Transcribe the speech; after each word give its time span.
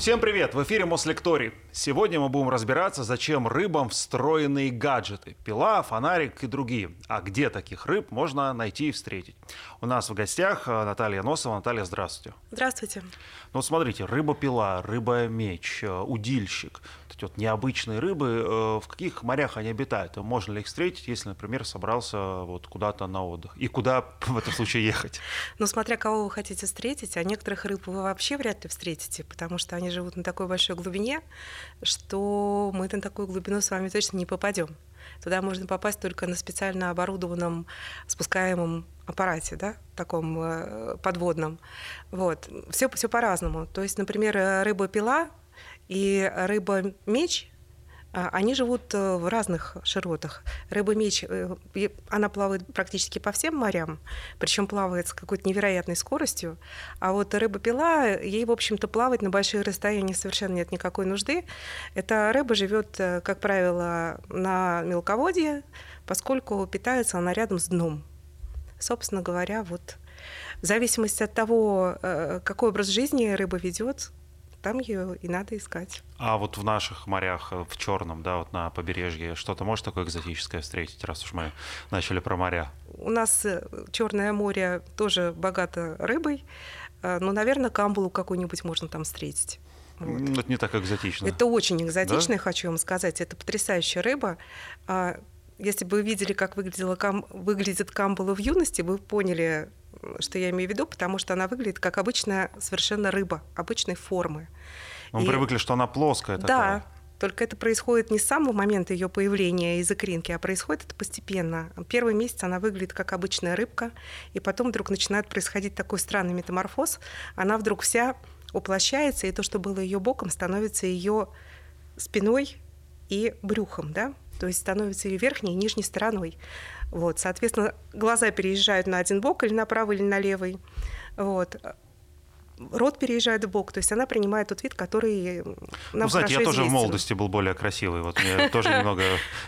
Всем 0.00 0.18
привет! 0.18 0.54
В 0.54 0.62
эфире 0.62 0.86
Мослекторий. 0.86 1.52
Сегодня 1.72 2.18
мы 2.18 2.30
будем 2.30 2.48
разбираться, 2.48 3.04
зачем 3.04 3.46
рыбам 3.46 3.90
встроенные 3.90 4.70
гаджеты. 4.70 5.36
Пила, 5.44 5.82
фонарик 5.82 6.42
и 6.42 6.46
другие. 6.46 6.92
А 7.06 7.20
где 7.20 7.50
таких 7.50 7.84
рыб 7.84 8.10
можно 8.10 8.50
найти 8.54 8.88
и 8.88 8.92
встретить. 8.92 9.36
У 9.82 9.86
нас 9.86 10.08
в 10.08 10.14
гостях 10.14 10.66
э, 10.66 10.84
Наталья 10.84 11.22
Носова. 11.22 11.56
Наталья, 11.56 11.84
здравствуйте. 11.84 12.34
Здравствуйте. 12.50 13.02
Ну 13.02 13.58
вот 13.58 13.64
смотрите, 13.66 14.06
рыба-пила, 14.06 14.80
рыба-меч, 14.80 15.84
э, 15.84 16.00
удильщик. 16.00 16.80
Эти 17.14 17.24
вот 17.24 17.36
необычные 17.36 17.98
рыбы, 17.98 18.26
э, 18.26 18.80
в 18.82 18.88
каких 18.88 19.22
морях 19.22 19.58
они 19.58 19.68
обитают? 19.68 20.16
Можно 20.16 20.54
ли 20.54 20.60
их 20.62 20.66
встретить, 20.66 21.06
если, 21.08 21.28
например, 21.28 21.66
собрался 21.66 22.16
вот 22.44 22.66
куда-то 22.66 23.06
на 23.06 23.22
отдых? 23.22 23.54
И 23.58 23.68
куда 23.68 24.06
в 24.22 24.38
этом 24.38 24.52
случае 24.54 24.86
ехать? 24.86 25.20
Ну, 25.58 25.66
смотря 25.66 25.98
кого 25.98 26.24
вы 26.24 26.30
хотите 26.30 26.64
встретить, 26.64 27.18
а 27.18 27.22
некоторых 27.22 27.66
рыб 27.66 27.86
вы 27.86 28.02
вообще 28.02 28.38
вряд 28.38 28.64
ли 28.64 28.70
встретите, 28.70 29.24
потому 29.24 29.58
что 29.58 29.76
они 29.76 29.89
живут 29.90 30.16
на 30.16 30.22
такой 30.22 30.46
большой 30.46 30.76
глубине, 30.76 31.20
что 31.82 32.70
мы 32.74 32.88
на 32.90 33.00
такую 33.00 33.26
глубину 33.26 33.60
с 33.60 33.70
вами 33.70 33.88
точно 33.88 34.16
не 34.16 34.26
попадем. 34.26 34.76
Туда 35.22 35.42
можно 35.42 35.66
попасть 35.66 36.00
только 36.00 36.26
на 36.26 36.36
специально 36.36 36.90
оборудованном 36.90 37.66
спускаемом 38.06 38.86
аппарате, 39.06 39.56
да, 39.56 39.76
таком 39.96 40.38
э, 40.40 40.96
подводном. 41.02 41.58
Вот. 42.10 42.48
Все, 42.70 42.88
по-разному. 43.08 43.66
То 43.66 43.82
есть, 43.82 43.98
например, 43.98 44.64
рыба-пила 44.64 45.30
и 45.88 46.30
рыба-меч 46.34 47.49
они 48.12 48.54
живут 48.54 48.92
э, 48.92 49.16
в 49.16 49.28
разных 49.28 49.76
широтах. 49.84 50.42
Рыба-меч, 50.70 51.24
э, 51.28 51.56
она 52.08 52.28
плавает 52.28 52.66
практически 52.72 53.20
по 53.20 53.30
всем 53.30 53.54
морям, 53.54 54.00
причем 54.38 54.66
плавает 54.66 55.06
с 55.06 55.12
какой-то 55.12 55.48
невероятной 55.48 55.94
скоростью. 55.94 56.58
А 56.98 57.12
вот 57.12 57.34
рыба-пила, 57.34 58.06
ей, 58.06 58.44
в 58.44 58.50
общем-то, 58.50 58.88
плавать 58.88 59.22
на 59.22 59.30
большие 59.30 59.62
расстояния 59.62 60.14
совершенно 60.14 60.54
нет 60.54 60.72
никакой 60.72 61.06
нужды. 61.06 61.44
Эта 61.94 62.32
рыба 62.32 62.56
живет, 62.56 62.98
э, 62.98 63.20
как 63.20 63.38
правило, 63.38 64.20
на 64.28 64.82
мелководье, 64.82 65.62
поскольку 66.04 66.66
питается 66.66 67.18
она 67.18 67.32
рядом 67.32 67.60
с 67.60 67.68
дном. 67.68 68.02
Собственно 68.80 69.22
говоря, 69.22 69.62
вот 69.62 69.98
в 70.62 70.66
зависимости 70.66 71.22
от 71.22 71.32
того, 71.32 71.96
какой 72.44 72.70
образ 72.70 72.88
жизни 72.88 73.28
рыба 73.30 73.56
ведет, 73.56 74.10
там 74.62 74.78
ее 74.78 75.16
и 75.16 75.28
надо 75.28 75.56
искать. 75.56 76.02
А 76.18 76.36
вот 76.36 76.58
в 76.58 76.64
наших 76.64 77.06
морях, 77.06 77.52
э, 77.52 77.64
в 77.68 77.76
Черном, 77.76 78.22
да, 78.22 78.38
вот 78.38 78.52
на 78.52 78.70
побережье, 78.70 79.34
что-то 79.34 79.64
может 79.64 79.84
такое 79.84 80.04
экзотическое 80.04 80.60
встретить, 80.60 81.02
раз 81.04 81.24
уж 81.24 81.32
мы 81.32 81.52
начали 81.90 82.18
про 82.20 82.36
моря? 82.36 82.70
У 82.94 83.10
нас 83.10 83.44
э, 83.44 83.66
Черное 83.92 84.32
море 84.32 84.82
тоже 84.96 85.32
богато 85.36 85.96
рыбой, 85.98 86.44
э, 87.02 87.18
но, 87.20 87.32
наверное, 87.32 87.70
камбулу 87.70 88.10
какую-нибудь 88.10 88.64
можно 88.64 88.88
там 88.88 89.04
встретить. 89.04 89.60
Вот. 89.98 90.20
Ну, 90.20 90.40
это 90.40 90.48
не 90.48 90.56
так 90.56 90.74
экзотично. 90.74 91.26
Это 91.26 91.44
очень 91.44 91.82
экзотично, 91.82 92.36
да? 92.36 92.40
хочу 92.40 92.68
вам 92.68 92.78
сказать. 92.78 93.20
Это 93.20 93.36
потрясающая 93.36 94.00
рыба. 94.00 94.38
Если 95.60 95.84
бы 95.84 95.98
вы 95.98 96.02
видели, 96.02 96.32
как 96.32 96.56
выглядела 96.56 96.96
кам... 96.96 97.26
выглядит 97.30 97.90
камбула 97.90 98.34
в 98.34 98.38
юности, 98.38 98.80
вы 98.80 98.96
поняли, 98.98 99.68
что 100.18 100.38
я 100.38 100.50
имею 100.50 100.68
в 100.68 100.72
виду, 100.72 100.86
потому 100.86 101.18
что 101.18 101.34
она 101.34 101.48
выглядит 101.48 101.78
как 101.78 101.98
обычная 101.98 102.50
совершенно 102.58 103.10
рыба, 103.10 103.42
обычной 103.54 103.94
формы. 103.94 104.48
Мы 105.12 105.24
и... 105.24 105.26
привыкли, 105.26 105.58
что 105.58 105.74
она 105.74 105.86
плоская. 105.86 106.38
Да, 106.38 106.46
такая. 106.46 106.86
только 107.18 107.44
это 107.44 107.56
происходит 107.56 108.10
не 108.10 108.18
с 108.18 108.26
самого 108.26 108.52
момента 108.52 108.94
ее 108.94 109.10
появления 109.10 109.80
из 109.80 109.90
икринки, 109.90 110.32
а 110.32 110.38
происходит 110.38 110.84
это 110.84 110.94
постепенно. 110.94 111.70
Первый 111.88 112.14
месяц 112.14 112.42
она 112.42 112.58
выглядит 112.58 112.94
как 112.94 113.12
обычная 113.12 113.54
рыбка, 113.54 113.90
и 114.32 114.40
потом 114.40 114.68
вдруг 114.68 114.88
начинает 114.88 115.28
происходить 115.28 115.74
такой 115.74 115.98
странный 115.98 116.32
метаморфоз. 116.32 117.00
Она 117.36 117.58
вдруг 117.58 117.82
вся 117.82 118.16
уплощается, 118.54 119.26
и 119.26 119.32
то, 119.32 119.42
что 119.42 119.58
было 119.58 119.78
ее 119.78 120.00
боком, 120.00 120.30
становится 120.30 120.86
ее 120.86 121.28
спиной 121.96 122.56
и 123.10 123.34
брюхом, 123.42 123.92
да? 123.92 124.14
То 124.40 124.46
есть 124.46 124.58
становится 124.58 125.08
ее 125.08 125.18
верхней 125.18 125.52
и 125.52 125.56
нижней 125.56 125.82
стороной. 125.82 126.38
Вот, 126.90 127.18
соответственно, 127.18 127.74
глаза 127.92 128.30
переезжают 128.30 128.86
на 128.86 128.98
один 128.98 129.20
бок 129.20 129.44
или 129.44 129.52
на 129.52 129.66
правый, 129.66 129.96
или 129.96 130.02
на 130.02 130.18
левый. 130.18 130.58
Вот 131.16 131.60
рот 132.72 132.98
переезжает 132.98 133.44
в 133.44 133.48
бок, 133.48 133.72
то 133.72 133.78
есть 133.78 133.90
она 133.92 134.06
принимает 134.06 134.48
тот 134.48 134.62
вид, 134.62 134.74
который 134.74 135.42
нам 135.42 135.54
ну, 135.92 136.08
знаете, 136.08 136.34
я 136.34 136.40
тоже 136.40 136.50
известен. 136.50 136.70
в 136.70 136.72
молодости 136.72 137.14
был 137.14 137.28
более 137.28 137.54
красивый, 137.54 138.02
вот 138.02 138.18
мне 138.22 138.48
тоже 138.48 138.68
немного 138.78 139.02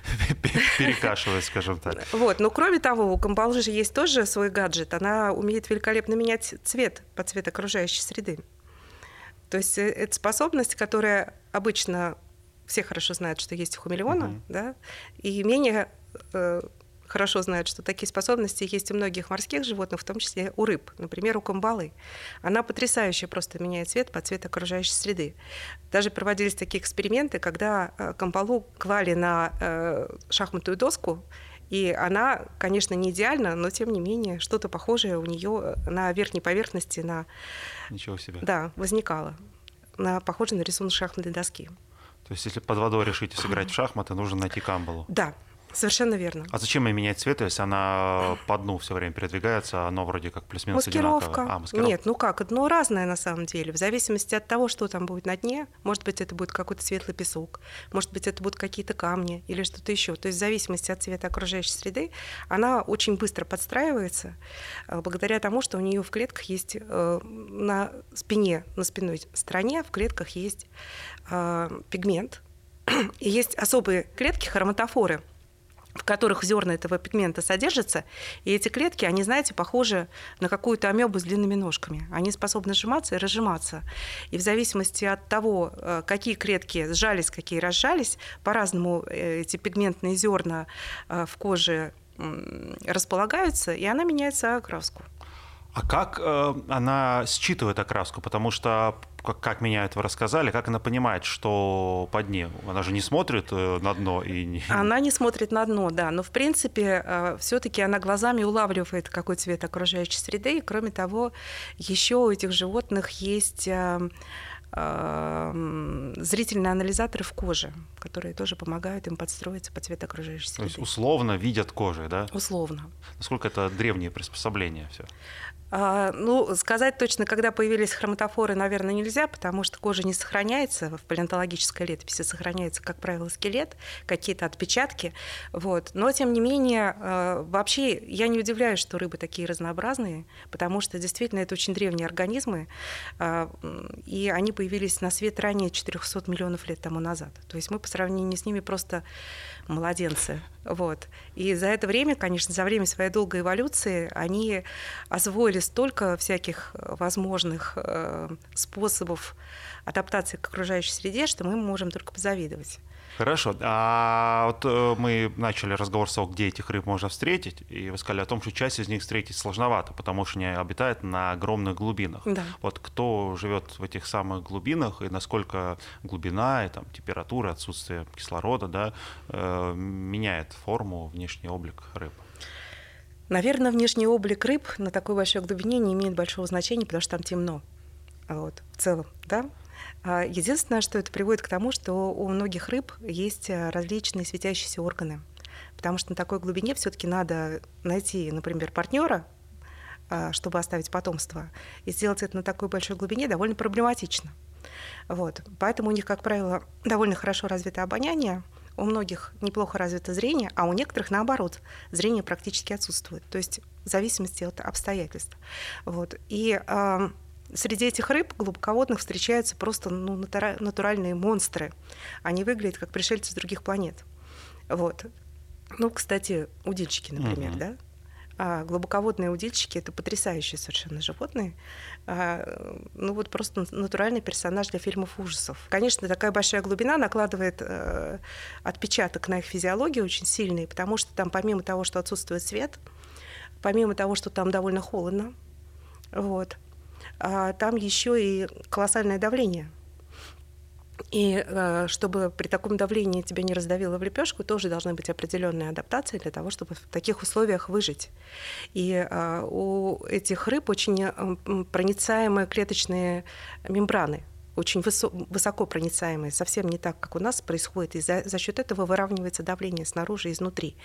перекашивает, 0.79 1.45
скажем 1.45 1.79
так. 1.79 2.07
Вот, 2.13 2.41
но 2.41 2.51
кроме 2.51 2.79
того, 2.79 3.13
у 3.13 3.19
Камбалжи 3.19 3.63
же 3.63 3.71
есть 3.71 3.95
тоже 3.95 4.25
свой 4.27 4.51
гаджет, 4.51 4.95
она 4.95 5.33
умеет 5.33 5.69
великолепно 5.69 6.15
менять 6.15 6.55
цвет 6.65 7.03
под 7.15 7.29
цвет 7.29 7.49
окружающей 7.49 8.01
среды. 8.01 8.39
То 9.51 9.59
есть 9.59 9.77
э, 9.77 9.89
это 9.89 10.15
способность, 10.15 10.75
которая 10.75 11.35
обычно 11.53 12.17
все 12.73 12.83
хорошо 12.83 13.13
знают, 13.13 13.39
что 13.39 13.55
есть 13.55 13.77
у 13.77 13.83
хамелеона, 13.83 14.27
угу. 14.29 14.41
да, 14.49 14.75
и 15.19 15.45
менее 15.45 15.89
э, 16.33 16.63
хорошо 17.07 17.43
знают, 17.43 17.69
что 17.69 17.83
такие 17.83 18.09
способности 18.09 18.67
есть 18.67 18.91
у 18.91 18.95
многих 18.95 19.29
морских 19.29 19.65
животных, 19.65 20.01
в 20.01 20.05
том 20.05 20.19
числе 20.19 20.55
у 20.57 20.65
рыб, 20.65 20.91
например, 20.97 21.37
у 21.37 21.43
камбалы. 21.43 21.93
Она 22.41 22.63
потрясающе 22.63 23.27
просто 23.27 23.63
меняет 23.63 23.91
цвет 23.91 24.11
под 24.11 24.27
цвет 24.27 24.47
окружающей 24.47 24.93
среды. 24.93 25.35
Даже 25.91 26.11
проводились 26.11 26.55
такие 26.55 26.81
эксперименты, 26.81 27.39
когда 27.39 27.93
э, 27.99 28.15
камбалу 28.15 28.67
клали 28.79 29.13
на 29.13 29.53
э, 29.61 30.09
шахматную 30.31 30.79
доску, 30.79 31.23
и 31.69 31.91
она, 31.91 32.47
конечно, 32.59 32.95
не 32.95 33.11
идеальна, 33.11 33.55
но 33.55 33.69
тем 33.69 33.91
не 33.91 34.01
менее 34.01 34.39
что-то 34.39 34.71
похожее 34.71 35.19
у 35.19 35.27
нее 35.27 35.77
на 35.87 36.11
верхней 36.13 36.41
поверхности 36.41 37.01
на... 37.01 37.27
Ничего 37.91 38.17
себе. 38.17 38.41
Да, 38.41 38.73
возникало. 38.77 39.37
На, 39.99 40.21
похоже 40.21 40.55
на 40.55 40.63
рисунок 40.63 40.93
шахматной 40.95 41.33
доски. 41.33 41.69
То 42.33 42.35
есть, 42.35 42.47
если 42.47 42.61
под 42.61 42.79
водой 42.79 43.05
решите 43.05 43.37
сыграть 43.37 43.71
в 43.71 43.75
шахматы, 43.75 44.15
нужно 44.15 44.41
найти 44.41 44.59
камбалу. 44.59 45.05
Да, 45.07 45.35
Совершенно 45.73 46.15
верно. 46.15 46.45
А 46.51 46.59
зачем 46.59 46.87
ей 46.87 46.93
менять 46.93 47.19
цвет, 47.19 47.41
если 47.41 47.63
она 47.63 48.37
по 48.47 48.59
дну 48.59 48.79
все 48.79 48.95
время 48.95 49.13
передвигается, 49.13 49.85
а 49.85 49.89
оно 49.89 50.05
вроде 50.05 50.31
как 50.31 50.45
плюс-минус 50.45 50.87
маскировка. 50.87 51.27
одинаковое? 51.27 51.55
А, 51.55 51.59
маскировка. 51.59 51.89
Нет, 51.89 52.03
ну 52.05 52.15
как, 52.15 52.47
дно 52.47 52.69
разное 52.69 53.07
на 53.07 53.17
самом 53.17 53.47
деле. 53.47 53.73
В 53.73 53.77
зависимости 53.77 54.35
от 54.35 54.47
того, 54.47 54.69
что 54.69 54.89
там 54.89 55.07
будет 55.07 55.27
на 55.27 55.37
дне, 55.37 55.67
может 55.83 56.05
быть, 56.05 56.21
это 56.21 56.35
будет 56.35 56.53
какой-то 56.53 56.83
светлый 56.83 57.15
песок, 57.15 57.61
может 57.93 58.13
быть, 58.13 58.27
это 58.27 58.43
будут 58.43 58.59
какие-то 58.59 58.95
камни 58.95 59.45
или 59.49 59.63
что-то 59.63 59.93
еще. 59.93 60.15
То 60.17 60.29
есть 60.29 60.37
в 60.37 60.41
зависимости 60.41 60.91
от 60.91 61.03
цвета 61.03 61.29
окружающей 61.29 61.73
среды 61.73 62.11
она 62.49 62.83
очень 62.83 63.17
быстро 63.17 63.45
подстраивается 63.45 64.35
э, 64.89 65.01
благодаря 65.01 65.41
тому, 65.41 65.63
что 65.63 65.79
у 65.79 65.81
нее 65.81 66.03
в 66.03 66.11
клетках 66.11 66.45
есть 66.45 66.77
э, 66.79 67.21
на 67.23 67.93
спине, 68.15 68.65
на 68.77 68.85
спинной 68.85 69.23
стороне 69.33 69.83
в 69.83 69.91
клетках 69.91 70.31
есть 70.31 70.67
э, 71.31 71.71
пигмент, 71.91 72.43
и 73.21 73.31
есть 73.31 73.55
особые 73.55 74.05
клетки, 74.17 74.49
хроматофоры– 74.49 75.23
в 75.95 76.05
которых 76.05 76.43
зерна 76.45 76.75
этого 76.75 76.99
пигмента 76.99 77.43
содержатся, 77.43 78.05
и 78.45 78.53
эти 78.53 78.69
клетки, 78.69 79.05
они, 79.05 79.23
знаете, 79.23 79.55
похожи 79.55 80.09
на 80.41 80.49
какую-то 80.49 80.89
амебу 80.89 81.19
с 81.19 81.23
длинными 81.23 81.55
ножками. 81.55 82.07
Они 82.11 82.31
способны 82.33 82.75
сжиматься 82.75 83.15
и 83.15 83.19
разжиматься. 83.19 83.83
И 84.31 84.39
в 84.39 84.41
зависимости 84.41 85.05
от 85.05 85.29
того, 85.29 85.73
э, 85.77 86.03
какие 86.07 86.35
клетки 86.35 86.93
сжались, 86.93 87.31
какие 87.31 87.59
разжались, 87.59 88.19
по-разному 88.43 89.05
э, 89.07 89.41
эти 89.41 89.57
пигментные 89.57 90.17
зерна 90.17 90.67
э, 91.09 91.27
в 91.29 91.37
коже 91.37 91.93
располагаются, 92.87 93.73
и 93.73 93.85
она 93.85 94.05
меняется 94.05 94.57
окраску. 94.57 95.03
А 95.75 95.87
как 95.87 96.21
э, 96.23 96.55
она 96.69 97.25
считывает 97.27 97.79
окраску? 97.79 98.21
Потому 98.21 98.51
что, 98.51 98.99
как, 99.25 99.41
как 99.41 99.61
меня 99.63 99.87
это 99.87 100.03
рассказали, 100.03 100.51
как 100.51 100.69
она 100.69 100.79
понимает, 100.79 101.25
что 101.25 102.09
под 102.13 102.27
дне? 102.27 102.51
Она 102.69 102.83
же 102.83 102.93
не 102.93 103.01
смотрит 103.01 103.47
э, 103.53 103.79
на 103.81 103.95
дно 103.95 104.23
и 104.23 104.45
не... 104.45 104.63
Она 104.69 105.01
не 105.01 105.11
смотрит 105.11 105.51
на 105.51 105.65
дно, 105.65 105.91
да. 105.91 106.11
Но, 106.11 106.23
в 106.23 106.31
принципе, 106.31 107.03
э, 107.05 107.37
все-таки 107.41 107.81
она 107.81 107.99
глазами 108.01 108.43
улавливает, 108.43 109.09
какой 109.09 109.37
цвет 109.37 109.65
окружающей 109.65 110.19
среды. 110.19 110.59
И, 110.59 110.61
кроме 110.61 110.91
того, 110.91 111.33
еще 111.79 112.17
у 112.17 112.31
этих 112.31 112.53
животных 112.53 113.09
есть... 113.23 113.67
Э, 113.67 114.11
э, 114.75 116.13
зрительные 116.17 116.73
анализаторы 116.73 117.25
в 117.25 117.33
коже, 117.33 117.73
которые 117.99 118.35
тоже 118.35 118.57
помогают 118.57 119.07
им 119.07 119.17
подстроиться 119.17 119.73
под 119.73 119.85
цвет 119.85 120.05
окружающей 120.05 120.49
среды. 120.49 120.63
То 120.63 120.65
есть 120.65 120.79
условно 120.79 121.37
видят 121.37 121.73
кожей, 121.73 122.09
да? 122.09 122.27
Условно. 122.33 122.91
Насколько 123.19 123.49
это 123.49 123.71
древние 123.71 124.11
приспособления 124.11 124.89
все? 124.93 125.05
А, 125.75 126.13
ну, 126.13 126.55
сказать 126.55 126.99
точно, 126.99 127.25
когда 127.25 127.51
появились 127.51 127.93
хроматофоры, 127.93 128.55
наверное, 128.55 128.93
нельзя, 128.93 129.27
потому 129.27 129.65
что 129.65 129.79
кожа 129.81 130.03
не 130.03 130.13
сохраняется. 130.13 130.91
В 130.99 131.01
палеонтологической 131.05 131.87
летописи 131.87 132.21
сохраняется, 132.21 132.83
как 132.83 132.99
правило, 132.99 133.31
скелет, 133.31 133.79
какие-то 134.05 134.45
отпечатки. 134.45 135.15
Вот. 135.51 135.93
Но, 135.95 136.13
тем 136.13 136.35
не 136.35 136.41
менее, 136.41 136.95
а, 136.99 137.43
вообще 137.43 137.99
я 138.07 138.29
не 138.29 138.39
удивляюсь, 138.39 138.81
что 138.81 138.99
рыбы 138.99 139.17
такие 139.17 139.49
разнообразные, 139.49 140.27
потому 140.51 140.83
что 140.83 140.99
действительно 140.99 141.41
это 141.41 141.55
очень 141.55 141.73
древние 141.73 142.07
организмы, 142.07 142.69
а, 143.19 143.51
и 144.05 144.29
они 144.29 144.53
появились 144.53 145.01
на 145.01 145.11
свет 145.11 145.41
ранее 145.41 145.71
400 145.71 146.31
миллионов 146.31 146.69
лет 146.69 146.83
тому 146.83 147.01
назад. 147.01 147.33
То 147.49 147.57
есть 147.57 147.71
мы 147.71 147.79
по 147.79 147.89
сравнению 147.89 148.37
с 148.37 148.45
ними 148.45 148.61
просто 148.61 149.05
младенцы. 149.69 150.41
Вот. 150.65 151.09
И 151.35 151.55
за 151.55 151.67
это 151.67 151.87
время, 151.87 152.15
конечно, 152.15 152.55
за 152.55 152.65
время 152.65 152.87
своей 152.87 153.11
долгой 153.11 153.41
эволюции 153.41 154.11
они 154.15 154.65
освоили 155.09 155.59
столько 155.59 156.17
всяких 156.17 156.75
возможных 156.75 157.79
способов 158.55 159.35
адаптации 159.85 160.37
к 160.37 160.49
окружающей 160.49 160.93
среде, 160.93 161.27
что 161.27 161.45
мы 161.45 161.57
можем 161.57 161.91
только 161.91 162.13
позавидовать. 162.13 162.79
Хорошо. 163.19 163.55
А 163.61 164.47
вот 164.47 164.65
э, 164.65 164.95
мы 164.99 165.33
начали 165.37 165.75
разговор 165.75 166.09
с 166.09 166.15
того, 166.15 166.27
где 166.29 166.49
этих 166.49 166.71
рыб 166.71 166.87
можно 166.87 167.09
встретить, 167.09 167.63
и 167.69 167.91
вы 167.91 167.99
сказали 167.99 168.23
о 168.23 168.25
том, 168.25 168.41
что 168.41 168.53
часть 168.53 168.79
из 168.79 168.89
них 168.89 169.03
встретить 169.03 169.37
сложновато, 169.37 169.93
потому 169.93 170.25
что 170.25 170.39
они 170.39 170.47
обитают 170.47 171.03
на 171.03 171.33
огромных 171.33 171.77
глубинах. 171.77 172.23
Да. 172.25 172.43
Вот 172.63 172.79
кто 172.79 173.37
живет 173.39 173.79
в 173.79 173.83
этих 173.83 174.07
самых 174.07 174.43
глубинах, 174.43 175.03
и 175.03 175.09
насколько 175.09 175.79
глубина, 176.03 176.65
и 176.65 176.69
там, 176.71 176.85
температура, 176.93 177.51
отсутствие 177.51 178.07
кислорода 178.17 178.67
да, 178.67 178.93
э, 179.29 179.75
меняет 179.75 180.53
форму, 180.53 181.09
внешний 181.09 181.49
облик 181.49 181.83
рыб? 181.95 182.13
Наверное, 183.29 183.71
внешний 183.73 184.07
облик 184.07 184.45
рыб 184.45 184.67
на 184.79 184.91
такой 184.91 185.15
большой 185.15 185.43
глубине 185.43 185.79
не 185.79 185.93
имеет 185.93 186.15
большого 186.15 186.47
значения, 186.47 186.87
потому 186.87 187.01
что 187.03 187.13
там 187.13 187.23
темно. 187.23 187.63
Вот, 188.29 188.63
в 188.73 188.77
целом, 188.79 189.07
да, 189.27 189.41
а, 189.41 189.62
единственное, 190.05 190.81
что 190.81 190.99
это 190.99 191.13
приводит 191.13 191.43
к 191.43 191.49
тому, 191.49 191.73
что 191.73 192.13
у 192.13 192.29
многих 192.29 192.69
рыб 192.69 192.93
есть 193.01 193.51
э, 193.51 193.71
различные 193.71 194.27
светящиеся 194.27 194.83
органы. 194.83 195.21
Потому 195.77 195.99
что 195.99 196.11
на 196.11 196.17
такой 196.17 196.39
глубине 196.39 196.75
все-таки 196.75 197.07
надо 197.07 197.61
найти, 197.83 198.31
например, 198.31 198.73
партнера, 198.73 199.27
а, 200.11 200.33
чтобы 200.33 200.59
оставить 200.59 200.91
потомство. 200.91 201.51
И 201.85 201.93
сделать 201.93 202.23
это 202.23 202.37
на 202.37 202.43
такой 202.43 202.69
большой 202.69 202.97
глубине 202.97 203.29
довольно 203.29 203.55
проблематично. 203.55 204.31
Вот. 205.09 205.43
Поэтому 205.59 205.89
у 205.89 205.93
них, 205.93 206.05
как 206.05 206.23
правило, 206.23 206.65
довольно 206.85 207.15
хорошо 207.15 207.49
развито 207.49 207.83
обоняние, 207.83 208.43
у 208.77 208.85
многих 208.85 209.33
неплохо 209.41 209.79
развито 209.79 210.15
зрение, 210.15 210.51
а 210.55 210.67
у 210.67 210.73
некоторых, 210.73 211.11
наоборот, 211.11 211.61
зрение 211.91 212.23
практически 212.23 212.73
отсутствует. 212.73 213.23
То 213.31 213.39
есть 213.39 213.61
в 213.85 213.89
зависимости 213.89 214.45
от 214.45 214.61
обстоятельств. 214.61 215.37
Вот. 215.85 216.19
И 216.29 216.61
Среди 217.55 217.87
этих 217.87 218.09
рыб 218.11 218.33
глубоководных 218.39 219.01
встречаются 219.01 219.57
просто 219.57 219.91
ну, 219.91 220.17
натуральные 220.17 221.15
монстры. 221.15 221.73
Они 222.23 222.45
выглядят 222.45 222.79
как 222.79 222.91
пришельцы 222.91 223.33
с 223.33 223.35
других 223.35 223.63
планет. 223.63 224.05
Вот. 224.69 225.05
Ну, 225.79 225.91
кстати, 225.91 226.49
удильщики, 226.65 227.13
например, 227.13 227.53
uh-huh. 227.53 227.59
да? 227.59 227.77
А 228.39 228.65
глубоководные 228.65 229.31
удильщики 229.31 229.79
это 229.79 229.93
потрясающие 229.93 230.59
совершенно 230.59 231.01
животные. 231.01 231.55
А, 232.07 232.79
ну 232.95 233.13
вот 233.15 233.29
просто 233.29 233.67
натуральный 233.71 234.21
персонаж 234.21 234.69
для 234.69 234.79
фильмов 234.79 235.19
ужасов. 235.19 235.59
Конечно, 235.69 236.09
такая 236.09 236.33
большая 236.33 236.63
глубина 236.63 236.97
накладывает 236.97 237.61
э, 237.61 238.19
отпечаток 238.63 239.29
на 239.29 239.39
их 239.39 239.45
физиологию 239.45 240.05
очень 240.05 240.27
сильный, 240.27 240.67
потому 240.67 240.97
что 240.97 241.13
там 241.15 241.31
помимо 241.31 241.63
того, 241.63 241.85
что 241.85 241.99
отсутствует 241.99 242.43
свет, 242.43 242.79
помимо 243.61 243.95
того, 243.95 244.15
что 244.15 244.31
там 244.31 244.51
довольно 244.51 244.81
холодно, 244.81 245.35
вот, 246.11 246.57
а 247.19 247.53
там 247.53 247.77
еще 247.77 248.23
и 248.23 248.47
колоссальное 248.69 249.19
давление. 249.19 249.71
И 251.11 251.45
э, 251.47 251.87
чтобы 251.89 252.31
при 252.31 252.49
таком 252.49 252.77
давлении 252.77 253.23
тебя 253.23 253.43
не 253.43 253.55
раздавило 253.55 253.99
в 253.99 254.03
лепешку, 254.03 254.45
тоже 254.45 254.69
должны 254.69 254.95
быть 254.95 255.11
определенные 255.11 255.71
адаптации 255.71 256.19
для 256.19 256.31
того, 256.31 256.51
чтобы 256.51 256.75
в 256.75 256.81
таких 256.91 257.23
условиях 257.23 257.69
выжить. 257.69 258.11
И 258.73 258.93
э, 258.93 259.43
у 259.43 260.05
этих 260.07 260.49
рыб 260.49 260.71
очень 260.71 261.07
проницаемые 261.67 262.47
клеточные 262.47 263.25
мембраны 263.69 264.23
очень 264.57 264.81
высо- 264.81 265.11
высоко 265.31 265.67
проницаемые, 265.67 266.31
совсем 266.31 266.69
не 266.69 266.79
так, 266.79 266.99
как 267.01 267.17
у 267.17 267.19
нас 267.19 267.41
происходит, 267.41 267.97
и 267.97 268.01
за, 268.01 268.23
за 268.25 268.39
счет 268.39 268.59
этого 268.59 268.85
выравнивается 268.85 269.43
давление 269.43 269.87
снаружи 269.87 270.29
и 270.29 270.33
изнутри. 270.33 270.77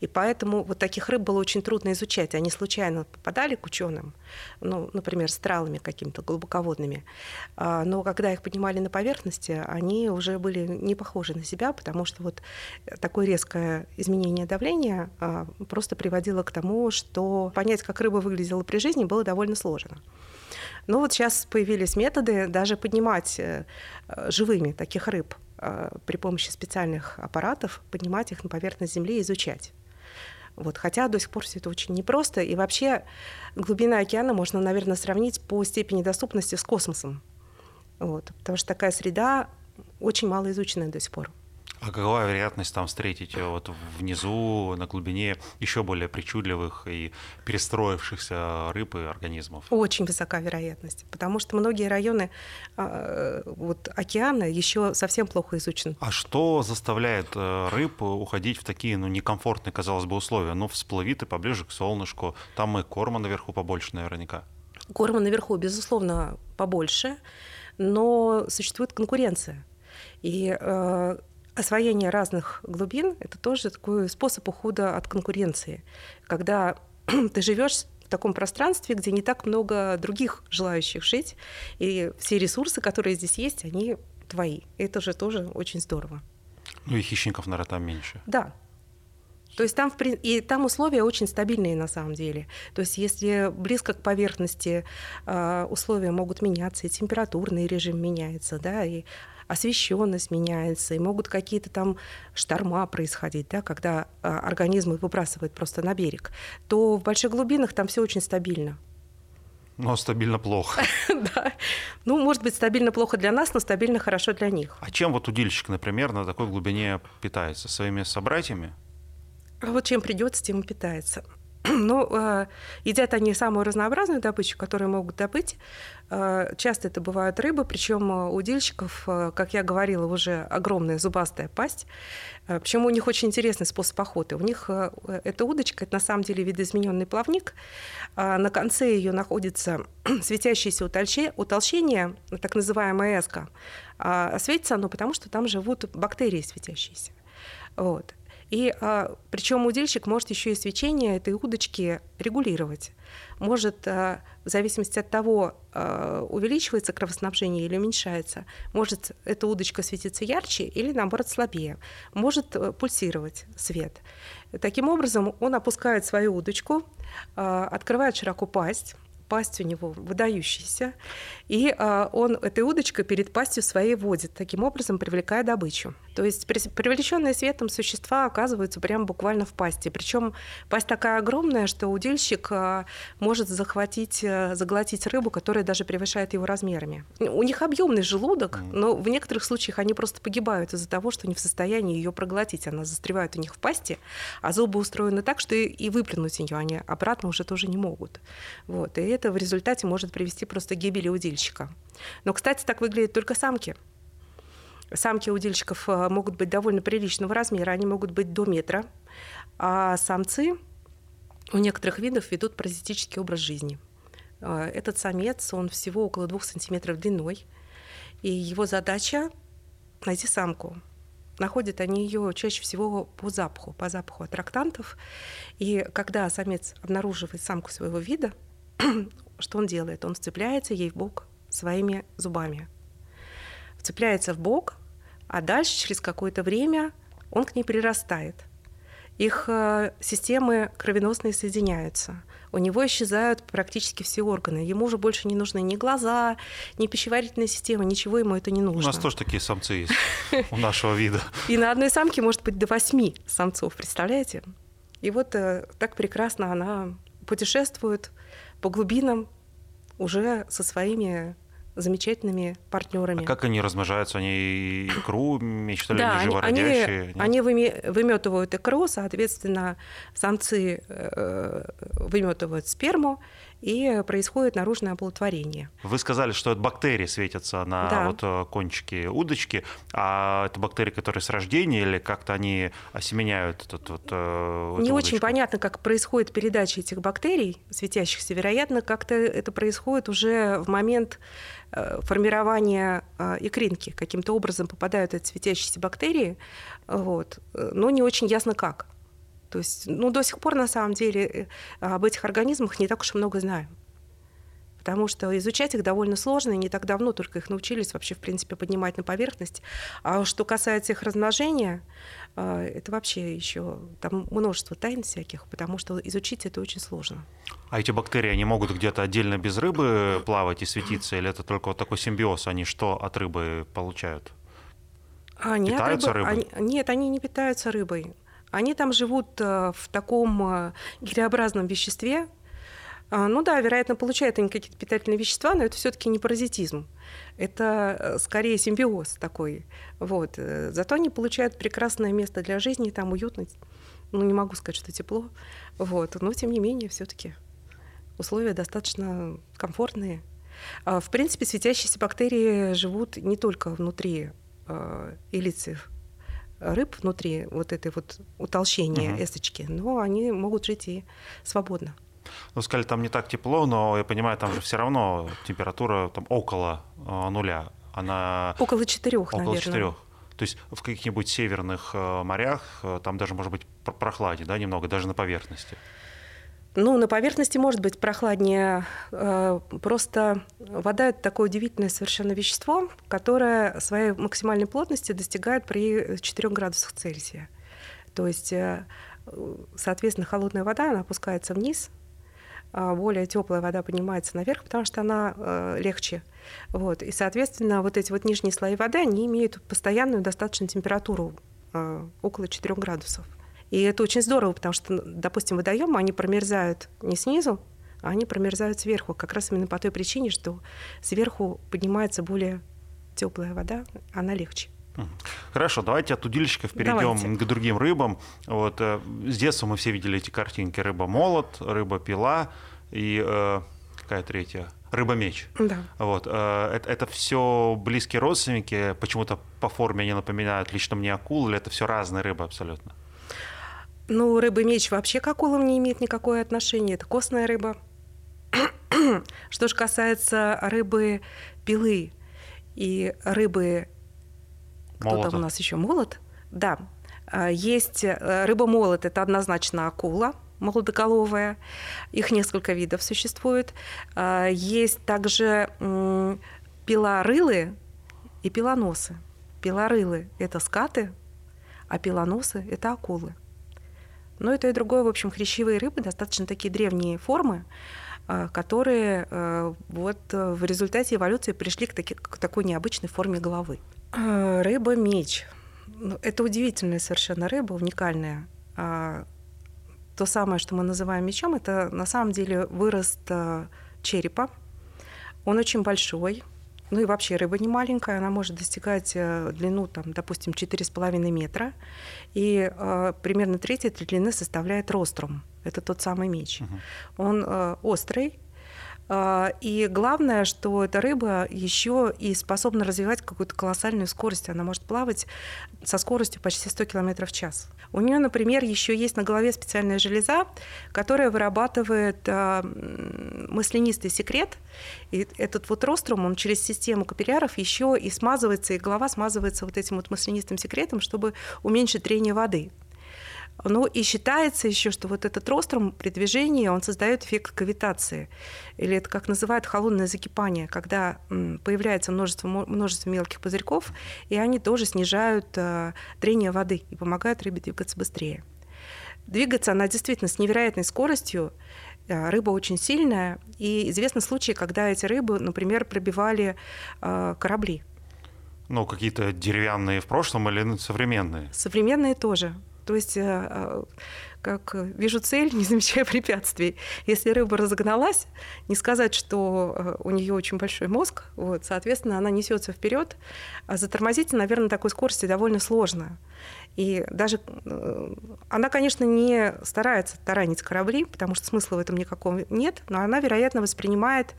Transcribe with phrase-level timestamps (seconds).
[0.00, 2.34] И поэтому вот таких рыб было очень трудно изучать.
[2.34, 4.14] Они случайно попадали к ученым,
[4.60, 7.04] ну, например, с тралами какими-то глубоководными,
[7.56, 12.04] а, но когда их поднимали на поверхности, они уже были не похожи на себя, потому
[12.04, 12.42] что вот
[13.00, 18.78] такое резкое изменение давления а, просто приводило к тому, что понять, как рыба выглядела при
[18.78, 19.98] жизни, было довольно сложно.
[20.86, 23.64] Но ну, вот сейчас появились методы даже поднимать э,
[24.28, 29.72] живыми таких рыб э, при помощи специальных аппаратов, поднимать их на поверхность Земли и изучать.
[30.56, 32.40] Вот, хотя до сих пор все это очень непросто.
[32.40, 33.04] И вообще
[33.56, 37.22] глубина океана можно, наверное, сравнить по степени доступности с космосом.
[37.98, 39.48] Вот, потому что такая среда
[40.00, 41.30] очень мало изученная до сих пор.
[41.80, 47.12] А какова вероятность там встретить э, вот внизу, на глубине еще более причудливых и
[47.46, 49.64] перестроившихся рыб и организмов?
[49.70, 52.30] Очень высока вероятность, потому что многие районы
[52.76, 55.96] э, вот, океана еще совсем плохо изучены.
[56.00, 60.52] А что заставляет э, рыб уходить в такие ну, некомфортные, казалось бы, условия?
[60.52, 64.44] Ну, всплыви ты поближе к солнышку, там и корма наверху побольше наверняка.
[64.92, 67.16] Корма наверху, безусловно, побольше,
[67.78, 69.64] но существует конкуренция.
[70.22, 71.18] И э,
[71.60, 75.84] освоение разных глубин— это тоже такой способ ухода от конкуренции,
[76.26, 76.76] когда
[77.06, 81.36] ты живешь в таком пространстве, где не так много других желающих жить,
[81.78, 83.96] и все ресурсы, которые здесь есть, они
[84.28, 84.60] твои.
[84.78, 86.22] Это же тоже очень здорово.
[86.86, 88.20] Ну и хищников, наверное, там меньше.
[88.26, 88.52] Да,
[89.56, 92.46] то есть там, и там условия очень стабильные на самом деле.
[92.74, 94.84] То есть если близко к поверхности
[95.26, 99.04] а, условия могут меняться, и температурный режим меняется, да, и
[99.50, 101.96] освещенность меняется, и могут какие-то там
[102.34, 106.30] шторма происходить, да, когда а, организмы выбрасывают просто на берег,
[106.68, 108.78] то в больших глубинах там все очень стабильно.
[109.76, 110.82] Но стабильно плохо.
[111.34, 111.52] да.
[112.04, 114.76] Ну, может быть, стабильно плохо для нас, но стабильно хорошо для них.
[114.80, 117.68] А чем вот удильщик, например, на такой глубине питается?
[117.68, 118.72] Своими собратьями?
[119.60, 121.24] А вот чем придется, тем и питается.
[121.68, 122.46] Ну, э,
[122.84, 125.56] едят они самую разнообразную добычу, которую могут добыть.
[126.10, 131.48] Э, часто это бывают рыбы, причем у удильщиков, э, как я говорила, уже огромная зубастая
[131.48, 131.86] пасть.
[132.46, 134.34] Причем у них очень интересный способ охоты.
[134.34, 134.68] У них
[135.06, 137.54] эта удочка, это на самом деле видоизмененный плавник.
[138.16, 139.86] На конце ее находится
[140.22, 143.48] светящееся утолщение, так называемая эска.
[143.98, 147.12] А светится оно потому, что там живут бактерии светящиеся.
[147.76, 148.14] Вот.
[148.50, 152.92] И а, причем удильщик может еще и свечение этой удочки регулировать.
[153.38, 160.24] Может, а, в зависимости от того, а, увеличивается кровоснабжение или уменьшается, может эта удочка светиться
[160.24, 161.78] ярче или наоборот слабее,
[162.12, 164.00] может а, пульсировать свет.
[164.60, 166.82] Таким образом, он опускает свою удочку,
[167.36, 168.96] а, открывает широко пасть,
[169.30, 170.92] пасть у него выдающаяся,
[171.48, 175.94] и а, он этой удочкой перед пастью своей водит, таким образом привлекая добычу.
[176.14, 179.88] То есть привлеченные светом существа оказываются прямо буквально в пасти.
[179.88, 180.34] Причем
[180.68, 182.86] пасть такая огромная, что удильщик а,
[183.20, 187.04] может захватить, э, заглотить рыбу, которая даже превышает его размерами.
[187.20, 191.34] У них объемный желудок, но в некоторых случаях они просто погибают из-за того, что не
[191.34, 192.66] в состоянии ее проглотить.
[192.66, 193.98] Она застревает у них в пасти,
[194.42, 198.20] а зубы устроены так, что и выплюнуть ее они обратно уже тоже не могут.
[198.66, 198.98] Вот.
[198.98, 201.68] И это в результате может привести просто к гибели удильщика.
[202.24, 203.76] Но, кстати, так выглядят только самки.
[204.92, 208.84] Самки удильщиков э, могут быть довольно приличного размера, они могут быть до метра,
[209.58, 210.56] а самцы
[211.52, 213.78] у некоторых видов ведут паразитический образ жизни.
[214.40, 217.46] Э, этот самец, он всего около двух сантиметров длиной,
[218.22, 219.30] и его задача—
[220.06, 220.76] найти самку.
[221.38, 224.98] Находят они ее чаще всего по запаху, по запаху аттрактантов.
[225.58, 228.32] И когда самец обнаруживает самку своего вида,
[229.38, 230.04] что он делает?
[230.04, 232.68] Он вцепляется ей в бок своими зубами.
[233.78, 234.74] Вцепляется в бок,
[235.28, 236.92] а дальше, через какое-то время,
[237.30, 238.34] он к ней прирастает.
[239.18, 242.22] Их э, системы кровеносные соединяются.
[242.52, 244.58] У него исчезают практически все органы.
[244.58, 246.36] Ему уже больше не нужны ни глаза,
[246.78, 248.80] ни пищеварительная система, ничего ему это не нужно.
[248.80, 249.92] У нас тоже такие самцы есть
[250.50, 251.20] у нашего вида.
[251.48, 254.42] И на одной самке может быть до восьми самцов, представляете?
[255.00, 256.94] И вот э, так прекрасно она
[257.26, 258.10] путешествует
[258.60, 259.28] по глубинам
[259.98, 261.36] уже со своими
[261.76, 263.22] замечательными партнерами.
[263.22, 264.18] А как они размножаются?
[264.18, 267.12] Они икру мечтали, да, они живородящие?
[267.16, 269.76] Они, они выметывают икру, соответственно,
[270.14, 271.64] самцы э,
[271.94, 273.20] выметывают сперму,
[273.60, 275.70] и происходит наружное оплодотворение.
[275.82, 278.06] Вы сказали, что это бактерии светятся на да.
[278.06, 283.88] вот э, кончике удочки, а это бактерии, которые с рождения или как-то они осеменяют этот
[283.90, 288.34] вот э, Не очень понятно, как происходит передача этих бактерий, светящихся.
[288.34, 291.18] Вероятно, как-то это происходит уже в момент
[291.72, 293.04] э, формирования
[293.40, 293.90] икринки.
[293.90, 296.36] Каким-то образом попадают эти светящиеся бактерии,
[296.86, 298.86] вот, но не очень ясно как.
[299.50, 301.46] То есть, ну, до сих пор, на самом деле, э,
[301.80, 303.68] об этих организмах не так уж и много знаем.
[304.78, 308.18] Потому что изучать их довольно сложно, и не так давно только их научились вообще, в
[308.18, 309.60] принципе, поднимать на поверхность.
[310.02, 311.82] А что касается их размножения,
[312.36, 317.26] э, это вообще еще там множество тайн всяких, потому что изучить это очень сложно.
[317.68, 321.68] А эти бактерии, они могут где-то отдельно без рыбы плавать и светиться, или это только
[321.68, 322.46] вот такой симбиоз?
[322.46, 324.32] Они что от рыбы получают?
[325.36, 326.48] Они питаются рыбы, рыбой?
[326.52, 328.14] Они, нет, они не питаются рыбой.
[328.50, 332.28] Они там живут э, в таком э, гелеобразном веществе.
[333.10, 336.86] А, ну да, вероятно, получают они какие-то питательные вещества, но это все-таки не паразитизм.
[337.36, 339.66] Это э, скорее симбиоз такой.
[340.00, 340.36] Вот.
[340.36, 343.46] Зато они получают прекрасное место для жизни, там уютно.
[344.12, 345.28] Ну, не могу сказать, что тепло.
[345.78, 346.20] Вот.
[346.20, 347.34] Но, тем не менее, все-таки
[348.18, 350.22] условия достаточно комфортные.
[350.84, 354.30] А, в принципе, светящиеся бактерии живут не только внутри
[355.32, 355.90] элицев
[356.60, 359.22] рыб внутри вот этой вот утолщения угу.
[359.22, 361.04] эсочки, но они могут жить и
[361.42, 361.94] свободно.
[362.54, 366.26] Ну, сказали, там не так тепло, но я понимаю, там же все равно температура там
[366.28, 367.68] около э, нуля.
[367.92, 368.54] Она...
[368.58, 369.96] Около четырех, Около четырех.
[370.36, 374.88] То есть в каких-нибудь северных э, морях э, там даже может быть прохладнее, да, немного,
[374.88, 375.76] даже на поверхности.
[376.76, 378.86] Ну, на поверхности может быть прохладнее.
[379.10, 386.48] Э, просто вода– это такое удивительное совершенно вещество, которое своей максимальной плотности достигает при 4
[386.50, 387.48] градусах Цельсия.
[388.14, 388.86] То есть, э,
[389.74, 391.90] соответственно, холодная вода, она опускается вниз,
[392.72, 396.22] а более теплая вода поднимается наверх, потому что она э, легче.
[396.68, 397.02] Вот.
[397.02, 401.34] И, соответственно, вот эти вот нижние слои воды, они имеют постоянную достаточную температуру
[402.22, 403.24] около 4 градусов.
[403.70, 407.60] И это очень здорово, потому что, допустим, водоемы, они промерзают не снизу,
[408.02, 410.60] а они промерзают сверху, как раз именно по той причине, что
[411.02, 412.62] сверху поднимается более
[413.14, 414.70] теплая вода, она легче.
[415.52, 417.28] Хорошо, давайте от удильщиков перейдем давайте.
[417.28, 418.18] к другим рыбам.
[418.46, 420.80] Вот, э, с детства мы все видели эти картинки.
[420.80, 422.50] Рыба-молот, рыба-пила
[422.90, 423.60] и э,
[423.96, 424.68] какая третья?
[424.90, 425.48] Рыба-меч.
[425.58, 425.78] Да.
[425.98, 431.48] Вот, э, это, это все близкие родственники, почему-то по форме они напоминают лично мне акул,
[431.48, 432.92] или это все разные рыбы абсолютно?
[434.10, 436.94] Ну, рыба-меч вообще к акулам не имеет никакого отношения.
[436.94, 437.76] Это костная рыба.
[439.50, 441.20] Что же касается рыбы
[441.64, 442.10] пилы
[442.74, 443.86] и рыбы...
[444.98, 445.76] Кто там у нас еще?
[445.76, 446.18] Молот?
[446.50, 446.78] Да.
[447.26, 451.56] А, есть э, рыба-молот, это однозначно акула молодоголовая.
[452.10, 453.72] Их несколько видов существует.
[454.16, 455.70] А, есть также
[456.84, 457.76] пилорылы
[458.42, 459.16] и пилоносы.
[459.62, 461.12] Пилорылы– это скаты,
[461.88, 463.34] а пилоносы– это акулы.
[464.40, 467.64] Но это и другое, в общем, хрящевые рыбы, достаточно такие древние формы,
[468.26, 473.38] а, которые э, вот э, в результате эволюции пришли к, таки, к такой необычной форме
[473.38, 473.78] головы.
[474.12, 475.46] А, Рыба-меч.
[475.86, 478.48] Ну, это удивительная совершенно рыба, уникальная.
[478.76, 479.24] А,
[480.16, 483.68] то самое, что мы называем мечом, это на самом деле вырост а,
[484.02, 484.48] черепа.
[485.44, 486.42] Он очень большой,
[486.90, 491.72] ну и вообще рыба не маленькая, она может достигать э, длину, там, допустим, 4,5 метра.
[492.34, 495.42] И э, примерно треть этой длины составляет рострум.
[495.64, 496.60] Это тот самый меч.
[496.60, 496.78] Uh-huh.
[497.16, 498.38] Он э, острый,
[499.60, 504.48] и главное, что эта рыба еще и способна развивать какую-то колоссальную скорость.
[504.48, 505.26] Она может плавать
[505.82, 507.68] со скоростью почти 100 км в час.
[507.92, 510.46] У нее, например, еще есть на голове специальная железа,
[510.92, 512.62] которая вырабатывает э,
[513.48, 514.58] маслянистый секрет.
[515.10, 519.76] И этот вот рострум, он через систему капилляров еще и смазывается, и голова смазывается вот
[519.76, 522.70] этим вот маслянистым секретом, чтобы уменьшить трение воды.
[523.64, 528.28] Ну и считается еще, что вот этот рострум при движении, он создает эффект кавитации.
[528.76, 533.92] Или это как называют холодное закипание, когда появляется множество, множество мелких пузырьков,
[534.28, 538.44] и они тоже снижают э, трение воды и помогают рыбе двигаться быстрее.
[539.26, 541.52] Двигаться она действительно с невероятной скоростью,
[542.08, 546.56] э, рыба очень сильная, и известны случаи, когда эти рыбы, например, пробивали
[547.00, 547.82] э, корабли.
[548.68, 551.48] Ну, какие-то деревянные в прошлом или современные?
[551.52, 552.54] Современные тоже.
[552.84, 553.82] То есть э, э,
[554.42, 556.76] как вижу цель, не замечая препятствий.
[557.06, 558.26] Если рыба разогналась,
[558.68, 563.16] не сказать, что э, у нее очень большой мозг, вот, соответственно, она несется вперед,
[563.66, 566.18] а затормозить, наверное, на такой скорости довольно сложно.
[566.76, 567.40] И даже
[568.48, 573.20] она, конечно, не старается таранить корабли, потому что смысла в этом никакого нет, но она,
[573.20, 574.34] вероятно, воспринимает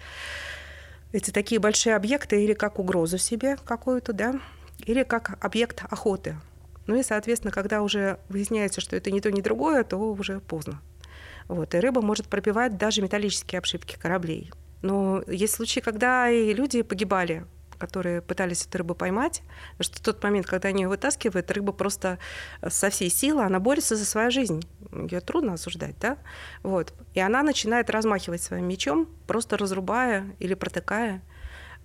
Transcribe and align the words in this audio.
эти 1.11 1.31
такие 1.31 1.59
большие 1.59 1.95
объекты 1.95 2.43
или 2.43 2.53
как 2.53 2.79
угрозу 2.79 3.17
себе 3.17 3.57
какую-то, 3.65 4.13
да, 4.13 4.39
или 4.85 5.03
как 5.03 5.37
объект 5.43 5.83
охоты. 5.89 6.35
Ну 6.91 6.99
и, 6.99 7.03
соответственно, 7.03 7.53
когда 7.53 7.83
уже 7.83 8.19
выясняется, 8.27 8.81
что 8.81 8.97
это 8.97 9.11
не 9.11 9.21
то, 9.21 9.31
ни 9.31 9.39
другое, 9.39 9.85
то 9.85 9.95
уже 9.95 10.41
поздно. 10.41 10.81
Вот. 11.47 11.73
И 11.73 11.79
рыба 11.79 12.01
может 12.01 12.27
пробивать 12.27 12.77
даже 12.77 13.01
металлические 13.01 13.59
обшивки 13.59 13.97
кораблей. 13.97 14.51
Но 14.81 15.23
есть 15.25 15.53
случаи, 15.53 15.79
когда 15.79 16.29
и 16.29 16.53
люди 16.53 16.81
погибали, 16.81 17.45
которые 17.77 18.21
пытались 18.21 18.65
эту 18.65 18.79
рыбу 18.79 18.93
поймать, 18.93 19.41
что 19.79 19.99
в 19.99 20.01
тот 20.01 20.21
момент, 20.21 20.47
когда 20.47 20.67
они 20.67 20.81
ее 20.81 20.89
вытаскивают, 20.89 21.49
рыба 21.49 21.71
просто 21.71 22.19
со 22.67 22.89
всей 22.89 23.09
силы, 23.09 23.43
она 23.43 23.61
борется 23.61 23.95
за 23.95 24.03
свою 24.03 24.29
жизнь. 24.29 24.61
Ее 24.91 25.21
трудно 25.21 25.53
осуждать, 25.53 25.97
да? 25.97 26.17
Вот. 26.61 26.93
И 27.13 27.21
она 27.21 27.41
начинает 27.41 27.89
размахивать 27.89 28.41
своим 28.41 28.67
мечом, 28.67 29.07
просто 29.27 29.55
разрубая 29.55 30.35
или 30.39 30.55
протыкая 30.55 31.21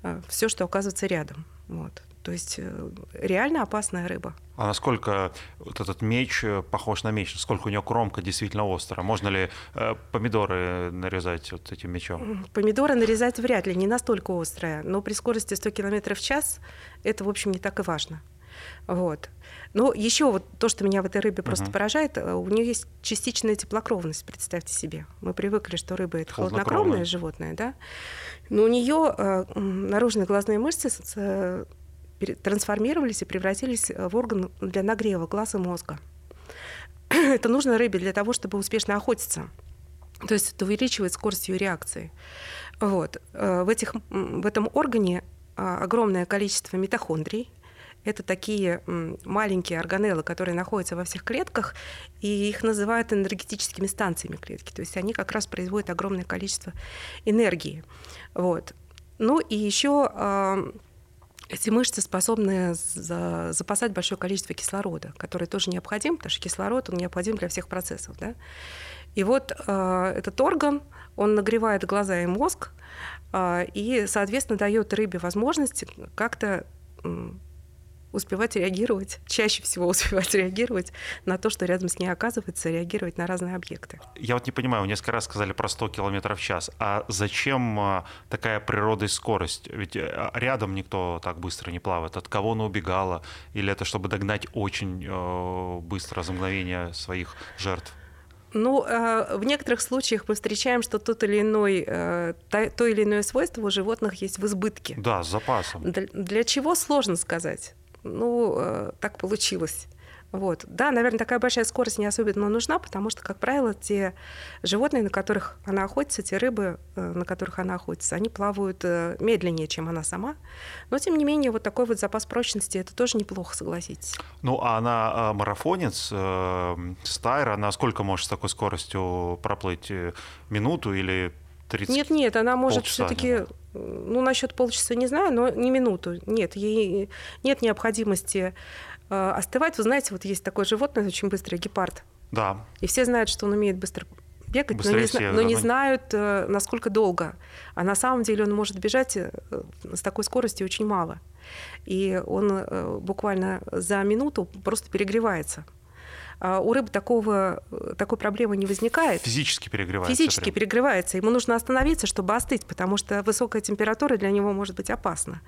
э, 0.02 0.20
все, 0.26 0.48
что 0.48 0.64
оказывается 0.64 1.06
рядом. 1.06 1.44
Вот. 1.68 2.02
То 2.26 2.32
есть 2.32 2.56
э, 2.58 2.90
реально 3.12 3.62
опасная 3.62 4.08
рыба. 4.08 4.34
А 4.56 4.66
насколько 4.66 5.30
вот 5.60 5.78
этот 5.78 6.02
меч 6.02 6.42
э, 6.42 6.60
похож 6.60 7.04
на 7.04 7.12
меч? 7.12 7.32
Насколько 7.34 7.68
у 7.68 7.70
него 7.70 7.82
кромка 7.82 8.20
действительно 8.20 8.64
острая? 8.74 9.06
Можно 9.06 9.28
ли 9.28 9.48
э, 9.74 9.94
помидоры 10.10 10.90
нарезать 10.90 11.52
вот 11.52 11.70
этим 11.70 11.92
мечом? 11.92 12.44
Помидоры 12.52 12.96
нарезать 12.96 13.38
вряд 13.38 13.68
ли, 13.68 13.76
не 13.76 13.86
настолько 13.86 14.32
острая. 14.32 14.82
Но 14.82 15.02
при 15.02 15.12
скорости 15.12 15.54
100 15.54 15.70
км 15.70 16.16
в 16.16 16.20
час 16.20 16.58
это, 17.04 17.22
в 17.22 17.28
общем, 17.28 17.52
не 17.52 17.60
так 17.60 17.78
и 17.78 17.82
важно. 17.84 18.20
Вот. 18.88 19.30
Но 19.72 19.92
еще 19.92 20.32
вот 20.32 20.44
то, 20.58 20.68
что 20.68 20.82
меня 20.82 21.02
в 21.02 21.06
этой 21.06 21.20
рыбе 21.20 21.44
просто 21.44 21.66
uh-huh. 21.66 21.72
поражает, 21.72 22.18
у 22.18 22.48
нее 22.48 22.66
есть 22.66 22.86
частичная 23.02 23.54
теплокровность, 23.54 24.24
представьте 24.24 24.74
себе. 24.74 25.06
Мы 25.20 25.32
привыкли, 25.32 25.76
что 25.76 25.94
рыба 25.94 26.18
это 26.18 26.32
холоднокровное 26.32 27.04
животное, 27.04 27.54
да? 27.54 27.74
Но 28.48 28.64
у 28.64 28.68
нее 28.68 29.14
э, 29.16 29.44
наружные 29.54 30.26
глазные 30.26 30.58
мышцы 30.58 30.90
трансформировались 32.42 33.22
и 33.22 33.26
превратились 33.26 33.90
э, 33.90 34.08
в 34.08 34.16
орган 34.16 34.50
для 34.60 34.82
нагрева 34.82 35.26
глаз 35.26 35.54
и 35.54 35.58
мозга. 35.58 35.98
это 37.08 37.48
нужно 37.48 37.78
рыбе 37.78 37.98
для 37.98 38.12
того, 38.12 38.32
чтобы 38.32 38.58
успешно 38.58 38.96
охотиться. 38.96 39.48
То 40.26 40.34
есть 40.34 40.54
это 40.54 40.64
увеличивает 40.64 41.12
скорость 41.12 41.48
ее 41.48 41.58
реакции. 41.58 42.10
Вот. 42.80 43.20
Э, 43.32 43.62
в, 43.62 43.68
этих, 43.68 43.94
в 44.10 44.46
этом 44.46 44.70
органе 44.72 45.22
а, 45.56 45.78
огромное 45.78 46.26
количество 46.26 46.76
митохондрий. 46.76 47.50
Это 48.04 48.22
такие 48.22 48.82
маленькие 48.86 49.80
органеллы, 49.80 50.22
которые 50.22 50.54
находятся 50.54 50.94
во 50.94 51.02
всех 51.02 51.24
клетках, 51.24 51.74
и 52.20 52.48
их 52.48 52.62
называют 52.62 53.12
энергетическими 53.12 53.88
станциями 53.88 54.36
клетки. 54.36 54.72
То 54.72 54.80
есть 54.80 54.96
они 54.96 55.12
как 55.12 55.32
раз 55.32 55.48
производят 55.48 55.90
огромное 55.90 56.22
количество 56.22 56.72
энергии. 57.24 57.82
Вот. 58.32 58.74
Ну 59.18 59.40
и 59.40 59.56
еще 59.56 60.72
эти 61.48 61.70
мышцы 61.70 62.00
способны 62.00 62.74
за, 62.74 63.52
запасать 63.52 63.92
большое 63.92 64.18
количество 64.18 64.54
кислорода, 64.54 65.12
который 65.16 65.46
тоже 65.46 65.70
необходим, 65.70 66.16
потому 66.16 66.30
что 66.30 66.40
кислород 66.42 66.90
он 66.90 66.96
необходим 66.96 67.36
для 67.36 67.48
всех 67.48 67.68
процессов. 67.68 68.16
Да? 68.18 68.34
И 69.14 69.22
вот 69.24 69.52
э, 69.52 70.12
этот 70.16 70.40
орган, 70.40 70.82
он 71.14 71.34
нагревает 71.34 71.84
глаза 71.84 72.20
и 72.20 72.26
мозг, 72.26 72.70
э, 73.32 73.66
и, 73.74 74.06
соответственно, 74.06 74.58
дает 74.58 74.92
рыбе 74.92 75.18
возможность 75.18 75.84
как-то 76.14 76.66
успевать 78.16 78.56
реагировать, 78.56 79.20
чаще 79.26 79.62
всего 79.62 79.86
успевать 79.88 80.34
реагировать 80.34 80.92
на 81.24 81.38
то, 81.38 81.50
что 81.50 81.66
рядом 81.66 81.88
с 81.88 81.98
ней 81.98 82.08
оказывается, 82.08 82.70
реагировать 82.70 83.18
на 83.18 83.26
разные 83.26 83.54
объекты. 83.54 84.00
Я 84.16 84.34
вот 84.34 84.46
не 84.46 84.52
понимаю, 84.52 84.82
вы 84.82 84.88
несколько 84.88 85.12
раз 85.12 85.24
сказали 85.24 85.52
про 85.52 85.68
100 85.68 85.88
км 85.90 86.34
в 86.34 86.40
час. 86.40 86.70
А 86.78 87.04
зачем 87.08 87.78
а, 87.78 88.04
такая 88.28 88.60
природа 88.60 89.04
и 89.04 89.08
скорость? 89.08 89.68
Ведь 89.68 89.96
э, 89.96 90.30
рядом 90.34 90.74
никто 90.74 91.20
так 91.22 91.38
быстро 91.38 91.70
не 91.70 91.78
плавает. 91.78 92.16
От 92.16 92.28
кого 92.28 92.52
она 92.52 92.64
убегала? 92.64 93.22
Или 93.54 93.72
это 93.72 93.84
чтобы 93.84 94.08
догнать 94.08 94.46
очень 94.52 95.04
э, 95.06 95.78
быстро 95.80 96.22
за 96.22 96.32
мгновение 96.32 96.92
своих 96.94 97.36
жертв? 97.58 97.92
Ну, 98.52 98.84
э, 98.84 99.36
в 99.36 99.44
некоторых 99.44 99.80
случаях 99.80 100.24
мы 100.28 100.34
встречаем, 100.34 100.82
что 100.82 100.98
тот 100.98 101.22
или 101.24 101.40
иной, 101.40 101.84
то 101.84 102.86
или 102.86 103.02
иное 103.02 103.22
свойство 103.22 103.66
у 103.66 103.70
животных 103.70 104.22
есть 104.22 104.38
в 104.38 104.46
избытке. 104.46 104.94
Да, 104.96 105.22
с 105.22 105.28
запасом. 105.28 105.82
Для 105.92 106.44
чего 106.44 106.74
сложно 106.74 107.16
сказать 107.16 107.74
ну, 108.02 108.54
э, 108.56 108.92
так 109.00 109.18
получилось. 109.18 109.88
Вот. 110.32 110.64
Да, 110.66 110.90
наверное, 110.90 111.18
такая 111.18 111.38
большая 111.38 111.64
скорость 111.64 111.98
не 111.98 112.06
особенно 112.06 112.48
нужна, 112.48 112.78
потому 112.78 113.10
что, 113.10 113.22
как 113.22 113.38
правило, 113.38 113.74
те 113.74 114.14
животные, 114.62 115.02
на 115.02 115.08
которых 115.08 115.56
она 115.64 115.84
охотится, 115.84 116.22
те 116.22 116.36
рыбы, 116.36 116.78
э, 116.96 117.00
на 117.00 117.24
которых 117.24 117.58
она 117.58 117.76
охотится, 117.76 118.16
они 118.16 118.28
плавают 118.28 118.80
э, 118.84 119.16
медленнее, 119.20 119.68
чем 119.68 119.88
она 119.88 120.02
сама. 120.02 120.34
Но, 120.90 120.98
тем 120.98 121.16
не 121.16 121.24
менее, 121.24 121.50
вот 121.50 121.62
такой 121.62 121.86
вот 121.86 121.98
запас 121.98 122.26
прочности, 122.26 122.78
это 122.78 122.94
тоже 122.94 123.18
неплохо, 123.18 123.56
согласитесь. 123.56 124.16
Ну, 124.42 124.60
а 124.60 124.78
она 124.78 125.32
марафонец, 125.32 126.12
стайр, 127.04 127.48
она 127.48 127.72
сколько 127.72 128.02
может 128.02 128.26
с 128.26 128.28
такой 128.28 128.50
скоростью 128.50 129.38
проплыть? 129.42 129.90
Минуту 130.50 130.92
или 130.92 131.32
30 131.68 131.94
Нет, 131.94 132.10
нет, 132.10 132.36
она 132.36 132.56
может 132.56 132.86
все-таки, 132.86 133.44
ну, 134.06 134.20
насчет 134.22 134.54
полчаса 134.54 134.94
не 134.94 135.06
знаю, 135.06 135.32
но 135.32 135.48
не 135.48 135.70
минуту. 135.70 136.20
Нет, 136.26 136.56
ей 136.56 137.08
нет 137.42 137.62
необходимости 137.62 138.54
э, 139.10 139.30
остывать. 139.30 139.76
Вы 139.78 139.82
знаете, 139.84 140.08
вот 140.12 140.24
есть 140.24 140.44
такое 140.44 140.64
животное 140.64 141.06
очень 141.06 141.28
быстрое, 141.28 141.60
гепард. 141.60 142.04
Да. 142.32 142.64
И 142.80 142.86
все 142.86 143.04
знают, 143.04 143.28
что 143.28 143.46
он 143.46 143.52
умеет 143.52 143.76
быстро 143.76 144.06
бегать, 144.48 144.84
но 144.84 144.90
не, 144.90 145.06
всех, 145.06 145.32
но 145.34 145.42
не 145.42 145.56
знают, 145.56 146.02
э, 146.12 146.46
насколько 146.48 146.90
долго. 146.90 147.36
А 147.74 147.84
на 147.84 147.94
самом 147.94 148.22
деле 148.22 148.44
он 148.44 148.52
может 148.52 148.78
бежать 148.78 149.16
э, 149.16 149.30
с 149.92 150.00
такой 150.02 150.24
скоростью 150.24 150.64
очень 150.64 150.86
мало. 150.86 151.20
И 151.84 152.20
он 152.26 152.50
э, 152.50 152.98
буквально 153.00 153.62
за 153.70 154.02
минуту 154.02 154.46
просто 154.64 154.90
перегревается. 154.90 155.64
А 156.38 156.60
у 156.60 156.72
рыбы 156.72 156.88
такого, 156.88 157.62
такой 157.96 158.18
проблемы 158.18 158.56
не 158.56 158.66
возникает. 158.66 159.22
Физически 159.22 159.68
перегревается. 159.68 160.14
Физически 160.14 160.44
прям. 160.44 160.54
перегревается. 160.54 161.16
Ему 161.16 161.30
нужно 161.30 161.54
остановиться, 161.54 162.06
чтобы 162.06 162.34
остыть, 162.34 162.66
потому 162.66 162.96
что 162.98 163.22
высокая 163.22 163.62
температура 163.62 164.16
для 164.16 164.30
него 164.30 164.52
может 164.52 164.76
быть 164.76 164.90
опасна. 164.90 165.40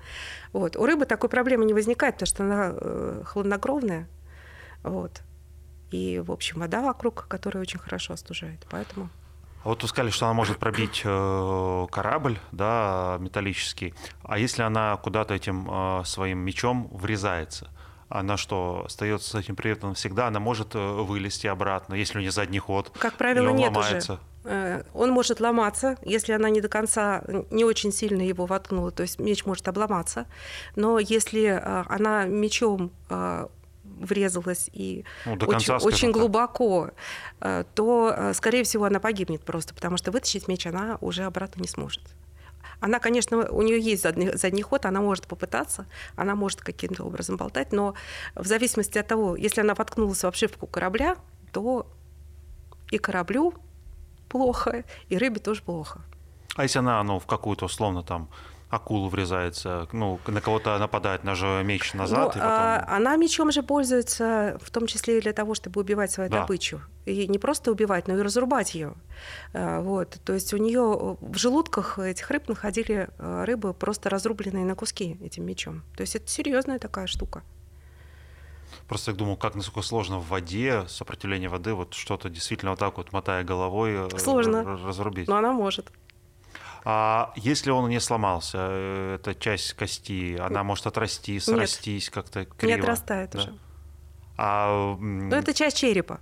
Вот. 0.51 0.75
У 0.75 0.85
рыбы 0.85 1.05
такой 1.05 1.29
проблемы 1.29 1.65
не 1.65 1.73
возникает, 1.73 2.15
потому 2.15 2.27
что 2.27 2.43
она 2.43 2.73
э, 2.73 3.23
хладнокровная. 3.25 4.07
Вот. 4.81 5.21
И, 5.91 6.21
в 6.25 6.31
общем, 6.31 6.59
вода 6.59 6.81
вокруг, 6.81 7.27
которая 7.27 7.61
очень 7.61 7.79
хорошо 7.79 8.13
остужает. 8.13 8.65
Поэтому 8.69 9.09
а 9.63 9.69
вот 9.69 9.81
вы 9.81 9.89
сказали, 9.89 10.09
что 10.09 10.25
она 10.25 10.33
может 10.33 10.57
пробить 10.57 11.01
э, 11.03 11.87
корабль, 11.91 12.39
да, 12.53 13.17
металлический. 13.19 13.93
А 14.23 14.39
если 14.39 14.61
она 14.61 14.95
куда-то 14.95 15.33
этим 15.33 15.67
э, 15.69 16.05
своим 16.05 16.39
мечом 16.39 16.87
врезается? 16.93 17.69
Она 18.09 18.37
что, 18.37 18.83
остается 18.85 19.29
с 19.29 19.35
этим 19.35 19.55
приветом 19.55 19.89
навсегда? 19.89 20.27
Она 20.27 20.39
может 20.39 20.75
э, 20.75 20.79
вылезти 20.79 21.47
обратно, 21.47 21.93
если 21.93 22.17
у 22.17 22.21
нее 22.21 22.31
задний 22.31 22.59
ход? 22.59 22.91
Как 22.97 23.13
правило, 23.15 23.49
нет 23.51 23.71
ломается? 23.73 24.19
уже. 24.43 24.85
Он 24.93 25.11
может 25.11 25.39
ломаться, 25.41 25.97
если 26.03 26.31
она 26.31 26.49
не 26.49 26.61
до 26.61 26.69
конца, 26.69 27.23
не 27.51 27.65
очень 27.65 27.91
сильно 27.91 28.21
его 28.21 28.45
воткнула, 28.45 28.89
то 28.89 29.03
есть 29.03 29.19
меч 29.19 29.45
может 29.45 29.67
обломаться. 29.67 30.25
Но 30.75 30.97
если 30.97 31.61
она 31.89 32.25
мечом 32.25 32.91
врезалась 33.99 34.69
и 34.73 35.05
ну, 35.25 35.33
очень, 35.47 35.73
очень 35.73 36.11
глубоко, 36.11 36.91
э, 37.41 37.63
то, 37.75 38.13
э, 38.15 38.33
скорее 38.33 38.63
всего, 38.63 38.85
она 38.85 38.99
погибнет 38.99 39.41
просто, 39.41 39.73
потому 39.73 39.97
что 39.97 40.11
вытащить 40.11 40.47
меч 40.47 40.65
она 40.65 40.97
уже 41.01 41.23
обратно 41.23 41.61
не 41.61 41.67
сможет. 41.67 42.01
Она, 42.79 42.99
конечно, 42.99 43.49
у 43.49 43.61
нее 43.61 43.79
есть 43.79 44.03
задний, 44.03 44.31
задний 44.37 44.61
ход, 44.61 44.85
она 44.85 45.01
может 45.01 45.27
попытаться, 45.27 45.85
она 46.15 46.35
может 46.35 46.61
каким-то 46.61 47.03
образом 47.03 47.35
болтать, 47.35 47.73
но 47.73 47.93
в 48.35 48.45
зависимости 48.45 48.97
от 48.97 49.07
того, 49.07 49.35
если 49.35 49.61
она 49.61 49.75
воткнулась 49.75 50.23
в 50.23 50.27
обшивку 50.27 50.65
корабля, 50.67 51.17
то 51.51 51.87
и 52.91 52.97
кораблю 52.97 53.53
плохо, 54.29 54.83
и 55.09 55.17
рыбе 55.17 55.39
тоже 55.39 55.61
плохо. 55.61 56.01
А 56.55 56.63
если 56.63 56.79
она 56.79 57.03
ну, 57.03 57.19
в 57.19 57.25
какую-то 57.25 57.65
условно 57.65 58.03
там 58.03 58.29
акулу 58.69 59.09
врезается, 59.09 59.87
ну, 59.91 60.19
на 60.27 60.41
кого-то 60.41 60.77
нападает, 60.77 61.23
на 61.23 61.35
же 61.35 61.63
меч 61.63 61.93
назад. 61.93 62.35
Ну, 62.35 62.41
и 62.41 62.43
потом... 62.43 62.47
а, 62.47 62.85
она 62.87 63.15
мечом 63.15 63.51
же 63.51 63.63
пользуется, 63.63 64.57
в 64.61 64.69
том 64.69 64.85
числе 64.85 65.17
и 65.17 65.21
для 65.21 65.33
того, 65.33 65.55
чтобы 65.55 65.81
убивать 65.81 66.11
свою 66.11 66.29
да. 66.29 66.41
добычу. 66.41 66.81
И 67.05 67.27
не 67.27 67.39
просто 67.39 67.71
убивать, 67.71 68.07
но 68.07 68.17
и 68.17 68.21
разрубать 68.21 68.75
ее. 68.75 68.93
А, 69.53 69.81
вот. 69.81 70.19
То 70.23 70.33
есть 70.33 70.53
у 70.53 70.57
нее 70.57 71.17
в 71.19 71.37
желудках 71.37 71.97
этих 71.97 72.29
рыб 72.29 72.47
находили 72.47 73.09
а, 73.17 73.45
рыбы 73.45 73.73
просто 73.73 74.09
разрубленные 74.09 74.65
на 74.65 74.75
куски 74.75 75.17
этим 75.21 75.45
мечом. 75.45 75.83
То 75.97 76.01
есть 76.01 76.15
это 76.15 76.27
серьезная 76.29 76.77
такая 76.77 77.07
штука. 77.07 77.43
Просто 78.87 79.11
я 79.11 79.17
думал, 79.17 79.35
как 79.35 79.55
насколько 79.55 79.81
сложно 79.81 80.19
в 80.19 80.27
воде, 80.27 80.85
сопротивление 80.87 81.49
воды, 81.49 81.73
вот 81.73 81.95
что-то 81.95 82.29
действительно 82.29 82.71
вот 82.71 82.79
так 82.79 82.97
вот, 82.97 83.11
мотая 83.11 83.43
головой, 83.43 83.93
э, 83.93 84.17
сложно. 84.17 84.63
разрубить. 84.63 85.27
Но 85.27 85.37
она 85.37 85.53
может. 85.53 85.91
А 86.85 87.33
если 87.35 87.71
он 87.71 87.89
не 87.89 87.99
сломался, 87.99 88.57
э, 88.59 89.15
эта 89.15 89.35
часть 89.35 89.73
кости, 89.73 90.37
она 90.39 90.63
может 90.63 90.87
отрасти, 90.87 91.39
срастись 91.39 92.09
как-то 92.09 92.45
криво? 92.45 92.75
Не 92.75 92.81
отрастает 92.81 93.31
да? 93.31 93.39
уже. 93.39 93.59
А, 94.37 94.95
ну, 94.97 95.35
это 95.35 95.53
часть 95.53 95.77
черепа. 95.77 96.21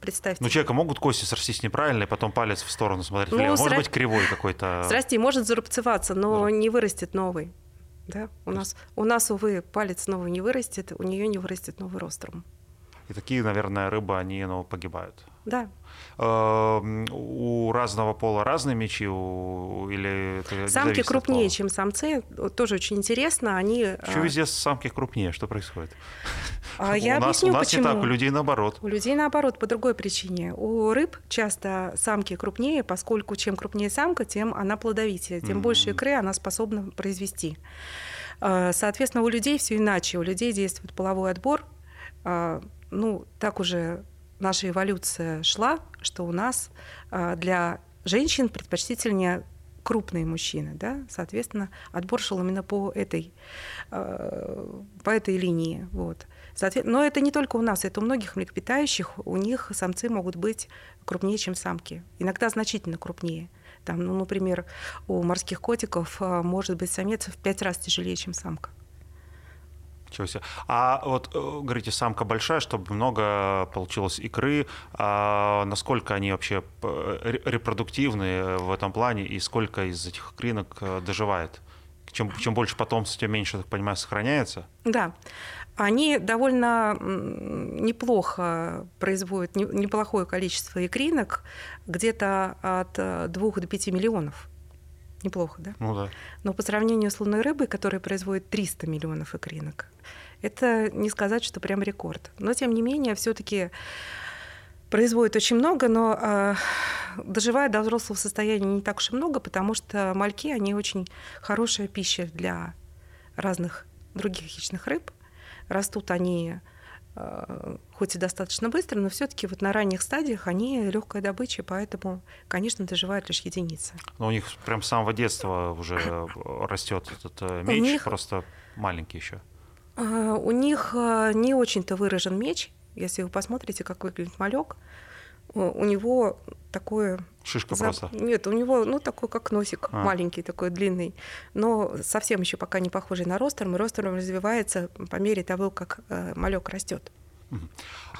Представьте. 0.00 0.42
Ну, 0.42 0.48
человека 0.48 0.72
могут 0.72 0.98
кости 0.98 1.26
срастись 1.26 1.62
неправильно, 1.62 2.04
и 2.04 2.06
потом 2.06 2.32
палец 2.32 2.62
в 2.62 2.70
сторону 2.70 3.02
смотреть 3.02 3.32
ну, 3.32 3.46
Может 3.48 3.66
сра... 3.66 3.76
быть, 3.76 3.90
кривой 3.90 4.26
какой-то. 4.26 4.86
Срасти 4.88 5.18
может 5.18 5.46
зарубцеваться, 5.46 6.14
но 6.14 6.44
да. 6.44 6.50
не 6.50 6.70
вырастет 6.70 7.12
новый. 7.12 7.52
Да? 8.08 8.30
У, 8.46 8.50
нас, 8.50 8.74
у 8.96 9.04
нас, 9.04 9.30
увы, 9.30 9.62
палец 9.62 10.06
новый 10.06 10.30
не 10.30 10.40
вырастет, 10.40 10.92
у 10.98 11.02
нее 11.02 11.28
не 11.28 11.36
вырастет 11.36 11.78
новый 11.78 11.98
рострум. 11.98 12.44
И 13.08 13.12
такие, 13.12 13.42
наверное, 13.42 13.90
рыбы, 13.90 14.18
они 14.18 14.44
ну, 14.46 14.64
погибают. 14.64 15.26
Да. 15.44 15.68
Эм, 16.18 17.06
у 17.10 17.72
разного 17.72 18.12
пола 18.12 18.44
разные 18.44 18.76
мечи 18.76 19.04
или 19.04 20.40
это 20.40 20.68
Самки 20.68 21.02
крупнее, 21.02 21.48
чем 21.48 21.68
самцы. 21.68 22.22
Тоже 22.54 22.74
очень 22.74 22.98
интересно. 22.98 23.56
Они... 23.56 23.96
Почему 23.98 24.22
а, 24.22 24.24
везде 24.24 24.46
самки 24.46 24.88
крупнее? 24.88 25.32
Что 25.32 25.46
происходит? 25.46 25.90
А 26.78 26.96
я 26.96 27.18
у 27.18 27.22
объясню, 27.22 27.48
нас, 27.48 27.56
у 27.56 27.58
нас 27.58 27.66
почему. 27.66 27.82
не 27.82 27.94
так, 27.94 28.02
у 28.02 28.06
людей 28.06 28.30
наоборот. 28.30 28.78
У 28.82 28.88
людей 28.88 29.14
наоборот, 29.14 29.58
по 29.58 29.66
другой 29.66 29.94
причине. 29.94 30.52
У 30.54 30.92
рыб 30.92 31.16
часто 31.28 31.94
самки 31.96 32.36
крупнее, 32.36 32.84
поскольку 32.84 33.34
чем 33.36 33.56
крупнее 33.56 33.90
самка, 33.90 34.24
тем 34.24 34.52
она 34.52 34.76
плодовитее, 34.76 35.40
тем 35.40 35.58
mm-hmm. 35.58 35.62
больше 35.62 35.90
икры 35.90 36.12
она 36.12 36.34
способна 36.34 36.90
произвести. 36.90 37.56
А, 38.40 38.72
соответственно, 38.72 39.24
у 39.24 39.28
людей 39.28 39.58
все 39.58 39.76
иначе. 39.76 40.18
У 40.18 40.22
людей 40.22 40.52
действует 40.52 40.92
половой 40.92 41.30
отбор. 41.30 41.64
А, 42.24 42.60
ну, 42.90 43.24
так 43.38 43.60
уже 43.60 44.04
наша 44.40 44.68
эволюция 44.68 45.42
шла, 45.42 45.78
что 46.00 46.24
у 46.24 46.32
нас 46.32 46.70
а, 47.10 47.36
для 47.36 47.80
женщин 48.04 48.48
предпочтительнее 48.48 49.44
крупные 49.82 50.26
мужчины, 50.26 50.74
да, 50.74 51.04
соответственно, 51.08 51.70
отбор 51.92 52.20
шел 52.20 52.38
именно 52.40 52.62
по 52.62 52.92
этой, 52.94 53.32
а, 53.90 54.82
по 55.04 55.10
этой 55.10 55.36
линии, 55.36 55.86
вот. 55.92 56.26
Но 56.84 57.04
это 57.04 57.20
не 57.20 57.30
только 57.30 57.56
у 57.56 57.62
нас, 57.62 57.84
это 57.84 58.00
у 58.00 58.04
многих 58.04 58.36
млекопитающих, 58.36 59.26
у 59.26 59.36
них 59.36 59.70
самцы 59.74 60.08
могут 60.08 60.36
быть 60.36 60.68
крупнее, 61.04 61.38
чем 61.38 61.54
самки, 61.54 62.02
иногда 62.18 62.48
значительно 62.48 62.98
крупнее. 62.98 63.48
Там, 63.84 64.04
ну, 64.04 64.14
например, 64.14 64.66
у 65.08 65.22
морских 65.22 65.60
котиков 65.60 66.18
а, 66.20 66.42
может 66.42 66.76
быть 66.76 66.90
самец 66.90 67.28
в 67.28 67.36
пять 67.38 67.62
раз 67.62 67.78
тяжелее, 67.78 68.16
чем 68.16 68.34
самка. 68.34 68.70
Ничего 70.10 70.26
себе. 70.26 70.42
А 70.66 71.00
вот, 71.04 71.30
э, 71.34 71.38
говорите, 71.38 71.92
самка 71.92 72.24
большая, 72.24 72.58
чтобы 72.60 72.92
много 72.92 73.66
получилось 73.72 74.18
икры. 74.18 74.66
А 74.92 75.64
насколько 75.66 76.14
они 76.14 76.32
вообще 76.32 76.64
э, 76.82 77.38
репродуктивны 77.44 78.58
в 78.58 78.72
этом 78.72 78.92
плане 78.92 79.24
и 79.24 79.38
сколько 79.38 79.84
из 79.84 80.04
этих 80.06 80.32
икринок 80.34 80.78
э, 80.80 81.00
доживает? 81.06 81.60
Чем, 82.10 82.32
чем 82.38 82.54
больше 82.54 82.76
потомства, 82.76 83.20
тем 83.20 83.30
меньше, 83.30 83.58
так 83.58 83.66
понимаю, 83.66 83.96
сохраняется? 83.96 84.66
Да. 84.84 85.12
Они 85.76 86.18
довольно 86.18 86.98
неплохо 87.00 88.88
производят 88.98 89.54
неплохое 89.54 90.26
количество 90.26 90.84
икринок, 90.84 91.44
где-то 91.86 92.56
от 92.62 93.30
2 93.30 93.30
до 93.30 93.66
5 93.68 93.86
миллионов. 93.88 94.49
Неплохо, 95.22 95.60
да? 95.60 95.74
Ну 95.78 95.94
да. 95.94 96.08
Но 96.44 96.52
по 96.52 96.62
сравнению 96.62 97.10
с 97.10 97.20
лунной 97.20 97.42
рыбой, 97.42 97.66
которая 97.66 98.00
производит 98.00 98.48
300 98.48 98.86
миллионов 98.86 99.34
икринок, 99.34 99.86
это 100.40 100.90
не 100.90 101.10
сказать, 101.10 101.44
что 101.44 101.60
прям 101.60 101.82
рекорд. 101.82 102.30
Но 102.38 102.54
тем 102.54 102.72
не 102.72 102.80
менее, 102.80 103.14
все-таки 103.14 103.70
производит 104.88 105.36
очень 105.36 105.56
много, 105.56 105.88
но 105.88 106.18
э, 106.20 106.54
доживает 107.22 107.72
до 107.72 107.82
взрослого 107.82 108.16
состояния 108.16 108.66
не 108.66 108.80
так 108.80 108.96
уж 108.96 109.10
и 109.12 109.16
много, 109.16 109.40
потому 109.40 109.74
что 109.74 110.12
мальки, 110.14 110.48
они 110.48 110.74
очень 110.74 111.06
хорошая 111.40 111.86
пища 111.86 112.28
для 112.32 112.74
разных 113.36 113.86
других 114.14 114.46
хищных 114.46 114.86
рыб. 114.86 115.10
Растут 115.68 116.10
они 116.10 116.60
хоть 117.94 118.14
и 118.14 118.18
достаточно 118.18 118.68
быстро, 118.68 118.98
но 118.98 119.08
все-таки 119.08 119.46
вот 119.46 119.62
на 119.62 119.72
ранних 119.72 120.02
стадиях 120.02 120.46
они 120.46 120.90
легкая 120.90 121.22
добыча, 121.22 121.62
поэтому, 121.62 122.22
конечно, 122.48 122.86
доживают 122.86 123.28
лишь 123.28 123.40
единицы. 123.40 123.94
Но 124.18 124.28
у 124.28 124.30
них 124.30 124.44
прям 124.64 124.82
с 124.82 124.88
самого 124.88 125.12
детства 125.12 125.76
уже 125.78 125.98
растет 126.44 127.08
этот 127.12 127.42
э, 127.42 127.62
меч, 127.62 127.82
них... 127.82 128.04
просто 128.04 128.44
маленький 128.76 129.18
еще. 129.18 129.40
А, 129.96 130.34
у 130.34 130.50
них 130.50 130.94
а, 130.94 131.32
не 131.32 131.54
очень-то 131.54 131.96
выражен 131.96 132.38
меч. 132.38 132.70
Если 132.94 133.22
вы 133.22 133.28
посмотрите, 133.28 133.84
как 133.84 134.02
выглядит 134.04 134.38
малек, 134.38 134.76
у 135.54 135.84
него 135.84 136.38
такое... 136.70 137.18
Шишка 137.42 137.74
зап... 137.74 137.98
просто? 137.98 138.10
Нет, 138.12 138.46
у 138.46 138.52
него, 138.52 138.84
ну, 138.84 139.00
такой, 139.00 139.28
как 139.28 139.50
носик, 139.50 139.88
а. 139.90 140.04
маленький 140.04 140.42
такой, 140.42 140.70
длинный, 140.70 141.14
но 141.54 141.96
совсем 142.02 142.40
еще 142.40 142.56
пока 142.56 142.80
не 142.80 142.90
похожий 142.90 143.26
на 143.26 143.38
ростерм, 143.38 143.74
и 143.74 143.78
ростерм 143.78 144.14
развивается 144.14 144.88
по 145.10 145.16
мере 145.16 145.42
того, 145.42 145.70
как 145.70 146.00
э, 146.08 146.32
малек 146.36 146.68
растет. 146.68 147.10